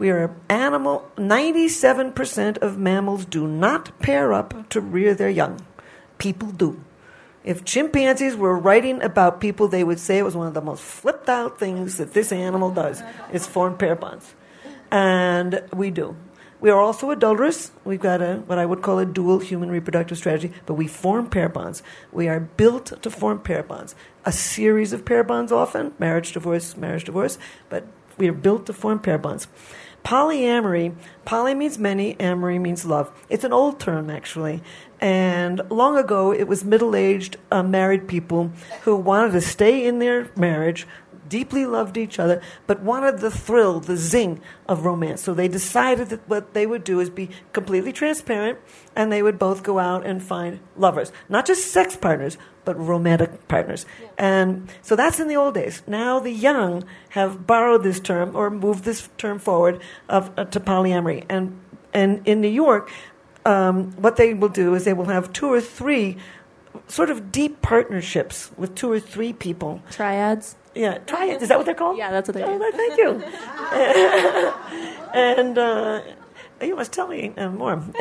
We 0.00 0.08
are 0.08 0.34
animal. 0.48 1.10
97% 1.18 2.56
of 2.56 2.78
mammals 2.78 3.26
do 3.26 3.46
not 3.46 3.98
pair 3.98 4.32
up 4.32 4.70
to 4.70 4.80
rear 4.80 5.14
their 5.14 5.28
young. 5.28 5.60
People 6.16 6.52
do. 6.52 6.82
If 7.44 7.66
chimpanzees 7.66 8.34
were 8.34 8.56
writing 8.58 9.02
about 9.02 9.42
people, 9.42 9.68
they 9.68 9.84
would 9.84 10.00
say 10.00 10.16
it 10.16 10.24
was 10.24 10.34
one 10.34 10.46
of 10.46 10.54
the 10.54 10.62
most 10.62 10.82
flipped 10.82 11.28
out 11.28 11.58
things 11.58 11.98
that 11.98 12.14
this 12.14 12.32
animal 12.32 12.70
does 12.70 13.02
is 13.30 13.46
form 13.46 13.76
pair 13.76 13.94
bonds. 13.94 14.34
And 14.90 15.62
we 15.70 15.90
do. 15.90 16.16
We 16.60 16.70
are 16.70 16.80
also 16.80 17.10
adulterous. 17.10 17.70
We've 17.84 18.00
got 18.00 18.22
a 18.22 18.36
what 18.46 18.58
I 18.58 18.64
would 18.64 18.80
call 18.80 18.98
a 19.00 19.04
dual 19.04 19.40
human 19.40 19.70
reproductive 19.70 20.16
strategy, 20.16 20.50
but 20.64 20.74
we 20.74 20.86
form 20.86 21.28
pair 21.28 21.50
bonds. 21.50 21.82
We 22.10 22.26
are 22.26 22.40
built 22.40 23.02
to 23.02 23.10
form 23.10 23.40
pair 23.40 23.62
bonds. 23.62 23.94
A 24.24 24.32
series 24.32 24.94
of 24.94 25.04
pair 25.04 25.24
bonds 25.24 25.52
often, 25.52 25.92
marriage, 25.98 26.32
divorce, 26.32 26.74
marriage, 26.74 27.04
divorce, 27.04 27.36
but 27.68 27.84
we 28.16 28.28
are 28.28 28.34
built 28.34 28.66
to 28.66 28.72
form 28.72 28.98
pair 28.98 29.18
bonds. 29.18 29.48
Polyamory, 30.04 30.94
poly 31.24 31.54
means 31.54 31.78
many, 31.78 32.16
amory 32.18 32.58
means 32.58 32.84
love. 32.84 33.10
It's 33.28 33.44
an 33.44 33.52
old 33.52 33.78
term, 33.78 34.10
actually. 34.10 34.62
And 35.00 35.62
long 35.70 35.96
ago, 35.96 36.32
it 36.32 36.44
was 36.44 36.64
middle 36.64 36.94
aged 36.94 37.36
uh, 37.50 37.62
married 37.62 38.08
people 38.08 38.52
who 38.82 38.96
wanted 38.96 39.32
to 39.32 39.40
stay 39.40 39.86
in 39.86 39.98
their 39.98 40.30
marriage, 40.36 40.86
deeply 41.30 41.64
loved 41.64 41.96
each 41.96 42.18
other, 42.18 42.42
but 42.66 42.82
wanted 42.82 43.20
the 43.20 43.30
thrill, 43.30 43.80
the 43.80 43.96
zing 43.96 44.42
of 44.68 44.84
romance. 44.84 45.22
So 45.22 45.32
they 45.32 45.48
decided 45.48 46.10
that 46.10 46.28
what 46.28 46.52
they 46.52 46.66
would 46.66 46.84
do 46.84 47.00
is 47.00 47.08
be 47.08 47.30
completely 47.54 47.92
transparent 47.92 48.58
and 48.94 49.10
they 49.10 49.22
would 49.22 49.38
both 49.38 49.62
go 49.62 49.78
out 49.78 50.04
and 50.04 50.22
find 50.22 50.60
lovers. 50.76 51.12
Not 51.30 51.46
just 51.46 51.72
sex 51.72 51.96
partners, 51.96 52.36
but 52.66 52.78
romantic 52.78 53.48
partners. 53.48 53.86
Yeah. 54.02 54.08
And 54.18 54.70
so 54.82 54.94
that's 54.96 55.18
in 55.18 55.28
the 55.28 55.36
old 55.36 55.54
days. 55.54 55.82
Now 55.86 56.18
the 56.20 56.32
young 56.32 56.84
have 57.10 57.46
borrowed 57.46 57.82
this 57.82 58.00
term 58.00 58.36
or 58.36 58.50
moved 58.50 58.84
this 58.84 59.08
term 59.16 59.38
forward 59.38 59.80
of, 60.08 60.30
uh, 60.36 60.44
to 60.44 60.60
polyamory. 60.60 61.24
And, 61.30 61.58
and 61.94 62.26
in 62.26 62.42
New 62.42 62.48
York, 62.48 62.90
um, 63.46 63.92
what 63.92 64.16
they 64.16 64.34
will 64.34 64.50
do 64.50 64.74
is 64.74 64.84
they 64.84 64.92
will 64.92 65.06
have 65.06 65.32
two 65.32 65.50
or 65.50 65.60
three 65.62 66.18
sort 66.86 67.10
of 67.10 67.32
deep 67.32 67.62
partnerships 67.62 68.50
with 68.56 68.74
two 68.74 68.90
or 68.90 69.00
three 69.00 69.32
people. 69.32 69.82
Triads? 69.90 70.56
Yeah, 70.74 70.98
try 70.98 71.26
it. 71.26 71.42
Is 71.42 71.48
that 71.48 71.58
what 71.58 71.66
they're 71.66 71.74
called? 71.74 71.98
Yeah, 71.98 72.10
that's 72.10 72.28
what 72.28 72.34
they're 72.34 72.46
called. 72.46 72.62
Oh, 72.62 72.72
thank 72.74 72.96
you. 72.98 73.22
and 75.20 75.58
uh, 75.58 76.00
you 76.62 76.76
must 76.76 76.92
tell 76.92 77.08
me 77.08 77.32
uh, 77.36 77.50
more. 77.50 77.82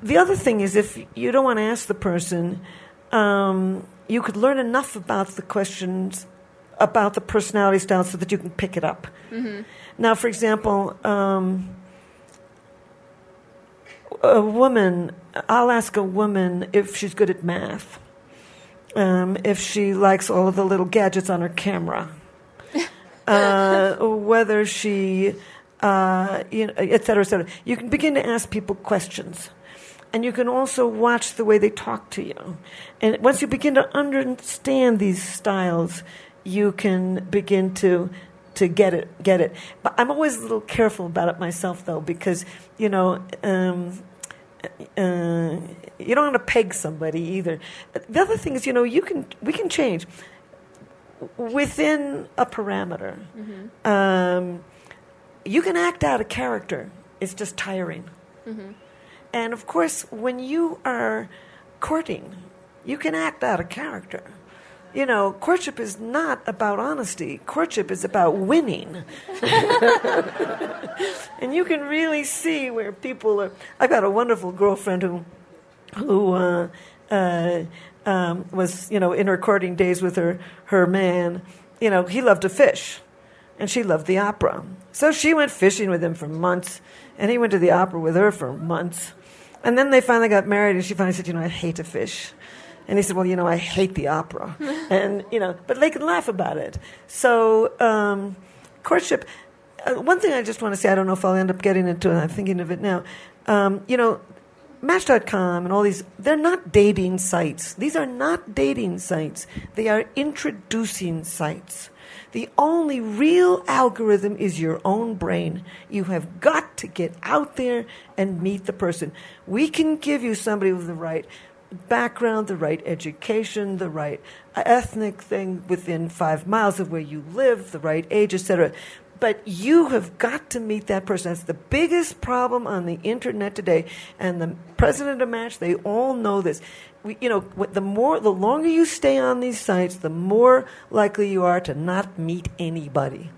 the 0.00 0.16
other 0.16 0.36
thing 0.36 0.60
is 0.60 0.76
if 0.76 0.96
you 1.16 1.32
don't 1.32 1.44
want 1.44 1.58
to 1.58 1.64
ask 1.64 1.86
the 1.86 1.94
person, 1.94 2.60
um, 3.10 3.84
you 4.08 4.22
could 4.22 4.36
learn 4.36 4.58
enough 4.58 4.96
about 4.96 5.28
the 5.28 5.42
questions 5.42 6.26
about 6.78 7.14
the 7.14 7.20
personality 7.20 7.78
style 7.78 8.04
so 8.04 8.18
that 8.18 8.32
you 8.32 8.38
can 8.38 8.50
pick 8.50 8.76
it 8.76 8.84
up. 8.84 9.06
Mm-hmm. 9.30 9.62
Now, 9.98 10.14
for 10.14 10.28
example, 10.28 10.96
um, 11.04 11.74
a 14.22 14.40
woman, 14.40 15.12
I'll 15.48 15.70
ask 15.70 15.96
a 15.96 16.02
woman 16.02 16.68
if 16.72 16.96
she's 16.96 17.14
good 17.14 17.30
at 17.30 17.44
math, 17.44 17.98
um, 18.96 19.36
if 19.44 19.58
she 19.60 19.94
likes 19.94 20.30
all 20.30 20.48
of 20.48 20.56
the 20.56 20.64
little 20.64 20.86
gadgets 20.86 21.30
on 21.30 21.40
her 21.40 21.48
camera, 21.48 22.10
uh, 23.26 23.96
whether 23.96 24.64
she, 24.66 25.34
uh, 25.80 26.44
you 26.50 26.66
know, 26.66 26.74
et 26.76 27.04
cetera, 27.04 27.22
et 27.22 27.28
cetera. 27.28 27.46
You 27.64 27.76
can 27.76 27.88
begin 27.88 28.14
to 28.14 28.26
ask 28.26 28.50
people 28.50 28.74
questions 28.76 29.50
and 30.14 30.24
you 30.24 30.30
can 30.30 30.48
also 30.48 30.86
watch 30.86 31.34
the 31.34 31.44
way 31.44 31.58
they 31.58 31.70
talk 31.70 32.08
to 32.10 32.22
you. 32.22 32.56
And 33.00 33.18
once 33.18 33.42
you 33.42 33.48
begin 33.48 33.74
to 33.74 33.94
understand 33.96 35.00
these 35.00 35.20
styles, 35.20 36.04
you 36.44 36.70
can 36.70 37.26
begin 37.30 37.74
to 37.74 38.10
to 38.54 38.68
get 38.68 38.94
it 38.94 39.08
get 39.20 39.40
it. 39.40 39.52
But 39.82 39.94
I'm 39.98 40.12
always 40.12 40.36
a 40.36 40.42
little 40.42 40.60
careful 40.60 41.06
about 41.06 41.28
it 41.28 41.40
myself, 41.40 41.84
though, 41.84 42.00
because 42.00 42.46
you 42.78 42.88
know. 42.88 43.22
Um, 43.42 44.02
uh, 44.96 45.60
you 45.98 46.14
don't 46.14 46.32
want 46.32 46.34
to 46.34 46.38
peg 46.38 46.72
somebody 46.72 47.20
either. 47.20 47.60
The 47.92 48.20
other 48.22 48.38
thing 48.38 48.54
is, 48.54 48.66
you 48.66 48.72
know, 48.72 48.82
you 48.82 49.02
can 49.02 49.26
we 49.42 49.52
can 49.52 49.68
change 49.68 50.06
within 51.36 52.28
a 52.38 52.46
parameter. 52.46 53.18
Mm-hmm. 53.36 53.86
Um, 53.86 54.64
you 55.44 55.60
can 55.60 55.76
act 55.76 56.02
out 56.02 56.22
a 56.22 56.24
character. 56.24 56.90
It's 57.20 57.34
just 57.34 57.58
tiring. 57.58 58.04
Mm-hmm. 58.46 58.72
And 59.34 59.52
of 59.52 59.66
course, 59.66 60.06
when 60.12 60.38
you 60.38 60.78
are 60.84 61.28
courting, 61.80 62.36
you 62.84 62.96
can 62.96 63.16
act 63.16 63.42
out 63.42 63.58
a 63.58 63.64
character. 63.64 64.22
You 64.94 65.06
know, 65.06 65.32
courtship 65.32 65.80
is 65.80 65.98
not 65.98 66.40
about 66.46 66.78
honesty. 66.78 67.40
Courtship 67.44 67.90
is 67.90 68.04
about 68.04 68.36
winning. 68.36 69.02
and 71.40 71.52
you 71.52 71.64
can 71.64 71.80
really 71.80 72.22
see 72.22 72.70
where 72.70 72.92
people 72.92 73.40
are. 73.40 73.50
I've 73.80 73.90
got 73.90 74.04
a 74.04 74.10
wonderful 74.10 74.52
girlfriend 74.52 75.02
who, 75.02 75.24
who 75.96 76.34
uh, 76.34 76.68
uh, 77.10 77.64
um, 78.06 78.44
was, 78.52 78.88
you 78.88 79.00
know, 79.00 79.12
in 79.12 79.26
her 79.26 79.36
courting 79.36 79.74
days 79.74 80.00
with 80.00 80.14
her, 80.14 80.38
her 80.66 80.86
man. 80.86 81.42
You 81.80 81.90
know, 81.90 82.04
he 82.04 82.22
loved 82.22 82.42
to 82.42 82.48
fish, 82.48 83.00
and 83.58 83.68
she 83.68 83.82
loved 83.82 84.06
the 84.06 84.18
opera. 84.18 84.64
So 84.92 85.10
she 85.10 85.34
went 85.34 85.50
fishing 85.50 85.90
with 85.90 86.04
him 86.04 86.14
for 86.14 86.28
months, 86.28 86.80
and 87.18 87.32
he 87.32 87.38
went 87.38 87.50
to 87.50 87.58
the 87.58 87.72
opera 87.72 87.98
with 87.98 88.14
her 88.14 88.30
for 88.30 88.52
months. 88.52 89.12
And 89.64 89.76
then 89.76 89.90
they 89.90 90.00
finally 90.00 90.28
got 90.28 90.46
married, 90.46 90.76
and 90.76 90.84
she 90.84 90.94
finally 90.94 91.14
said, 91.14 91.26
You 91.26 91.32
know, 91.32 91.40
I 91.40 91.48
hate 91.48 91.76
to 91.76 91.84
fish. 91.84 92.32
And 92.86 92.98
he 92.98 93.02
said, 93.02 93.16
Well, 93.16 93.26
you 93.26 93.34
know, 93.34 93.46
I 93.46 93.56
hate 93.56 93.94
the 93.94 94.08
opera. 94.08 94.56
and, 94.90 95.24
you 95.32 95.40
know, 95.40 95.56
but 95.66 95.80
they 95.80 95.90
can 95.90 96.02
laugh 96.02 96.28
about 96.28 96.58
it. 96.58 96.78
So, 97.06 97.72
um, 97.80 98.36
courtship. 98.82 99.24
Uh, 99.84 99.94
one 99.94 100.20
thing 100.20 100.32
I 100.32 100.42
just 100.42 100.62
want 100.62 100.74
to 100.74 100.80
say, 100.80 100.90
I 100.90 100.94
don't 100.94 101.06
know 101.06 101.14
if 101.14 101.24
I'll 101.24 101.34
end 101.34 101.50
up 101.50 101.60
getting 101.60 101.88
into 101.88 102.10
it, 102.10 102.14
I'm 102.14 102.28
thinking 102.28 102.60
of 102.60 102.70
it 102.70 102.80
now. 102.80 103.02
Um, 103.46 103.82
you 103.88 103.96
know, 103.96 104.20
Match.com 104.84 105.64
and 105.64 105.72
all 105.72 105.82
these, 105.82 106.04
they're 106.18 106.36
not 106.36 106.70
dating 106.70 107.16
sites. 107.16 107.72
These 107.72 107.96
are 107.96 108.04
not 108.04 108.54
dating 108.54 108.98
sites. 108.98 109.46
They 109.76 109.88
are 109.88 110.04
introducing 110.14 111.24
sites. 111.24 111.88
The 112.34 112.48
only 112.58 112.98
real 112.98 113.62
algorithm 113.68 114.36
is 114.38 114.58
your 114.60 114.80
own 114.84 115.14
brain. 115.14 115.64
You 115.88 116.02
have 116.04 116.40
got 116.40 116.76
to 116.78 116.88
get 116.88 117.14
out 117.22 117.54
there 117.54 117.86
and 118.18 118.42
meet 118.42 118.64
the 118.64 118.72
person. 118.72 119.12
We 119.46 119.68
can 119.68 119.98
give 119.98 120.24
you 120.24 120.34
somebody 120.34 120.72
with 120.72 120.88
the 120.88 120.94
right 120.94 121.26
background, 121.88 122.48
the 122.48 122.56
right 122.56 122.82
education, 122.84 123.78
the 123.78 123.88
right 123.88 124.20
ethnic 124.56 125.22
thing 125.22 125.62
within 125.68 126.08
five 126.08 126.44
miles 126.44 126.80
of 126.80 126.90
where 126.90 127.00
you 127.00 127.22
live, 127.32 127.70
the 127.70 127.78
right 127.78 128.06
age, 128.10 128.34
etc. 128.34 128.72
But 129.24 129.48
you 129.48 129.86
have 129.86 130.18
got 130.18 130.50
to 130.50 130.60
meet 130.60 130.88
that 130.88 131.06
person. 131.06 131.30
That's 131.32 131.44
the 131.44 131.54
biggest 131.54 132.20
problem 132.20 132.66
on 132.66 132.84
the 132.84 132.98
internet 133.02 133.54
today. 133.54 133.86
And 134.18 134.38
the 134.38 134.54
president 134.76 135.22
of 135.22 135.30
Match, 135.30 135.60
they 135.60 135.76
all 135.76 136.12
know 136.12 136.42
this. 136.42 136.60
We, 137.02 137.16
you 137.22 137.30
know, 137.30 137.40
the 137.40 137.80
more, 137.80 138.20
the 138.20 138.30
longer 138.30 138.68
you 138.68 138.84
stay 138.84 139.16
on 139.16 139.40
these 139.40 139.58
sites, 139.58 139.96
the 139.96 140.10
more 140.10 140.66
likely 140.90 141.30
you 141.30 141.42
are 141.42 141.58
to 141.62 141.72
not 141.74 142.18
meet 142.18 142.50
anybody. 142.58 143.30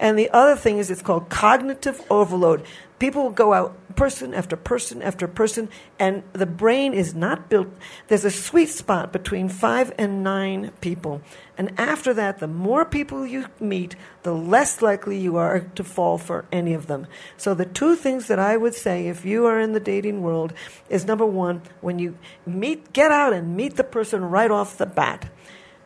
And 0.00 0.18
the 0.18 0.30
other 0.30 0.56
thing 0.56 0.78
is, 0.78 0.90
it's 0.90 1.02
called 1.02 1.28
cognitive 1.28 2.00
overload. 2.08 2.64
People 2.98 3.22
will 3.22 3.30
go 3.30 3.52
out 3.52 3.76
person 3.94 4.32
after 4.32 4.56
person 4.56 5.02
after 5.02 5.26
person, 5.26 5.68
and 5.98 6.22
the 6.32 6.46
brain 6.46 6.94
is 6.94 7.14
not 7.14 7.48
built. 7.48 7.68
There's 8.06 8.24
a 8.24 8.30
sweet 8.30 8.68
spot 8.68 9.12
between 9.12 9.48
five 9.48 9.92
and 9.98 10.22
nine 10.22 10.70
people. 10.80 11.20
And 11.56 11.72
after 11.78 12.14
that, 12.14 12.38
the 12.38 12.46
more 12.46 12.84
people 12.84 13.26
you 13.26 13.46
meet, 13.58 13.96
the 14.22 14.34
less 14.34 14.80
likely 14.80 15.18
you 15.18 15.36
are 15.36 15.60
to 15.60 15.82
fall 15.82 16.16
for 16.16 16.44
any 16.52 16.74
of 16.74 16.86
them. 16.86 17.06
So, 17.36 17.54
the 17.54 17.66
two 17.66 17.96
things 17.96 18.28
that 18.28 18.38
I 18.38 18.56
would 18.56 18.74
say 18.74 19.08
if 19.08 19.24
you 19.24 19.46
are 19.46 19.60
in 19.60 19.72
the 19.72 19.80
dating 19.80 20.22
world 20.22 20.52
is 20.88 21.04
number 21.04 21.26
one, 21.26 21.62
when 21.80 21.98
you 21.98 22.16
meet, 22.46 22.92
get 22.92 23.10
out 23.10 23.32
and 23.32 23.56
meet 23.56 23.76
the 23.76 23.84
person 23.84 24.24
right 24.24 24.50
off 24.50 24.78
the 24.78 24.86
bat. 24.86 25.28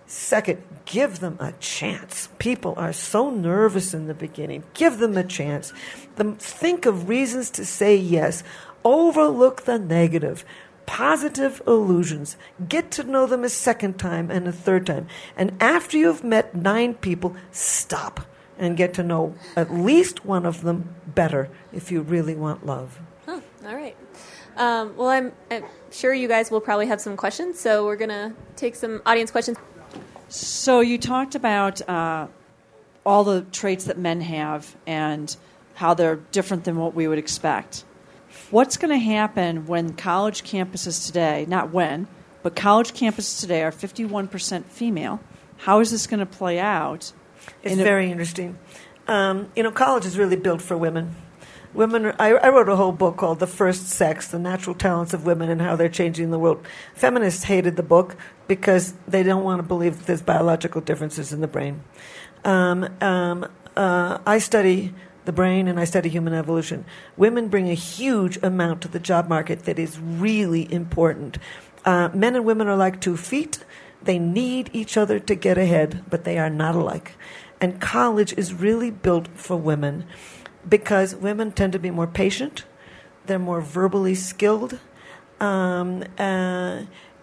Second, 0.07 0.63
give 0.85 1.21
them 1.21 1.37
a 1.41 1.53
chance. 1.53 2.29
People 2.39 2.75
are 2.77 2.93
so 2.93 3.31
nervous 3.31 3.95
in 3.95 4.07
the 4.07 4.15
beginning. 4.15 4.65
Give 4.75 4.99
them 4.99 5.17
a 5.17 5.25
chance. 5.25 5.73
The, 6.17 6.33
think 6.33 6.87
of 6.87 7.09
reasons 7.09 7.51
to 7.53 7.65
say 7.65 7.97
yes. 7.97 8.43
Overlook 8.85 9.63
the 9.63 9.79
negative. 9.79 10.45
Positive 10.87 11.63
illusions. 11.67 12.37
Get 12.69 12.91
to 12.93 13.05
know 13.05 13.27
them 13.27 13.45
a 13.45 13.49
second 13.49 13.99
time 13.99 14.31
and 14.31 14.49
a 14.49 14.53
third 14.53 14.87
time. 14.87 15.07
And 15.37 15.57
after 15.61 15.97
you've 15.97 16.25
met 16.25 16.55
nine 16.55 16.95
people, 16.95 17.37
stop 17.51 18.21
and 18.59 18.77
get 18.77 18.95
to 18.95 19.03
know 19.03 19.35
at 19.57 19.73
least 19.73 20.25
one 20.25 20.45
of 20.45 20.63
them 20.63 20.95
better 21.07 21.49
if 21.73 21.91
you 21.91 22.03
really 22.03 22.35
want 22.35 22.67
love. 22.67 23.01
Huh, 23.27 23.41
all 23.65 23.75
right. 23.75 23.97
Um, 24.57 24.97
well, 24.97 25.09
I'm, 25.09 25.33
I'm 25.51 25.65
sure 25.91 26.13
you 26.13 26.29
guys 26.29 26.51
will 26.51 26.61
probably 26.61 26.87
have 26.87 27.01
some 27.01 27.17
questions, 27.17 27.59
so 27.59 27.87
we're 27.87 27.97
going 27.97 28.11
to 28.11 28.35
take 28.57 28.75
some 28.75 29.01
audience 29.07 29.31
questions. 29.31 29.57
So 30.33 30.81
you 30.81 30.97
talked 30.97 31.35
about 31.35 31.87
uh, 31.87 32.27
all 33.05 33.23
the 33.23 33.43
traits 33.53 33.85
that 33.85 33.99
men 33.99 34.23
have 34.23 34.75
and 34.87 35.37
how 35.75 35.93
they're 35.93 36.17
different 36.17 36.65
than 36.65 36.77
what 36.77 36.95
we 36.95 37.07
would 37.07 37.19
expect. 37.19 37.85
What's 38.51 38.79
going 38.79 38.99
to 38.99 39.05
happen 39.05 39.67
when 39.67 39.93
college 39.93 40.43
campuses 40.43 41.05
today, 41.05 41.45
not 41.47 41.71
when, 41.71 42.07
but 42.43 42.57
college 42.57 42.95
campuses 42.95 43.41
today 43.41 43.63
are 43.63 43.71
51% 43.71 44.65
female? 44.65 45.21
How 45.59 45.81
is 45.81 45.91
this 45.91 46.07
going 46.07 46.21
to 46.21 46.27
play 46.27 46.59
out? 46.59 47.13
It's 47.63 47.77
very 47.77 48.11
interesting. 48.11 48.59
Um, 49.07 49.51
you 49.55 49.63
know, 49.63 49.71
college 49.71 50.07
is 50.07 50.17
really 50.17 50.37
built 50.37 50.63
for 50.63 50.79
women 50.79 51.15
women 51.75 52.15
I, 52.19 52.33
I, 52.35 52.49
wrote 52.49 52.69
a 52.69 52.77
whole 52.77 52.93
book 52.93 53.17
called 53.17 53.41
the 53.41 53.47
first 53.47 53.89
sex 53.89 54.29
the 54.29 54.39
natural 54.39 54.75
talents 54.75 55.15
of 55.15 55.25
women 55.25 55.49
and 55.49 55.61
how 55.61 55.77
they're 55.77 55.89
changing 55.89 56.31
the 56.31 56.39
world. 56.39 56.67
Feminists 56.95 57.45
hated 57.45 57.77
the 57.77 57.83
book 57.83 58.17
because 58.49 58.95
they 59.07 59.23
don't 59.23 59.45
want 59.45 59.61
to 59.61 59.63
believe 59.63 59.99
that 59.99 60.07
there's 60.07 60.23
biological 60.23 60.81
differences 60.81 61.33
in 61.33 61.41
the 61.41 61.49
brain. 61.49 61.83
Um, 62.45 62.89
um, 63.01 63.47
uh, 63.77 64.19
i 64.27 64.39
study 64.39 64.93
the 65.25 65.33
brain 65.33 65.69
and 65.69 65.79
i 65.81 65.85
study 65.85 66.09
human 66.09 66.35
evolution. 66.35 66.85
Women 67.17 67.49
bring 67.49 67.71
a 67.71 67.75
huge 67.75 68.37
amount 68.43 68.83
to 68.83 68.89
the 68.89 68.99
job 68.99 69.29
market 69.29 69.65
that 69.65 69.79
is 69.79 69.99
really 69.99 70.73
important. 70.73 71.39
Uh, 71.85 72.11
men 72.13 72.37
and 72.37 72.45
women 72.45 72.69
are 72.69 72.77
like 72.77 73.01
two 73.01 73.17
feet. 73.17 73.65
They 74.03 74.19
need 74.19 74.71
each 74.73 74.97
other 74.97 75.19
to 75.21 75.35
get 75.35 75.59
ahead 75.59 76.05
but 76.11 76.25
they 76.25 76.39
are 76.39 76.51
not 76.51 76.75
alike. 76.75 77.17
And 77.61 77.81
college 77.81 78.35
is 78.37 78.53
really 78.53 78.91
built 78.91 79.29
for 79.35 79.57
women 79.57 80.05
because 80.69 81.15
women 81.15 81.53
tend 81.53 81.73
to 81.73 81.79
be 81.79 81.91
more 81.91 82.07
patient, 82.07 82.65
they're 83.27 83.39
more 83.39 83.61
verbally 83.61 84.15
skilled, 84.15 84.79
um, 85.41 86.05
uh, 86.19 86.83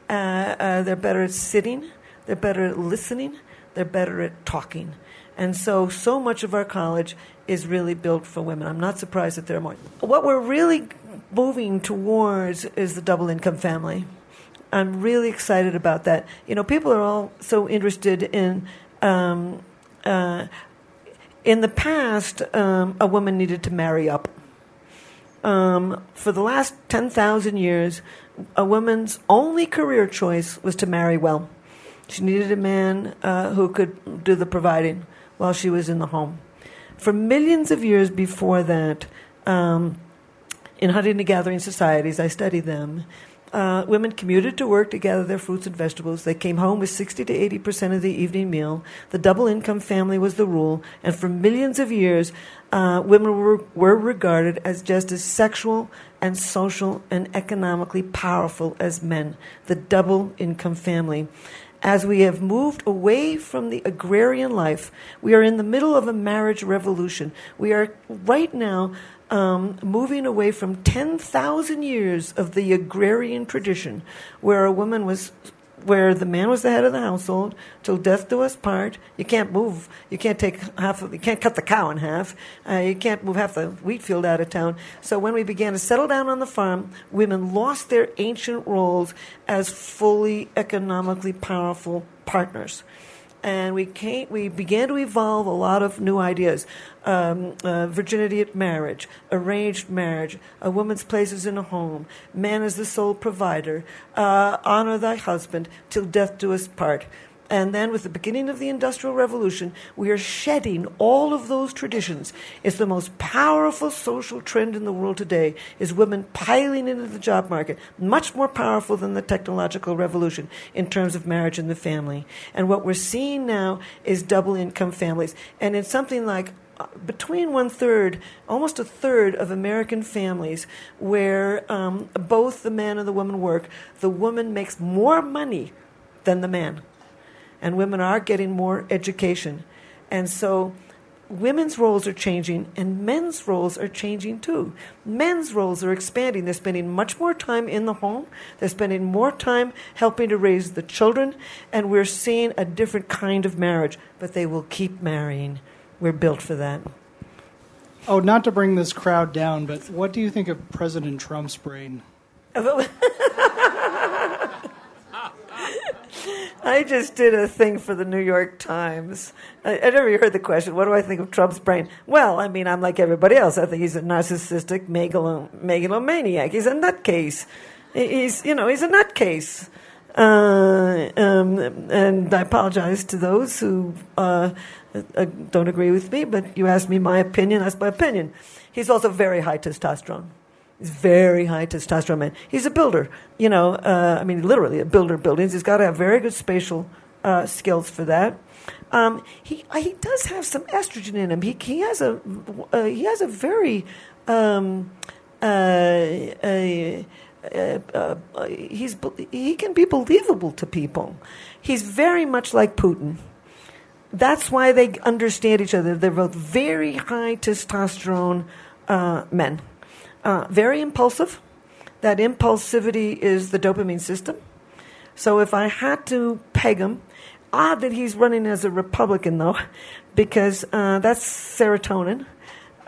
uh, 0.09 0.13
uh, 0.13 0.83
they're 0.83 0.95
better 0.95 1.23
at 1.23 1.31
sitting, 1.31 1.85
they're 2.25 2.35
better 2.35 2.65
at 2.65 2.77
listening, 2.77 3.37
they're 3.73 3.85
better 3.85 4.21
at 4.21 4.45
talking. 4.45 4.93
And 5.37 5.55
so, 5.55 5.87
so 5.87 6.19
much 6.19 6.43
of 6.43 6.53
our 6.53 6.65
college 6.65 7.15
is 7.47 7.65
really 7.65 7.93
built 7.93 8.25
for 8.25 8.41
women. 8.41 8.67
I'm 8.67 8.79
not 8.79 8.99
surprised 8.99 9.37
that 9.37 9.47
there 9.47 9.57
are 9.57 9.61
more. 9.61 9.75
What 10.01 10.25
we're 10.25 10.39
really 10.39 10.89
moving 11.31 11.79
towards 11.79 12.65
is 12.65 12.95
the 12.95 13.01
double 13.01 13.29
income 13.29 13.57
family. 13.57 14.05
I'm 14.71 15.01
really 15.01 15.29
excited 15.29 15.75
about 15.75 16.03
that. 16.03 16.27
You 16.45 16.55
know, 16.55 16.63
people 16.63 16.91
are 16.91 17.01
all 17.01 17.31
so 17.39 17.69
interested 17.69 18.23
in 18.23 18.67
um, 19.01 19.63
uh, 20.03 20.47
in 21.43 21.61
the 21.61 21.67
past, 21.67 22.41
um, 22.53 22.95
a 22.99 23.07
woman 23.07 23.37
needed 23.37 23.63
to 23.63 23.71
marry 23.71 24.09
up. 24.09 24.27
Um, 25.43 26.03
for 26.13 26.31
the 26.31 26.41
last 26.41 26.73
10,000 26.89 27.57
years, 27.57 28.01
a 28.55 28.65
woman's 28.65 29.19
only 29.29 29.65
career 29.65 30.07
choice 30.07 30.61
was 30.63 30.75
to 30.77 30.85
marry 30.85 31.17
well. 31.17 31.49
She 32.07 32.23
needed 32.23 32.51
a 32.51 32.55
man 32.55 33.15
uh, 33.23 33.53
who 33.53 33.69
could 33.69 34.23
do 34.23 34.35
the 34.35 34.45
providing 34.45 35.05
while 35.37 35.53
she 35.53 35.69
was 35.69 35.87
in 35.89 35.99
the 35.99 36.07
home. 36.07 36.39
For 36.97 37.13
millions 37.13 37.71
of 37.71 37.83
years 37.83 38.09
before 38.09 38.63
that, 38.63 39.05
um, 39.45 39.99
in 40.79 40.89
hunting 40.89 41.17
and 41.17 41.27
gathering 41.27 41.59
societies, 41.59 42.19
I 42.19 42.27
study 42.27 42.59
them, 42.59 43.05
uh, 43.53 43.85
women 43.87 44.11
commuted 44.11 44.57
to 44.57 44.67
work 44.67 44.91
to 44.91 44.97
gather 44.97 45.23
their 45.23 45.37
fruits 45.37 45.65
and 45.65 45.75
vegetables. 45.75 46.23
They 46.23 46.33
came 46.33 46.57
home 46.57 46.79
with 46.79 46.89
60 46.89 47.25
to 47.25 47.33
80 47.33 47.59
percent 47.59 47.93
of 47.93 48.01
the 48.01 48.13
evening 48.13 48.49
meal. 48.49 48.83
The 49.09 49.17
double 49.17 49.47
income 49.47 49.79
family 49.79 50.17
was 50.17 50.35
the 50.35 50.45
rule, 50.45 50.83
and 51.03 51.15
for 51.15 51.29
millions 51.29 51.79
of 51.79 51.91
years, 51.91 52.31
uh, 52.71 53.01
women 53.03 53.37
were, 53.37 53.63
were 53.75 53.95
regarded 53.95 54.59
as 54.63 54.81
just 54.81 55.11
as 55.11 55.23
sexual 55.23 55.89
and 56.21 56.37
social 56.37 57.01
and 57.09 57.29
economically 57.33 58.03
powerful 58.03 58.75
as 58.79 59.01
men. 59.01 59.37
The 59.65 59.75
double 59.75 60.33
income 60.37 60.75
family. 60.75 61.27
As 61.81 62.05
we 62.05 62.21
have 62.21 62.41
moved 62.41 62.83
away 62.85 63.37
from 63.37 63.69
the 63.69 63.81
agrarian 63.85 64.51
life, 64.51 64.91
we 65.21 65.33
are 65.33 65.41
in 65.41 65.55
the 65.55 65.63
middle 65.63 65.95
of 65.95 66.09
a 66.09 66.13
marriage 66.13 66.61
revolution. 66.61 67.31
We 67.57 67.71
are 67.71 67.93
right 68.09 68.53
now 68.53 68.93
um, 69.29 69.79
moving 69.83 70.25
away 70.25 70.51
from 70.51 70.83
10,000 70.83 71.83
years 71.83 72.33
of 72.33 72.53
the 72.53 72.73
agrarian 72.73 73.45
tradition, 73.45 74.01
where 74.41 74.65
a 74.65 74.71
woman 74.71 75.05
was, 75.05 75.31
where 75.83 76.13
the 76.13 76.25
man 76.25 76.49
was 76.49 76.61
the 76.61 76.71
head 76.71 76.83
of 76.83 76.91
the 76.91 76.99
household 76.99 77.55
till 77.83 77.97
death 77.97 78.29
do 78.29 78.41
us 78.41 78.55
part. 78.55 78.97
You 79.17 79.25
can't 79.25 79.51
move. 79.51 79.87
You 80.09 80.17
can't 80.17 80.39
take 80.39 80.59
half. 80.79 81.01
Of, 81.01 81.13
you 81.13 81.19
can't 81.19 81.39
cut 81.39 81.55
the 81.55 81.61
cow 81.61 81.89
in 81.89 81.97
half. 81.97 82.35
Uh, 82.67 82.75
you 82.77 82.95
can't 82.95 83.23
move 83.23 83.35
half 83.35 83.53
the 83.53 83.67
wheat 83.67 84.01
field 84.01 84.25
out 84.25 84.41
of 84.41 84.49
town. 84.49 84.75
So 85.01 85.19
when 85.19 85.33
we 85.33 85.43
began 85.43 85.73
to 85.73 85.79
settle 85.79 86.07
down 86.07 86.27
on 86.27 86.39
the 86.39 86.47
farm, 86.47 86.91
women 87.11 87.53
lost 87.53 87.89
their 87.89 88.09
ancient 88.17 88.65
roles 88.67 89.13
as 89.47 89.69
fully 89.69 90.49
economically 90.55 91.33
powerful 91.33 92.05
partners 92.25 92.83
and 93.43 93.73
we 93.73 93.85
came, 93.85 94.27
we 94.29 94.49
began 94.49 94.87
to 94.89 94.95
evolve 94.95 95.45
a 95.45 95.51
lot 95.51 95.81
of 95.81 95.99
new 95.99 96.17
ideas. 96.17 96.65
Um, 97.05 97.55
uh, 97.63 97.87
virginity 97.87 98.41
at 98.41 98.53
marriage, 98.53 99.07
arranged 99.31 99.89
marriage, 99.89 100.37
a 100.61 100.69
woman's 100.69 101.03
place 101.03 101.31
is 101.31 101.45
in 101.45 101.57
a 101.57 101.63
home, 101.63 102.05
man 102.33 102.61
is 102.61 102.75
the 102.75 102.85
sole 102.85 103.13
provider, 103.13 103.85
uh, 104.15 104.57
honor 104.65 104.97
thy 104.97 105.15
husband 105.15 105.69
till 105.89 106.05
death 106.05 106.37
do 106.37 106.53
us 106.53 106.67
part. 106.67 107.05
And 107.49 107.73
then, 107.73 107.91
with 107.91 108.03
the 108.03 108.09
beginning 108.09 108.47
of 108.47 108.59
the 108.59 108.69
Industrial 108.69 109.15
Revolution, 109.15 109.73
we 109.95 110.11
are 110.11 110.19
shedding 110.19 110.85
all 110.99 111.33
of 111.33 111.47
those 111.47 111.73
traditions. 111.73 112.31
It's 112.61 112.77
the 112.77 112.85
most 112.85 113.17
powerful 113.17 113.89
social 113.89 114.39
trend 114.39 114.75
in 114.75 114.85
the 114.85 114.93
world 114.93 115.17
today 115.17 115.55
is 115.79 115.91
women 115.91 116.25
piling 116.33 116.87
into 116.87 117.07
the 117.07 117.17
job 117.17 117.49
market, 117.49 117.79
much 117.97 118.35
more 118.35 118.47
powerful 118.47 118.97
than 118.97 119.15
the 119.15 119.23
technological 119.23 119.97
revolution 119.97 120.47
in 120.75 120.91
terms 120.91 121.15
of 121.15 121.25
marriage 121.25 121.57
and 121.57 121.71
the 121.71 121.75
family. 121.75 122.27
And 122.53 122.69
what 122.69 122.85
we're 122.85 122.93
seeing 122.93 123.47
now 123.47 123.79
is 124.03 124.21
double 124.21 124.53
income 124.53 124.91
families. 124.91 125.33
And 125.59 125.75
in 125.75 125.83
something 125.83 126.27
like 126.27 126.53
uh, 126.79 126.85
between 127.03 127.51
one 127.51 127.71
third, 127.71 128.21
almost 128.47 128.77
a 128.77 128.85
third 128.85 129.33
of 129.33 129.49
American 129.49 130.03
families 130.03 130.67
where 130.99 131.69
um, 131.71 132.09
both 132.13 132.61
the 132.61 132.69
man 132.69 132.99
and 132.99 133.07
the 133.07 133.11
woman 133.11 133.41
work, 133.41 133.67
the 134.01 134.09
woman 134.09 134.53
makes 134.53 134.79
more 134.79 135.23
money 135.23 135.73
than 136.25 136.41
the 136.41 136.47
man 136.47 136.83
and 137.61 137.77
women 137.77 137.99
are 137.99 138.19
getting 138.19 138.51
more 138.51 138.85
education. 138.89 139.63
And 140.11 140.29
so 140.29 140.73
women's 141.29 141.77
roles 141.77 142.07
are 142.07 142.13
changing 142.13 142.71
and 142.75 143.05
men's 143.05 143.47
roles 143.47 143.77
are 143.77 143.87
changing 143.87 144.39
too. 144.39 144.73
Men's 145.05 145.53
roles 145.53 145.83
are 145.83 145.91
expanding. 145.91 146.45
They're 146.45 146.53
spending 146.53 146.89
much 146.89 147.19
more 147.19 147.33
time 147.33 147.69
in 147.69 147.85
the 147.85 147.93
home, 147.93 148.25
they're 148.57 148.69
spending 148.69 149.03
more 149.03 149.31
time 149.31 149.73
helping 149.95 150.29
to 150.29 150.37
raise 150.37 150.71
the 150.71 150.83
children, 150.83 151.35
and 151.71 151.89
we're 151.89 152.05
seeing 152.05 152.53
a 152.57 152.65
different 152.65 153.07
kind 153.07 153.45
of 153.45 153.59
marriage, 153.59 153.99
but 154.17 154.33
they 154.33 154.45
will 154.45 154.63
keep 154.63 155.01
marrying. 155.01 155.59
We're 155.99 156.11
built 156.13 156.41
for 156.41 156.55
that. 156.55 156.81
Oh, 158.07 158.19
not 158.19 158.43
to 158.45 158.51
bring 158.51 158.75
this 158.75 158.93
crowd 158.93 159.33
down, 159.33 159.65
but 159.65 159.89
what 159.89 160.13
do 160.13 160.21
you 160.21 160.31
think 160.31 160.47
of 160.47 160.69
President 160.71 161.21
Trump's 161.21 161.57
brain? 161.57 162.01
I 166.69 166.83
just 166.83 167.15
did 167.15 167.33
a 167.33 167.47
thing 167.47 167.79
for 167.79 167.95
the 167.95 168.05
New 168.05 168.19
York 168.19 168.59
Times. 168.59 169.33
I, 169.65 169.79
I 169.79 169.89
never 169.89 170.15
heard 170.19 170.33
the 170.33 170.39
question, 170.39 170.75
what 170.75 170.85
do 170.85 170.93
I 170.93 171.01
think 171.01 171.19
of 171.19 171.31
Trump's 171.31 171.57
brain? 171.57 171.89
Well, 172.05 172.39
I 172.39 172.47
mean, 172.47 172.67
I'm 172.67 172.79
like 172.79 172.99
everybody 172.99 173.35
else. 173.35 173.57
I 173.57 173.65
think 173.65 173.81
he's 173.81 173.95
a 173.95 174.01
narcissistic 174.01 174.87
megalo- 174.87 175.51
megalomaniac. 175.63 176.51
He's 176.51 176.67
a 176.67 176.73
nutcase. 176.73 177.47
He's, 177.95 178.45
you 178.45 178.53
know, 178.53 178.67
he's 178.67 178.83
a 178.83 178.87
nutcase. 178.87 179.67
Uh, 180.13 181.09
um, 181.17 181.57
and 181.89 182.31
I 182.31 182.41
apologize 182.41 183.03
to 183.05 183.17
those 183.17 183.59
who 183.59 183.95
uh, 184.15 184.51
uh, 184.93 185.25
don't 185.25 185.67
agree 185.67 185.89
with 185.89 186.11
me, 186.11 186.23
but 186.23 186.55
you 186.55 186.67
asked 186.67 186.87
me 186.87 186.99
my 186.99 187.17
opinion, 187.17 187.63
that's 187.63 187.79
my 187.79 187.87
opinion. 187.87 188.31
He's 188.71 188.91
also 188.91 189.09
very 189.09 189.41
high 189.41 189.57
testosterone. 189.57 190.27
He's 190.79 190.89
very 190.89 191.45
high 191.45 191.65
testosterone 191.65 192.19
man. 192.19 192.33
He's 192.47 192.65
a 192.65 192.69
builder, 192.69 193.09
you 193.37 193.49
know. 193.49 193.75
Uh, 193.75 194.17
I 194.19 194.23
mean, 194.23 194.41
literally 194.47 194.79
a 194.79 194.85
builder 194.85 195.15
of 195.15 195.23
buildings. 195.23 195.51
He's 195.53 195.63
got 195.63 195.77
to 195.77 195.85
have 195.85 195.97
very 195.97 196.21
good 196.21 196.33
spatial 196.33 196.89
uh, 197.23 197.45
skills 197.45 197.89
for 197.89 198.05
that. 198.05 198.37
Um, 198.91 199.23
he 199.43 199.65
uh, 199.69 199.81
he 199.81 199.93
does 199.99 200.25
have 200.25 200.45
some 200.45 200.63
estrogen 200.63 201.15
in 201.15 201.31
him. 201.31 201.41
He 201.41 201.57
he 201.59 201.79
has 201.79 202.01
a 202.01 202.19
uh, 202.71 202.85
he 202.85 203.03
has 203.03 203.21
a 203.21 203.27
very 203.27 203.85
um, 204.27 204.91
uh, 205.41 205.45
uh, 206.43 207.03
he's 208.47 208.97
he 209.31 209.55
can 209.55 209.73
be 209.73 209.85
believable 209.85 210.51
to 210.53 210.65
people. 210.65 211.15
He's 211.61 211.81
very 211.81 212.25
much 212.25 212.53
like 212.53 212.75
Putin. 212.75 213.17
That's 214.11 214.49
why 214.49 214.71
they 214.71 214.93
understand 214.99 215.61
each 215.61 215.75
other. 215.75 215.95
They're 215.95 216.09
both 216.09 216.33
very 216.33 216.95
high 216.95 217.35
testosterone 217.35 218.45
men. 219.31 219.61
Uh, 220.23 220.47
very 220.49 220.81
impulsive. 220.81 221.41
That 222.01 222.17
impulsivity 222.17 223.17
is 223.17 223.51
the 223.51 223.59
dopamine 223.59 223.99
system. 223.99 224.37
So 225.15 225.39
if 225.39 225.53
I 225.53 225.67
had 225.67 226.05
to 226.07 226.39
peg 226.53 226.77
him, 226.77 227.01
odd 227.51 227.81
that 227.81 227.91
he's 227.91 228.15
running 228.15 228.45
as 228.45 228.63
a 228.63 228.71
Republican 228.71 229.37
though, 229.37 229.57
because 230.15 230.65
uh, 230.71 230.99
that's 230.99 231.23
serotonin. 231.23 232.25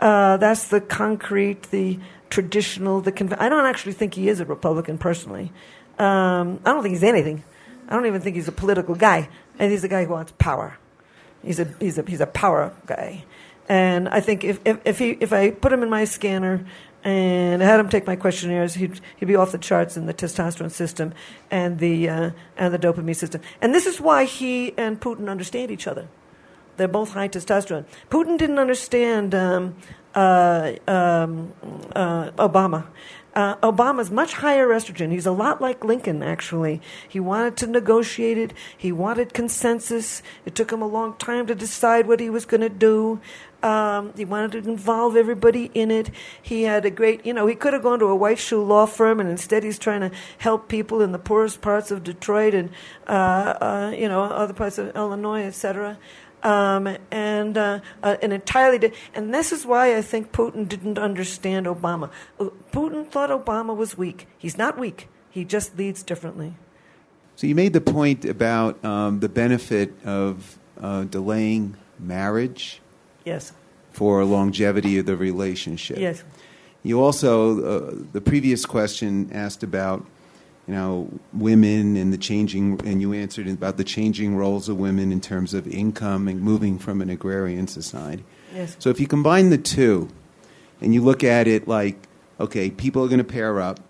Uh, 0.00 0.36
that's 0.36 0.68
the 0.68 0.80
concrete, 0.80 1.62
the 1.70 1.98
traditional, 2.28 3.00
the 3.00 3.12
conv- 3.12 3.36
I 3.38 3.48
don't 3.48 3.66
actually 3.66 3.92
think 3.92 4.14
he 4.14 4.28
is 4.28 4.40
a 4.40 4.44
Republican 4.44 4.98
personally. 4.98 5.52
Um, 5.98 6.60
I 6.64 6.72
don't 6.72 6.82
think 6.82 6.94
he's 6.94 7.04
anything. 7.04 7.44
I 7.88 7.94
don't 7.94 8.06
even 8.06 8.20
think 8.20 8.36
he's 8.36 8.48
a 8.48 8.52
political 8.52 8.94
guy. 8.94 9.28
And 9.58 9.70
he's 9.70 9.84
a 9.84 9.88
guy 9.88 10.04
who 10.04 10.12
wants 10.12 10.32
power. 10.38 10.78
He's 11.44 11.60
a 11.60 11.68
he's 11.78 11.98
a 11.98 12.02
he's 12.02 12.20
a 12.20 12.26
power 12.26 12.72
guy. 12.86 13.24
And 13.68 14.08
I 14.08 14.20
think 14.20 14.44
if 14.44 14.60
if, 14.64 14.80
if 14.84 14.98
he 14.98 15.10
if 15.20 15.32
I 15.32 15.50
put 15.50 15.72
him 15.72 15.82
in 15.82 15.90
my 15.90 16.04
scanner 16.04 16.64
and 17.04 17.62
I 17.62 17.66
had 17.66 17.80
him 17.80 17.88
take 17.88 18.06
my 18.06 18.16
questionnaires. 18.16 18.74
He'd, 18.74 19.00
he'd 19.16 19.26
be 19.26 19.36
off 19.36 19.52
the 19.52 19.58
charts 19.58 19.96
in 19.96 20.06
the 20.06 20.14
testosterone 20.14 20.70
system 20.70 21.12
and 21.50 21.78
the, 21.78 22.08
uh, 22.08 22.30
and 22.56 22.72
the 22.72 22.78
dopamine 22.78 23.16
system. 23.16 23.40
And 23.60 23.74
this 23.74 23.86
is 23.86 24.00
why 24.00 24.24
he 24.24 24.76
and 24.78 25.00
Putin 25.00 25.28
understand 25.28 25.70
each 25.70 25.86
other. 25.86 26.08
They're 26.76 26.88
both 26.88 27.12
high 27.12 27.28
testosterone. 27.28 27.84
Putin 28.10 28.38
didn't 28.38 28.58
understand 28.58 29.34
um, 29.34 29.74
uh, 30.14 30.72
um, 30.86 31.52
uh, 31.94 32.30
Obama. 32.32 32.86
Uh, 33.34 33.56
Obama's 33.56 34.10
much 34.10 34.34
higher 34.34 34.68
estrogen. 34.68 35.10
He's 35.10 35.26
a 35.26 35.32
lot 35.32 35.60
like 35.60 35.84
Lincoln, 35.84 36.22
actually. 36.22 36.82
He 37.08 37.18
wanted 37.18 37.56
to 37.58 37.66
negotiate 37.66 38.36
it. 38.36 38.52
He 38.76 38.92
wanted 38.92 39.32
consensus. 39.32 40.22
It 40.44 40.54
took 40.54 40.70
him 40.70 40.82
a 40.82 40.86
long 40.86 41.14
time 41.16 41.46
to 41.46 41.54
decide 41.54 42.06
what 42.06 42.20
he 42.20 42.28
was 42.28 42.44
going 42.44 42.60
to 42.60 42.68
do. 42.68 43.20
Um, 43.62 44.12
he 44.16 44.24
wanted 44.24 44.64
to 44.64 44.70
involve 44.70 45.16
everybody 45.16 45.70
in 45.72 45.90
it. 45.90 46.10
He 46.42 46.64
had 46.64 46.84
a 46.84 46.90
great, 46.90 47.24
you 47.24 47.32
know, 47.32 47.46
he 47.46 47.54
could 47.54 47.72
have 47.72 47.82
gone 47.82 48.00
to 48.00 48.06
a 48.06 48.16
white 48.16 48.38
shoe 48.38 48.62
law 48.62 48.86
firm, 48.86 49.20
and 49.20 49.30
instead 49.30 49.62
he's 49.62 49.78
trying 49.78 50.00
to 50.00 50.10
help 50.38 50.68
people 50.68 51.00
in 51.00 51.12
the 51.12 51.18
poorest 51.18 51.62
parts 51.62 51.90
of 51.90 52.02
Detroit 52.02 52.54
and, 52.54 52.70
uh, 53.06 53.10
uh, 53.10 53.94
you 53.96 54.08
know, 54.08 54.24
other 54.24 54.52
parts 54.52 54.78
of 54.78 54.94
Illinois, 54.96 55.44
etc. 55.44 55.96
Um, 56.42 56.96
and 57.12 57.56
uh, 57.56 57.80
uh, 58.02 58.16
an 58.20 58.32
entirely 58.32 58.78
di- 58.78 58.92
and 59.14 59.32
this 59.32 59.52
is 59.52 59.64
why 59.64 59.96
I 59.96 60.02
think 60.02 60.32
Putin 60.32 60.68
didn't 60.68 60.98
understand 60.98 61.66
Obama. 61.66 62.10
Uh, 62.40 62.48
Putin 62.72 63.08
thought 63.08 63.30
Obama 63.30 63.76
was 63.76 63.96
weak. 63.96 64.26
He's 64.38 64.58
not 64.58 64.76
weak. 64.78 65.08
He 65.30 65.44
just 65.44 65.78
leads 65.78 66.02
differently. 66.02 66.54
So 67.36 67.46
you 67.46 67.54
made 67.54 67.72
the 67.72 67.80
point 67.80 68.24
about 68.24 68.84
um, 68.84 69.20
the 69.20 69.28
benefit 69.28 69.94
of 70.04 70.58
uh, 70.80 71.04
delaying 71.04 71.76
marriage 71.98 72.80
Yes. 73.24 73.52
for 73.92 74.24
longevity 74.24 74.98
of 74.98 75.06
the 75.06 75.16
relationship. 75.16 75.98
Yes. 75.98 76.24
You 76.82 77.00
also, 77.00 77.62
uh, 77.62 77.94
the 78.12 78.20
previous 78.20 78.66
question 78.66 79.30
asked 79.32 79.62
about, 79.62 80.04
you 80.66 80.74
know, 80.74 81.10
women 81.32 81.96
and 81.96 82.12
the 82.12 82.18
changing, 82.18 82.80
and 82.86 83.00
you 83.00 83.12
answered 83.12 83.48
about 83.48 83.76
the 83.76 83.84
changing 83.84 84.36
roles 84.36 84.68
of 84.68 84.76
women 84.76 85.10
in 85.10 85.20
terms 85.20 85.54
of 85.54 85.66
income 85.66 86.28
and 86.28 86.40
moving 86.40 86.78
from 86.78 87.00
an 87.02 87.10
agrarian 87.10 87.66
society. 87.66 88.24
Yes. 88.54 88.76
So 88.78 88.90
if 88.90 89.00
you 89.00 89.06
combine 89.06 89.50
the 89.50 89.58
two, 89.58 90.08
and 90.80 90.92
you 90.92 91.02
look 91.02 91.24
at 91.24 91.46
it 91.46 91.68
like, 91.68 91.96
okay, 92.40 92.70
people 92.70 93.04
are 93.04 93.08
going 93.08 93.18
to 93.18 93.24
pair 93.24 93.60
up, 93.60 93.80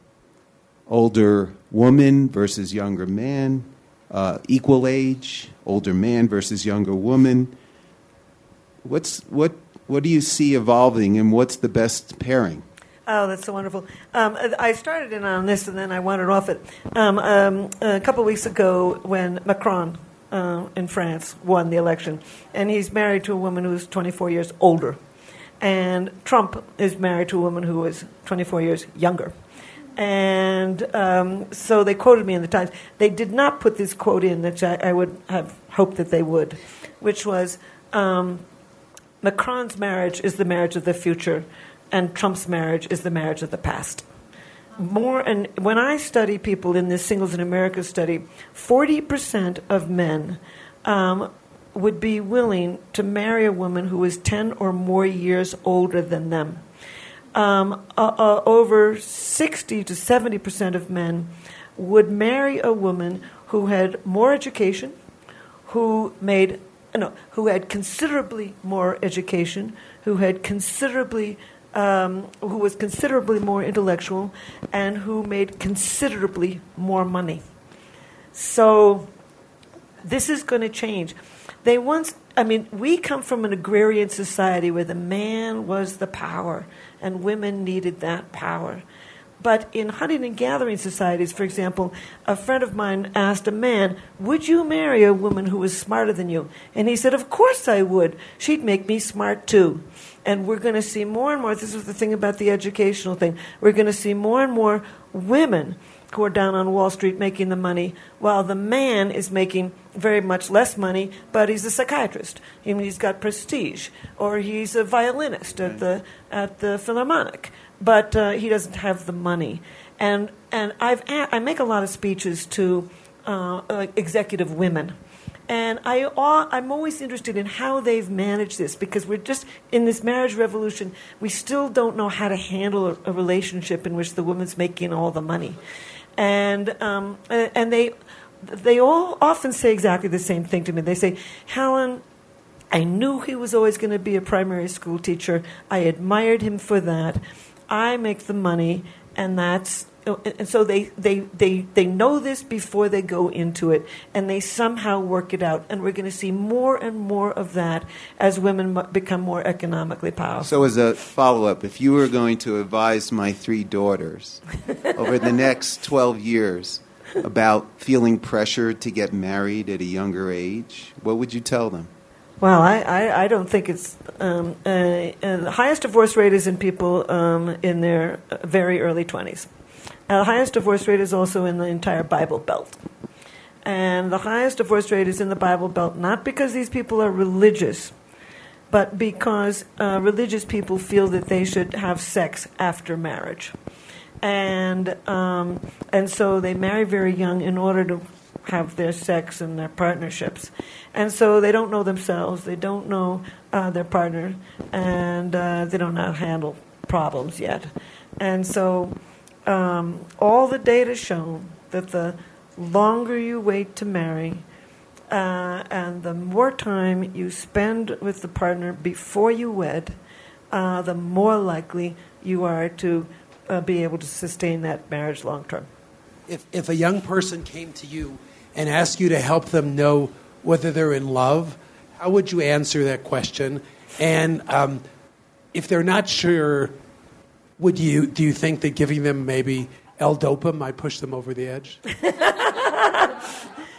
older 0.88 1.54
woman 1.70 2.28
versus 2.28 2.74
younger 2.74 3.06
man, 3.06 3.64
uh, 4.10 4.38
equal 4.46 4.86
age, 4.86 5.48
older 5.64 5.94
man 5.94 6.28
versus 6.28 6.66
younger 6.66 6.94
woman. 6.94 7.56
What's 8.82 9.20
what? 9.24 9.52
What 9.86 10.02
do 10.02 10.08
you 10.08 10.20
see 10.20 10.54
evolving, 10.54 11.18
and 11.18 11.32
what's 11.32 11.56
the 11.56 11.68
best 11.68 12.18
pairing? 12.18 12.62
Oh, 13.06 13.26
that's 13.26 13.44
so 13.44 13.52
wonderful. 13.52 13.84
Um, 14.14 14.38
I 14.60 14.72
started 14.72 15.12
in 15.12 15.24
on 15.24 15.46
this 15.46 15.66
and 15.66 15.76
then 15.76 15.90
I 15.90 15.98
wandered 15.98 16.30
off 16.30 16.48
it. 16.48 16.64
Um, 16.94 17.18
um, 17.18 17.70
a 17.80 18.00
couple 18.00 18.22
weeks 18.22 18.46
ago, 18.46 19.00
when 19.02 19.40
Macron 19.44 19.98
uh, 20.30 20.68
in 20.76 20.86
France 20.86 21.34
won 21.42 21.70
the 21.70 21.76
election, 21.76 22.20
and 22.54 22.70
he's 22.70 22.92
married 22.92 23.24
to 23.24 23.32
a 23.32 23.36
woman 23.36 23.64
who's 23.64 23.88
24 23.88 24.30
years 24.30 24.52
older, 24.60 24.96
and 25.60 26.12
Trump 26.24 26.64
is 26.78 26.96
married 26.96 27.28
to 27.30 27.38
a 27.38 27.40
woman 27.40 27.64
who 27.64 27.84
is 27.86 28.04
24 28.26 28.62
years 28.62 28.86
younger. 28.96 29.32
And 29.96 30.94
um, 30.94 31.52
so 31.52 31.82
they 31.84 31.94
quoted 31.94 32.24
me 32.24 32.34
in 32.34 32.40
the 32.40 32.48
Times. 32.48 32.70
They 32.98 33.10
did 33.10 33.32
not 33.32 33.60
put 33.60 33.78
this 33.78 33.94
quote 33.94 34.22
in, 34.22 34.42
which 34.42 34.62
I, 34.62 34.76
I 34.76 34.92
would 34.92 35.20
have 35.28 35.54
hoped 35.70 35.96
that 35.96 36.10
they 36.10 36.22
would, 36.22 36.56
which 37.00 37.26
was 37.26 37.58
um, 37.92 38.38
Macron's 39.22 39.76
marriage 39.76 40.20
is 40.22 40.36
the 40.36 40.44
marriage 40.44 40.76
of 40.76 40.84
the 40.84 40.94
future 40.94 41.44
and 41.92 42.14
Trump's 42.14 42.48
marriage 42.48 42.88
is 42.90 43.02
the 43.02 43.10
marriage 43.10 43.42
of 43.42 43.50
the 43.50 43.58
past. 43.58 44.04
More 44.78 45.20
and 45.20 45.48
when 45.58 45.78
I 45.78 45.98
study 45.98 46.38
people 46.38 46.74
in 46.74 46.88
this 46.88 47.04
Singles 47.04 47.34
in 47.34 47.40
America 47.40 47.84
study, 47.84 48.24
forty 48.54 49.02
percent 49.02 49.60
of 49.68 49.90
men 49.90 50.38
um, 50.86 51.30
would 51.74 52.00
be 52.00 52.20
willing 52.20 52.78
to 52.94 53.02
marry 53.02 53.44
a 53.44 53.52
woman 53.52 53.88
who 53.88 54.02
is 54.02 54.16
ten 54.16 54.52
or 54.52 54.72
more 54.72 55.04
years 55.04 55.54
older 55.64 56.00
than 56.00 56.30
them. 56.30 56.58
Um, 57.34 57.84
uh, 57.96 58.12
uh, 58.18 58.42
over 58.46 58.98
sixty 58.98 59.84
to 59.84 59.94
seventy 59.94 60.38
percent 60.38 60.74
of 60.74 60.88
men 60.88 61.28
would 61.76 62.10
marry 62.10 62.58
a 62.58 62.72
woman 62.72 63.22
who 63.48 63.66
had 63.66 64.04
more 64.06 64.32
education, 64.32 64.92
who 65.66 66.14
made 66.20 66.60
no, 66.94 67.12
who 67.32 67.46
had 67.48 67.68
considerably 67.68 68.54
more 68.62 68.98
education, 69.02 69.76
who 70.04 70.16
had 70.16 70.42
considerably 70.42 71.38
um, 71.74 72.28
who 72.40 72.58
was 72.58 72.76
considerably 72.76 73.38
more 73.38 73.62
intellectual 73.62 74.32
and 74.72 74.98
who 74.98 75.22
made 75.22 75.58
considerably 75.58 76.60
more 76.76 77.04
money. 77.04 77.42
So 78.32 79.08
this 80.04 80.28
is 80.28 80.42
going 80.42 80.62
to 80.62 80.68
change. 80.68 81.14
They 81.64 81.78
once, 81.78 82.14
I 82.36 82.44
mean, 82.44 82.68
we 82.72 82.98
come 82.98 83.22
from 83.22 83.44
an 83.44 83.52
agrarian 83.52 84.08
society 84.08 84.70
where 84.70 84.84
the 84.84 84.94
man 84.94 85.66
was 85.66 85.98
the 85.98 86.06
power 86.06 86.66
and 87.00 87.22
women 87.22 87.64
needed 87.64 88.00
that 88.00 88.32
power. 88.32 88.82
But 89.42 89.68
in 89.72 89.88
hunting 89.88 90.24
and 90.24 90.36
gathering 90.36 90.76
societies, 90.76 91.32
for 91.32 91.42
example, 91.42 91.92
a 92.26 92.36
friend 92.36 92.62
of 92.62 92.76
mine 92.76 93.10
asked 93.14 93.48
a 93.48 93.52
man, 93.52 93.96
Would 94.20 94.46
you 94.46 94.62
marry 94.62 95.02
a 95.02 95.12
woman 95.12 95.46
who 95.46 95.58
was 95.58 95.76
smarter 95.76 96.12
than 96.12 96.28
you? 96.28 96.48
And 96.76 96.88
he 96.88 96.94
said, 96.94 97.12
Of 97.12 97.28
course 97.28 97.66
I 97.66 97.82
would. 97.82 98.16
She'd 98.38 98.62
make 98.62 98.86
me 98.86 99.00
smart 99.00 99.48
too. 99.48 99.82
And 100.24 100.46
we're 100.46 100.58
going 100.58 100.76
to 100.76 100.82
see 100.82 101.04
more 101.04 101.32
and 101.32 101.42
more, 101.42 101.54
this 101.54 101.74
is 101.74 101.84
the 101.84 101.94
thing 101.94 102.12
about 102.12 102.38
the 102.38 102.50
educational 102.50 103.14
thing, 103.16 103.36
we're 103.60 103.72
going 103.72 103.86
to 103.86 103.92
see 103.92 104.14
more 104.14 104.42
and 104.44 104.52
more 104.52 104.84
women 105.12 105.76
who 106.14 106.22
are 106.22 106.30
down 106.30 106.54
on 106.54 106.72
Wall 106.72 106.90
Street 106.90 107.18
making 107.18 107.48
the 107.48 107.56
money, 107.56 107.94
while 108.18 108.44
the 108.44 108.54
man 108.54 109.10
is 109.10 109.30
making 109.30 109.72
very 109.94 110.20
much 110.20 110.50
less 110.50 110.76
money, 110.76 111.10
but 111.32 111.48
he's 111.48 111.64
a 111.64 111.70
psychiatrist. 111.70 112.40
I 112.64 112.74
mean, 112.74 112.84
he's 112.84 112.98
got 112.98 113.20
prestige, 113.20 113.88
or 114.18 114.38
he's 114.38 114.76
a 114.76 114.84
violinist 114.84 115.60
at 115.60 115.80
the 115.80 116.04
at 116.30 116.58
the 116.58 116.78
Philharmonic, 116.78 117.50
but 117.80 118.14
uh, 118.14 118.32
he 118.32 118.48
doesn't 118.50 118.76
have 118.76 119.06
the 119.06 119.12
money. 119.12 119.62
And 119.98 120.30
and 120.50 120.74
I've 120.80 121.02
I 121.08 121.38
make 121.38 121.58
a 121.58 121.64
lot 121.64 121.82
of 121.82 121.88
speeches 121.88 122.44
to 122.46 122.90
uh, 123.24 123.86
executive 123.96 124.52
women. 124.52 124.92
And 125.52 125.80
I, 125.84 126.08
I'm 126.50 126.72
always 126.72 127.02
interested 127.02 127.36
in 127.36 127.44
how 127.44 127.80
they've 127.80 128.08
managed 128.08 128.56
this 128.56 128.74
because 128.74 129.04
we're 129.04 129.18
just 129.18 129.44
in 129.70 129.84
this 129.84 130.02
marriage 130.02 130.34
revolution. 130.34 130.92
We 131.20 131.28
still 131.28 131.68
don't 131.68 131.94
know 131.94 132.08
how 132.08 132.28
to 132.28 132.36
handle 132.36 132.96
a, 133.04 133.12
relationship 133.12 133.86
in 133.86 133.94
which 133.94 134.14
the 134.14 134.22
woman's 134.22 134.56
making 134.56 134.94
all 134.94 135.10
the 135.10 135.20
money 135.20 135.54
and 136.16 136.70
um, 136.82 137.18
and 137.28 137.70
they 137.70 137.90
they 138.40 138.80
all 138.80 139.18
often 139.20 139.52
say 139.52 139.74
exactly 139.74 140.08
the 140.08 140.18
same 140.18 140.42
thing 140.42 140.64
to 140.64 140.72
me. 140.72 140.80
They 140.80 140.94
say, 140.94 141.18
Helen, 141.44 142.00
I 142.72 142.84
knew 142.84 143.20
he 143.20 143.34
was 143.34 143.52
always 143.52 143.76
going 143.76 143.90
to 143.90 143.98
be 143.98 144.16
a 144.16 144.22
primary 144.22 144.68
school 144.68 144.98
teacher. 144.98 145.42
I 145.70 145.78
admired 145.80 146.40
him 146.40 146.56
for 146.56 146.80
that. 146.80 147.20
I 147.68 147.98
make 147.98 148.20
the 148.20 148.32
money, 148.32 148.84
and 149.16 149.38
that's 149.38 149.84
and 150.06 150.48
so 150.48 150.64
they, 150.64 150.84
they, 150.98 151.20
they, 151.20 151.66
they 151.74 151.86
know 151.86 152.18
this 152.18 152.42
before 152.42 152.88
they 152.88 153.02
go 153.02 153.28
into 153.28 153.70
it, 153.70 153.86
and 154.14 154.28
they 154.28 154.40
somehow 154.40 155.00
work 155.00 155.32
it 155.32 155.42
out. 155.42 155.64
And 155.68 155.82
we're 155.82 155.92
going 155.92 156.06
to 156.06 156.16
see 156.16 156.32
more 156.32 156.76
and 156.76 156.98
more 156.98 157.32
of 157.32 157.52
that 157.54 157.84
as 158.18 158.38
women 158.38 158.78
become 158.92 159.20
more 159.20 159.46
economically 159.46 160.10
powerful. 160.10 160.44
So, 160.44 160.64
as 160.64 160.76
a 160.76 160.94
follow 160.94 161.46
up, 161.46 161.64
if 161.64 161.80
you 161.80 161.92
were 161.92 162.08
going 162.08 162.38
to 162.38 162.60
advise 162.60 163.12
my 163.12 163.32
three 163.32 163.64
daughters 163.64 164.40
over 164.84 165.18
the 165.18 165.32
next 165.32 165.84
12 165.84 166.20
years 166.20 166.80
about 167.14 167.68
feeling 167.76 168.18
pressured 168.18 168.80
to 168.80 168.90
get 168.90 169.12
married 169.12 169.68
at 169.68 169.80
a 169.80 169.84
younger 169.84 170.30
age, 170.30 170.92
what 171.02 171.18
would 171.18 171.32
you 171.32 171.40
tell 171.40 171.70
them? 171.70 171.88
Well, 172.40 172.60
I, 172.60 172.80
I, 172.80 173.24
I 173.24 173.28
don't 173.28 173.48
think 173.48 173.68
it's 173.68 173.96
um, 174.18 174.56
uh, 174.66 174.68
uh, 174.68 175.36
the 175.36 175.50
highest 175.52 175.82
divorce 175.82 176.16
rate 176.16 176.32
is 176.32 176.48
in 176.48 176.56
people 176.56 177.08
um, 177.08 177.56
in 177.62 177.82
their 177.82 178.18
very 178.42 178.80
early 178.80 179.04
20s. 179.04 179.46
Uh, 180.08 180.18
the 180.18 180.24
highest 180.24 180.54
divorce 180.54 180.86
rate 180.88 181.00
is 181.00 181.12
also 181.12 181.44
in 181.44 181.58
the 181.58 181.66
entire 181.66 182.02
Bible 182.02 182.38
Belt. 182.38 182.76
And 183.64 184.12
the 184.12 184.18
highest 184.18 184.58
divorce 184.58 184.90
rate 184.90 185.08
is 185.08 185.20
in 185.20 185.28
the 185.28 185.36
Bible 185.36 185.68
Belt 185.68 185.96
not 185.96 186.24
because 186.24 186.52
these 186.52 186.68
people 186.68 187.00
are 187.00 187.10
religious, 187.10 187.92
but 188.70 188.98
because 188.98 189.64
uh, 189.80 190.00
religious 190.02 190.44
people 190.44 190.78
feel 190.78 191.06
that 191.08 191.26
they 191.26 191.44
should 191.44 191.74
have 191.74 192.00
sex 192.00 192.48
after 192.58 192.96
marriage. 192.96 193.52
And, 194.20 194.96
um, 195.08 195.60
and 195.92 196.10
so 196.10 196.40
they 196.40 196.54
marry 196.54 196.84
very 196.84 197.14
young 197.14 197.40
in 197.40 197.58
order 197.58 197.84
to 197.84 198.00
have 198.44 198.76
their 198.76 198.92
sex 198.92 199.40
and 199.40 199.58
their 199.58 199.68
partnerships. 199.68 200.50
And 200.94 201.12
so 201.12 201.40
they 201.40 201.52
don't 201.52 201.70
know 201.70 201.82
themselves, 201.82 202.44
they 202.44 202.56
don't 202.56 202.88
know 202.88 203.22
uh, 203.52 203.70
their 203.70 203.84
partner, 203.84 204.34
and 204.72 205.34
uh, 205.34 205.64
they 205.66 205.78
don't 205.78 205.94
know 205.94 206.02
how 206.02 206.12
to 206.12 206.18
handle 206.18 206.56
problems 206.88 207.38
yet. 207.38 207.64
And 208.18 208.46
so 208.46 208.96
um, 209.46 210.04
all 210.18 210.48
the 210.48 210.58
data 210.58 210.94
show 210.94 211.40
that 211.70 211.88
the 211.88 212.14
longer 212.56 213.18
you 213.18 213.40
wait 213.40 213.76
to 213.76 213.84
marry, 213.84 214.38
uh, 215.10 215.64
and 215.70 216.02
the 216.02 216.14
more 216.14 216.50
time 216.50 217.14
you 217.14 217.30
spend 217.30 217.90
with 218.00 218.22
the 218.22 218.28
partner 218.28 218.72
before 218.72 219.30
you 219.30 219.50
wed, 219.50 219.94
uh, 220.50 220.82
the 220.82 220.94
more 220.94 221.38
likely 221.38 221.96
you 222.22 222.44
are 222.44 222.68
to 222.68 223.06
uh, 223.48 223.60
be 223.60 223.82
able 223.82 223.98
to 223.98 224.06
sustain 224.06 224.62
that 224.62 224.90
marriage 224.90 225.24
long 225.24 225.44
term. 225.44 225.66
If, 226.28 226.46
if 226.52 226.68
a 226.68 226.74
young 226.74 227.00
person 227.00 227.42
came 227.42 227.72
to 227.74 227.86
you 227.86 228.18
and 228.54 228.68
asked 228.68 229.00
you 229.00 229.08
to 229.10 229.18
help 229.18 229.46
them 229.46 229.74
know 229.74 230.10
whether 230.42 230.70
they're 230.70 230.92
in 230.92 231.08
love, 231.08 231.58
how 231.98 232.10
would 232.10 232.32
you 232.32 232.40
answer 232.40 232.84
that 232.84 233.04
question? 233.04 233.62
And 233.98 234.48
um, 234.48 234.82
if 235.52 235.68
they're 235.68 235.82
not 235.82 236.08
sure 236.08 236.70
would 237.62 237.78
you 237.78 238.06
do 238.06 238.22
you 238.22 238.32
think 238.32 238.60
that 238.60 238.70
giving 238.70 239.04
them 239.04 239.24
maybe 239.24 239.68
L-Dopa 239.98 240.52
might 240.52 240.76
push 240.76 240.98
them 240.98 241.14
over 241.14 241.32
the 241.32 241.46
edge? 241.46 241.78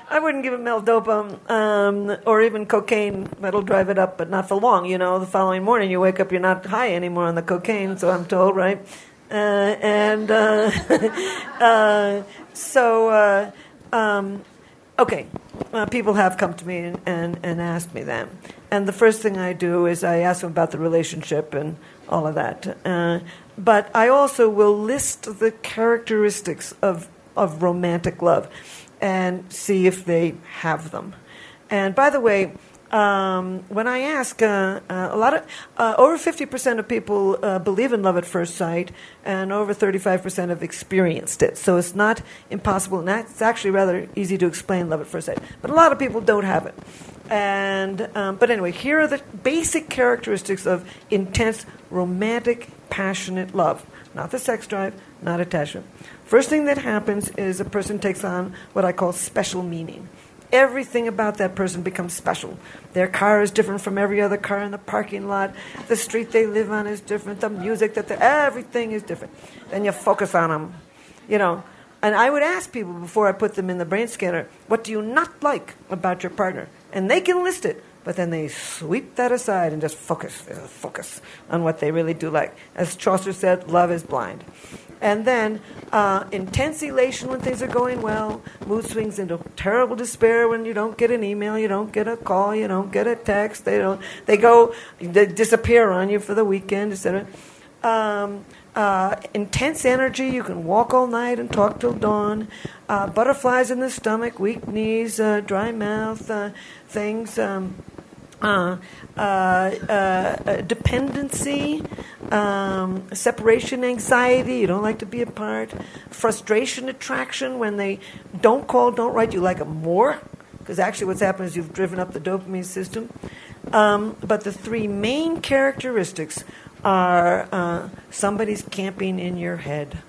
I 0.09 0.19
wouldn't 0.19 0.43
give 0.43 0.53
them 0.53 0.67
L-Dopa 0.67 1.49
um, 1.49 2.17
or 2.25 2.41
even 2.41 2.65
cocaine. 2.65 3.27
That'll 3.41 3.61
drive 3.61 3.89
it 3.89 3.97
up, 3.97 4.17
but 4.17 4.29
not 4.29 4.47
for 4.47 4.55
long. 4.55 4.85
You 4.85 4.97
know, 4.97 5.19
the 5.19 5.25
following 5.25 5.63
morning 5.63 5.91
you 5.91 5.99
wake 5.99 6.19
up, 6.19 6.31
you're 6.31 6.39
not 6.39 6.65
high 6.65 6.93
anymore 6.93 7.25
on 7.25 7.35
the 7.35 7.41
cocaine, 7.41 7.97
so 7.97 8.09
I'm 8.09 8.25
told, 8.25 8.55
right? 8.55 8.79
Uh, 9.31 9.33
and 9.81 10.29
uh, 10.29 10.71
uh, 11.59 12.23
so, 12.53 13.09
uh, 13.09 13.51
um, 13.91 14.43
okay, 14.99 15.25
uh, 15.73 15.87
people 15.87 16.13
have 16.13 16.37
come 16.37 16.53
to 16.53 16.67
me 16.67 16.77
and, 16.77 17.01
and, 17.07 17.39
and 17.41 17.59
asked 17.59 17.93
me 17.93 18.03
that. 18.03 18.29
And 18.69 18.87
the 18.87 18.93
first 18.93 19.21
thing 19.21 19.37
I 19.37 19.53
do 19.53 19.87
is 19.87 20.03
I 20.03 20.19
ask 20.19 20.41
them 20.41 20.51
about 20.51 20.71
the 20.71 20.77
relationship 20.77 21.55
and 21.55 21.77
all 22.07 22.27
of 22.27 22.35
that. 22.35 22.77
Uh, 22.85 23.19
but 23.57 23.89
I 23.95 24.07
also 24.07 24.49
will 24.49 24.77
list 24.77 25.39
the 25.39 25.51
characteristics 25.51 26.73
of, 26.81 27.07
of 27.35 27.61
romantic 27.63 28.21
love 28.21 28.47
and 29.01 29.51
see 29.51 29.87
if 29.87 30.05
they 30.05 30.35
have 30.59 30.91
them. 30.91 31.15
And 31.69 31.95
by 31.95 32.09
the 32.09 32.19
way, 32.19 32.53
um, 32.91 33.63
when 33.69 33.87
I 33.87 33.99
ask, 33.99 34.39
uh, 34.41 34.79
uh, 34.87 35.09
a 35.11 35.17
lot 35.17 35.33
of 35.33 35.41
uh, 35.77 35.95
over 35.97 36.15
fifty 36.15 36.45
percent 36.45 36.79
of 36.79 36.87
people 36.87 37.39
uh, 37.41 37.57
believe 37.57 37.91
in 37.91 38.03
love 38.03 38.17
at 38.17 38.25
first 38.25 38.55
sight, 38.55 38.91
and 39.25 39.51
over 39.51 39.73
thirty-five 39.73 40.21
percent 40.21 40.51
have 40.51 40.61
experienced 40.61 41.41
it. 41.41 41.57
So 41.57 41.77
it's 41.77 41.95
not 41.95 42.21
impossible, 42.51 42.99
and 42.99 43.09
it's 43.09 43.41
actually 43.41 43.71
rather 43.71 44.07
easy 44.15 44.37
to 44.37 44.45
explain 44.45 44.89
love 44.89 45.01
at 45.01 45.07
first 45.07 45.25
sight. 45.25 45.39
But 45.61 45.71
a 45.71 45.73
lot 45.73 45.91
of 45.91 45.97
people 45.97 46.21
don't 46.21 46.45
have 46.45 46.67
it. 46.67 46.75
And 47.31 48.09
um, 48.15 48.35
but 48.35 48.51
anyway, 48.51 48.71
here 48.71 48.99
are 48.99 49.07
the 49.07 49.23
basic 49.41 49.89
characteristics 49.89 50.67
of 50.67 50.87
intense 51.09 51.65
romantic 51.89 52.69
passionate 52.93 53.55
love, 53.55 53.83
not 54.13 54.29
the 54.29 54.37
sex 54.37 54.67
drive, 54.67 54.93
not 55.19 55.39
attachment. 55.39 55.83
First 56.25 56.47
thing 56.47 56.65
that 56.65 56.77
happens 56.77 57.29
is 57.29 57.59
a 57.59 57.65
person 57.65 57.97
takes 57.97 58.23
on 58.23 58.53
what 58.73 58.85
I 58.85 58.91
call 58.91 59.13
special 59.13 59.63
meaning. 59.63 60.07
Everything 60.51 61.07
about 61.07 61.39
that 61.39 61.55
person 61.55 61.81
becomes 61.81 62.13
special. 62.13 62.55
Their 62.93 63.07
car 63.07 63.41
is 63.41 63.49
different 63.49 63.81
from 63.81 63.97
every 63.97 64.21
other 64.21 64.37
car 64.37 64.61
in 64.61 64.69
the 64.69 64.77
parking 64.77 65.27
lot. 65.27 65.55
The 65.87 65.95
street 65.95 66.29
they 66.29 66.45
live 66.45 66.71
on 66.71 66.85
is 66.85 67.01
different. 67.01 67.41
The 67.41 67.49
music 67.49 67.95
that 67.95 68.09
they 68.09 68.15
everything 68.15 68.91
is 68.91 69.01
different. 69.01 69.33
Then 69.71 69.85
you 69.85 69.91
focus 69.91 70.35
on 70.35 70.51
them, 70.51 70.75
you 71.27 71.39
know. 71.39 71.63
And 72.03 72.13
I 72.13 72.29
would 72.29 72.43
ask 72.43 72.71
people 72.71 72.93
before 72.93 73.27
I 73.27 73.31
put 73.31 73.55
them 73.55 73.71
in 73.71 73.79
the 73.79 73.85
brain 73.85 74.07
scanner, 74.07 74.47
what 74.67 74.83
do 74.83 74.91
you 74.91 75.01
not 75.01 75.41
like 75.41 75.73
about 75.89 76.21
your 76.21 76.29
partner? 76.29 76.69
And 76.91 77.09
they 77.09 77.21
can 77.21 77.43
list 77.43 77.65
it 77.65 77.83
but 78.03 78.15
then 78.15 78.29
they 78.29 78.47
sweep 78.47 79.15
that 79.15 79.31
aside 79.31 79.73
and 79.73 79.81
just 79.81 79.95
focus, 79.95 80.33
focus 80.33 81.21
on 81.49 81.63
what 81.63 81.79
they 81.79 81.91
really 81.91 82.13
do 82.13 82.29
like. 82.29 82.55
As 82.75 82.95
Chaucer 82.95 83.33
said, 83.33 83.69
love 83.69 83.91
is 83.91 84.03
blind. 84.03 84.43
And 85.03 85.25
then 85.25 85.59
uh, 85.91 86.23
intense 86.31 86.81
elation 86.81 87.27
when 87.27 87.41
things 87.41 87.61
are 87.61 87.67
going 87.67 88.01
well, 88.01 88.41
mood 88.65 88.85
swings 88.85 89.19
into 89.19 89.37
terrible 89.57 89.97
despair 89.97 90.47
when 90.47 90.63
you 90.63 90.73
don't 90.73 90.97
get 90.97 91.11
an 91.11 91.25
email, 91.25 91.59
you 91.59 91.67
don't 91.67 91.91
get 91.91 92.07
a 92.07 92.15
call, 92.15 92.55
you 92.55 92.69
don't 92.69 92.89
get 92.89 93.05
a 93.05 93.17
text. 93.17 93.65
They 93.65 93.79
don't. 93.79 93.99
They 94.25 94.37
go, 94.37 94.73
they 94.99 95.25
disappear 95.25 95.91
on 95.91 96.07
you 96.07 96.19
for 96.19 96.33
the 96.33 96.45
weekend, 96.45 96.93
etc. 96.93 97.27
Um, 97.83 98.45
uh, 98.75 99.17
intense 99.33 99.83
energy. 99.83 100.27
You 100.27 100.41
can 100.41 100.63
walk 100.63 100.93
all 100.93 101.07
night 101.07 101.37
and 101.37 101.51
talk 101.51 101.81
till 101.81 101.93
dawn. 101.93 102.47
Uh, 102.87 103.07
butterflies 103.07 103.71
in 103.71 103.81
the 103.81 103.89
stomach, 103.89 104.39
weak 104.39 104.67
knees, 104.69 105.19
uh, 105.19 105.41
dry 105.41 105.73
mouth, 105.73 106.31
uh, 106.31 106.51
things. 106.87 107.37
Um, 107.37 107.75
uh, 108.43 108.77
uh, 109.17 109.21
uh, 109.21 110.61
dependency, 110.61 111.81
um, 112.31 113.03
separation 113.13 113.83
anxiety, 113.83 114.57
you 114.57 114.67
don't 114.67 114.83
like 114.83 114.99
to 114.99 115.05
be 115.05 115.21
apart, 115.21 115.71
frustration 116.09 116.89
attraction 116.89 117.57
when 117.57 117.77
they 117.77 117.99
don't 118.41 118.67
call, 118.67 118.91
don't 118.91 119.13
write, 119.13 119.33
you 119.33 119.39
like 119.39 119.59
them 119.59 119.77
more, 119.77 120.19
because 120.59 120.77
actually 120.77 121.07
what's 121.07 121.21
happened 121.21 121.47
is 121.47 121.55
you've 121.55 121.73
driven 121.73 121.99
up 121.99 122.13
the 122.13 122.19
dopamine 122.19 122.65
system. 122.65 123.09
Um, 123.71 124.17
but 124.21 124.43
the 124.43 124.51
three 124.51 124.87
main 124.87 125.41
characteristics 125.41 126.43
are 126.83 127.47
uh, 127.51 127.89
somebody's 128.11 128.61
camping 128.61 129.19
in 129.19 129.37
your 129.37 129.57
head. 129.57 129.99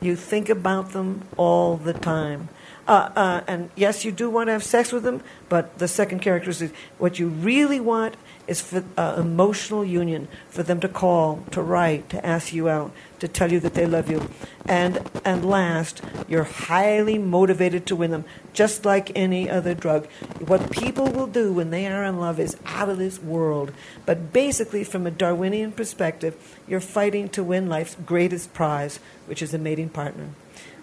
You 0.00 0.16
think 0.16 0.48
about 0.48 0.92
them 0.92 1.22
all 1.36 1.76
the 1.76 1.92
time. 1.92 2.48
Uh, 2.86 3.10
uh, 3.16 3.40
and 3.46 3.70
yes, 3.76 4.04
you 4.04 4.12
do 4.12 4.28
want 4.28 4.48
to 4.48 4.52
have 4.52 4.64
sex 4.64 4.92
with 4.92 5.02
them, 5.04 5.22
but 5.48 5.78
the 5.78 5.88
second 5.88 6.20
characteristic, 6.20 6.72
what 6.98 7.18
you 7.18 7.28
really 7.28 7.80
want 7.80 8.14
is 8.46 8.60
for 8.60 8.84
uh, 8.98 9.16
emotional 9.18 9.82
union, 9.82 10.28
for 10.50 10.62
them 10.62 10.80
to 10.80 10.88
call, 10.88 11.42
to 11.50 11.62
write, 11.62 12.10
to 12.10 12.24
ask 12.26 12.52
you 12.52 12.68
out, 12.68 12.92
to 13.18 13.26
tell 13.26 13.50
you 13.50 13.58
that 13.60 13.72
they 13.72 13.86
love 13.86 14.10
you. 14.10 14.28
And, 14.66 15.10
and 15.24 15.48
last, 15.48 16.02
you're 16.28 16.44
highly 16.44 17.16
motivated 17.16 17.86
to 17.86 17.96
win 17.96 18.10
them, 18.10 18.26
just 18.52 18.84
like 18.84 19.10
any 19.16 19.48
other 19.48 19.72
drug. 19.72 20.06
What 20.40 20.70
people 20.70 21.06
will 21.06 21.26
do 21.26 21.54
when 21.54 21.70
they 21.70 21.86
are 21.86 22.04
in 22.04 22.20
love 22.20 22.38
is 22.38 22.56
out 22.66 22.90
of 22.90 22.98
this 22.98 23.18
world. 23.18 23.72
But 24.04 24.32
basically, 24.32 24.84
from 24.84 25.06
a 25.06 25.10
Darwinian 25.10 25.72
perspective, 25.72 26.58
you're 26.68 26.80
fighting 26.80 27.30
to 27.30 27.42
win 27.42 27.70
life's 27.70 27.96
greatest 28.04 28.52
prize, 28.52 29.00
which 29.26 29.40
is 29.40 29.54
a 29.54 29.58
mating 29.58 29.88
partner. 29.88 30.28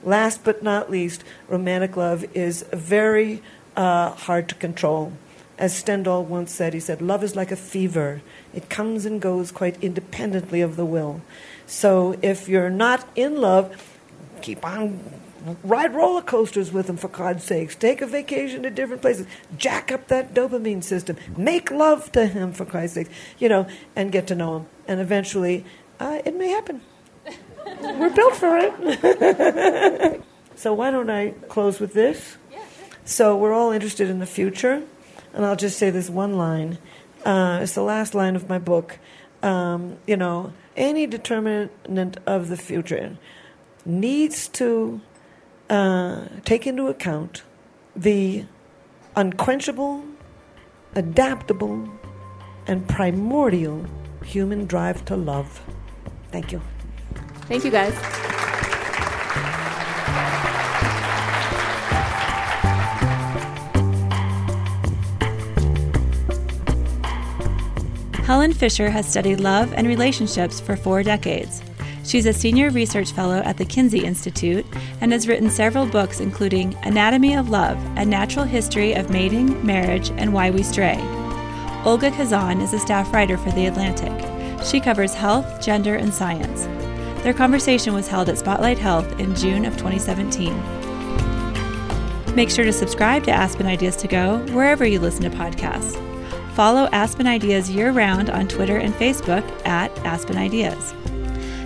Last 0.04 0.44
but 0.44 0.64
not 0.64 0.90
least, 0.90 1.24
romantic 1.48 1.96
love 1.96 2.26
is 2.36 2.66
very 2.74 3.42
uh, 3.76 4.12
hard 4.12 4.50
to 4.50 4.56
control. 4.56 5.14
As 5.58 5.76
Stendhal 5.76 6.26
once 6.26 6.52
said, 6.52 6.74
he 6.74 6.80
said, 6.80 7.02
Love 7.02 7.24
is 7.24 7.36
like 7.36 7.52
a 7.52 7.56
fever. 7.56 8.22
It 8.54 8.70
comes 8.70 9.06
and 9.06 9.22
goes 9.22 9.52
quite 9.52 9.82
independently 9.84 10.62
of 10.62 10.76
the 10.76 10.86
will. 10.86 11.22
So 11.68 12.18
if 12.22 12.50
you're 12.50 12.72
not 12.72 13.08
in 13.16 13.40
love, 13.40 14.00
keep 14.42 14.66
on 14.66 15.00
ride 15.64 15.94
roller 15.94 16.22
coasters 16.22 16.72
with 16.72 16.90
him 16.90 16.98
for 16.98 17.08
God's 17.08 17.44
sakes. 17.44 17.76
Take 17.76 18.02
a 18.02 18.08
vacation 18.08 18.64
to 18.64 18.70
different 18.70 19.02
places. 19.02 19.28
Jack 19.58 19.92
up 19.92 20.08
that 20.08 20.34
dopamine 20.34 20.84
system. 20.84 21.18
Make 21.38 21.72
love 21.72 22.12
to 22.14 22.26
him 22.26 22.54
for 22.54 22.66
Christ's 22.66 22.96
sake. 22.96 23.08
You 23.40 23.50
know, 23.50 23.68
and 23.96 24.12
get 24.12 24.28
to 24.28 24.36
know 24.36 24.58
him. 24.58 24.66
And 24.88 25.00
eventually, 25.00 25.66
uh, 26.00 26.22
it 26.26 26.36
may 26.36 26.50
happen. 26.50 26.82
We're 27.66 28.10
built 28.10 28.36
for 28.36 28.58
it. 28.58 30.24
so 30.56 30.74
why 30.74 30.92
don't 30.92 31.10
I 31.10 31.32
close 31.50 31.80
with 31.80 31.94
this? 31.94 32.38
So 33.06 33.36
we're 33.36 33.54
all 33.54 33.72
interested 33.72 34.10
in 34.10 34.20
the 34.20 34.26
future. 34.26 34.84
And 35.34 35.46
I'll 35.46 35.56
just 35.56 35.78
say 35.78 35.90
this 35.90 36.10
one 36.10 36.38
line. 36.38 36.78
Uh, 37.26 37.60
it's 37.62 37.74
the 37.74 37.84
last 37.84 38.14
line 38.14 38.36
of 38.36 38.50
my 38.50 38.60
book. 38.60 39.00
Um, 39.44 39.98
you 40.06 40.18
know, 40.18 40.54
any 40.76 41.08
determinant 41.08 42.18
of 42.26 42.50
the 42.50 42.58
future 42.58 43.18
needs 43.86 44.48
to 44.50 45.02
uh, 45.70 46.28
take 46.46 46.68
into 46.68 46.88
account 46.88 47.44
the 47.96 48.46
unquenchable, 49.16 50.04
adaptable, 50.96 51.90
and 52.68 52.88
primordial 52.88 53.86
human 54.24 54.66
drive 54.66 55.04
to 55.06 55.16
love. 55.16 55.62
Thank 56.32 56.52
you. 56.52 56.62
Thank 57.52 57.66
you, 57.66 57.72
guys. 57.72 57.94
Helen 68.26 68.54
Fisher 68.54 68.90
has 68.90 69.06
studied 69.06 69.42
love 69.42 69.74
and 69.74 69.86
relationships 69.86 70.62
for 70.62 70.78
four 70.78 71.04
decades. 71.04 71.62
She's 72.06 72.26
a 72.26 72.32
senior 72.32 72.70
research 72.70 73.12
fellow 73.12 73.40
at 73.40 73.58
the 73.58 73.66
Kinsey 73.66 74.06
Institute 74.06 74.66
and 75.02 75.12
has 75.12 75.28
written 75.28 75.50
several 75.50 75.86
books, 75.86 76.22
including 76.22 76.74
Anatomy 76.84 77.36
of 77.36 77.50
Love 77.50 77.78
A 77.98 78.06
Natural 78.06 78.46
History 78.46 78.94
of 78.94 79.10
Mating, 79.10 79.66
Marriage, 79.66 80.12
and 80.12 80.34
Why 80.34 80.52
We 80.52 80.64
Stray. 80.64 80.96
Olga 81.84 82.12
Khazan 82.12 82.62
is 82.62 82.72
a 82.72 82.80
staff 82.80 83.14
writer 83.14 83.38
for 83.38 83.52
The 83.52 83.66
Atlantic. 83.66 84.66
She 84.66 84.80
covers 84.80 85.14
health, 85.14 85.62
gender, 85.62 85.96
and 85.96 86.14
science. 86.14 86.70
Their 87.24 87.34
conversation 87.34 87.94
was 87.94 88.08
held 88.08 88.30
at 88.30 88.38
Spotlight 88.40 88.80
Health 88.80 89.20
in 89.20 89.36
June 89.36 89.66
of 89.66 89.78
2017. 89.78 90.56
Make 92.36 92.50
sure 92.50 92.66
to 92.66 92.74
subscribe 92.74 93.24
to 93.26 93.32
Aspen 93.32 93.68
Ideas 93.68 93.96
to 93.98 94.08
Go 94.08 94.40
wherever 94.54 94.86
you 94.86 95.00
listen 95.00 95.22
to 95.24 95.30
podcasts. 95.30 96.00
Follow 96.56 96.90
Aspen 96.92 97.28
Ideas 97.28 97.70
year 97.70 97.92
round 97.92 98.32
on 98.32 98.48
Twitter 98.48 98.78
and 98.78 98.94
Facebook 98.96 99.44
at 99.68 99.96
Aspen 100.00 100.38
Ideas. 100.38 100.96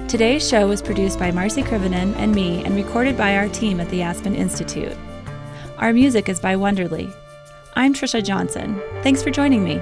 Today's 0.10 0.46
show 0.48 0.68
was 0.68 0.82
produced 0.82 1.18
by 1.18 1.32
Marci 1.32 1.64
Krivonen 1.64 2.14
and 2.18 2.36
me 2.36 2.64
and 2.66 2.76
recorded 2.76 3.18
by 3.18 3.38
our 3.38 3.48
team 3.48 3.80
at 3.80 3.90
the 3.90 4.02
Aspen 4.02 4.36
Institute. 4.36 4.96
Our 5.78 5.94
music 5.94 6.28
is 6.28 6.42
by 6.42 6.56
Wonderly. 6.56 7.10
I'm 7.76 7.94
Tricia 7.94 8.22
Johnson. 8.24 8.82
Thanks 9.04 9.24
for 9.24 9.32
joining 9.32 9.64
me. 9.64 9.82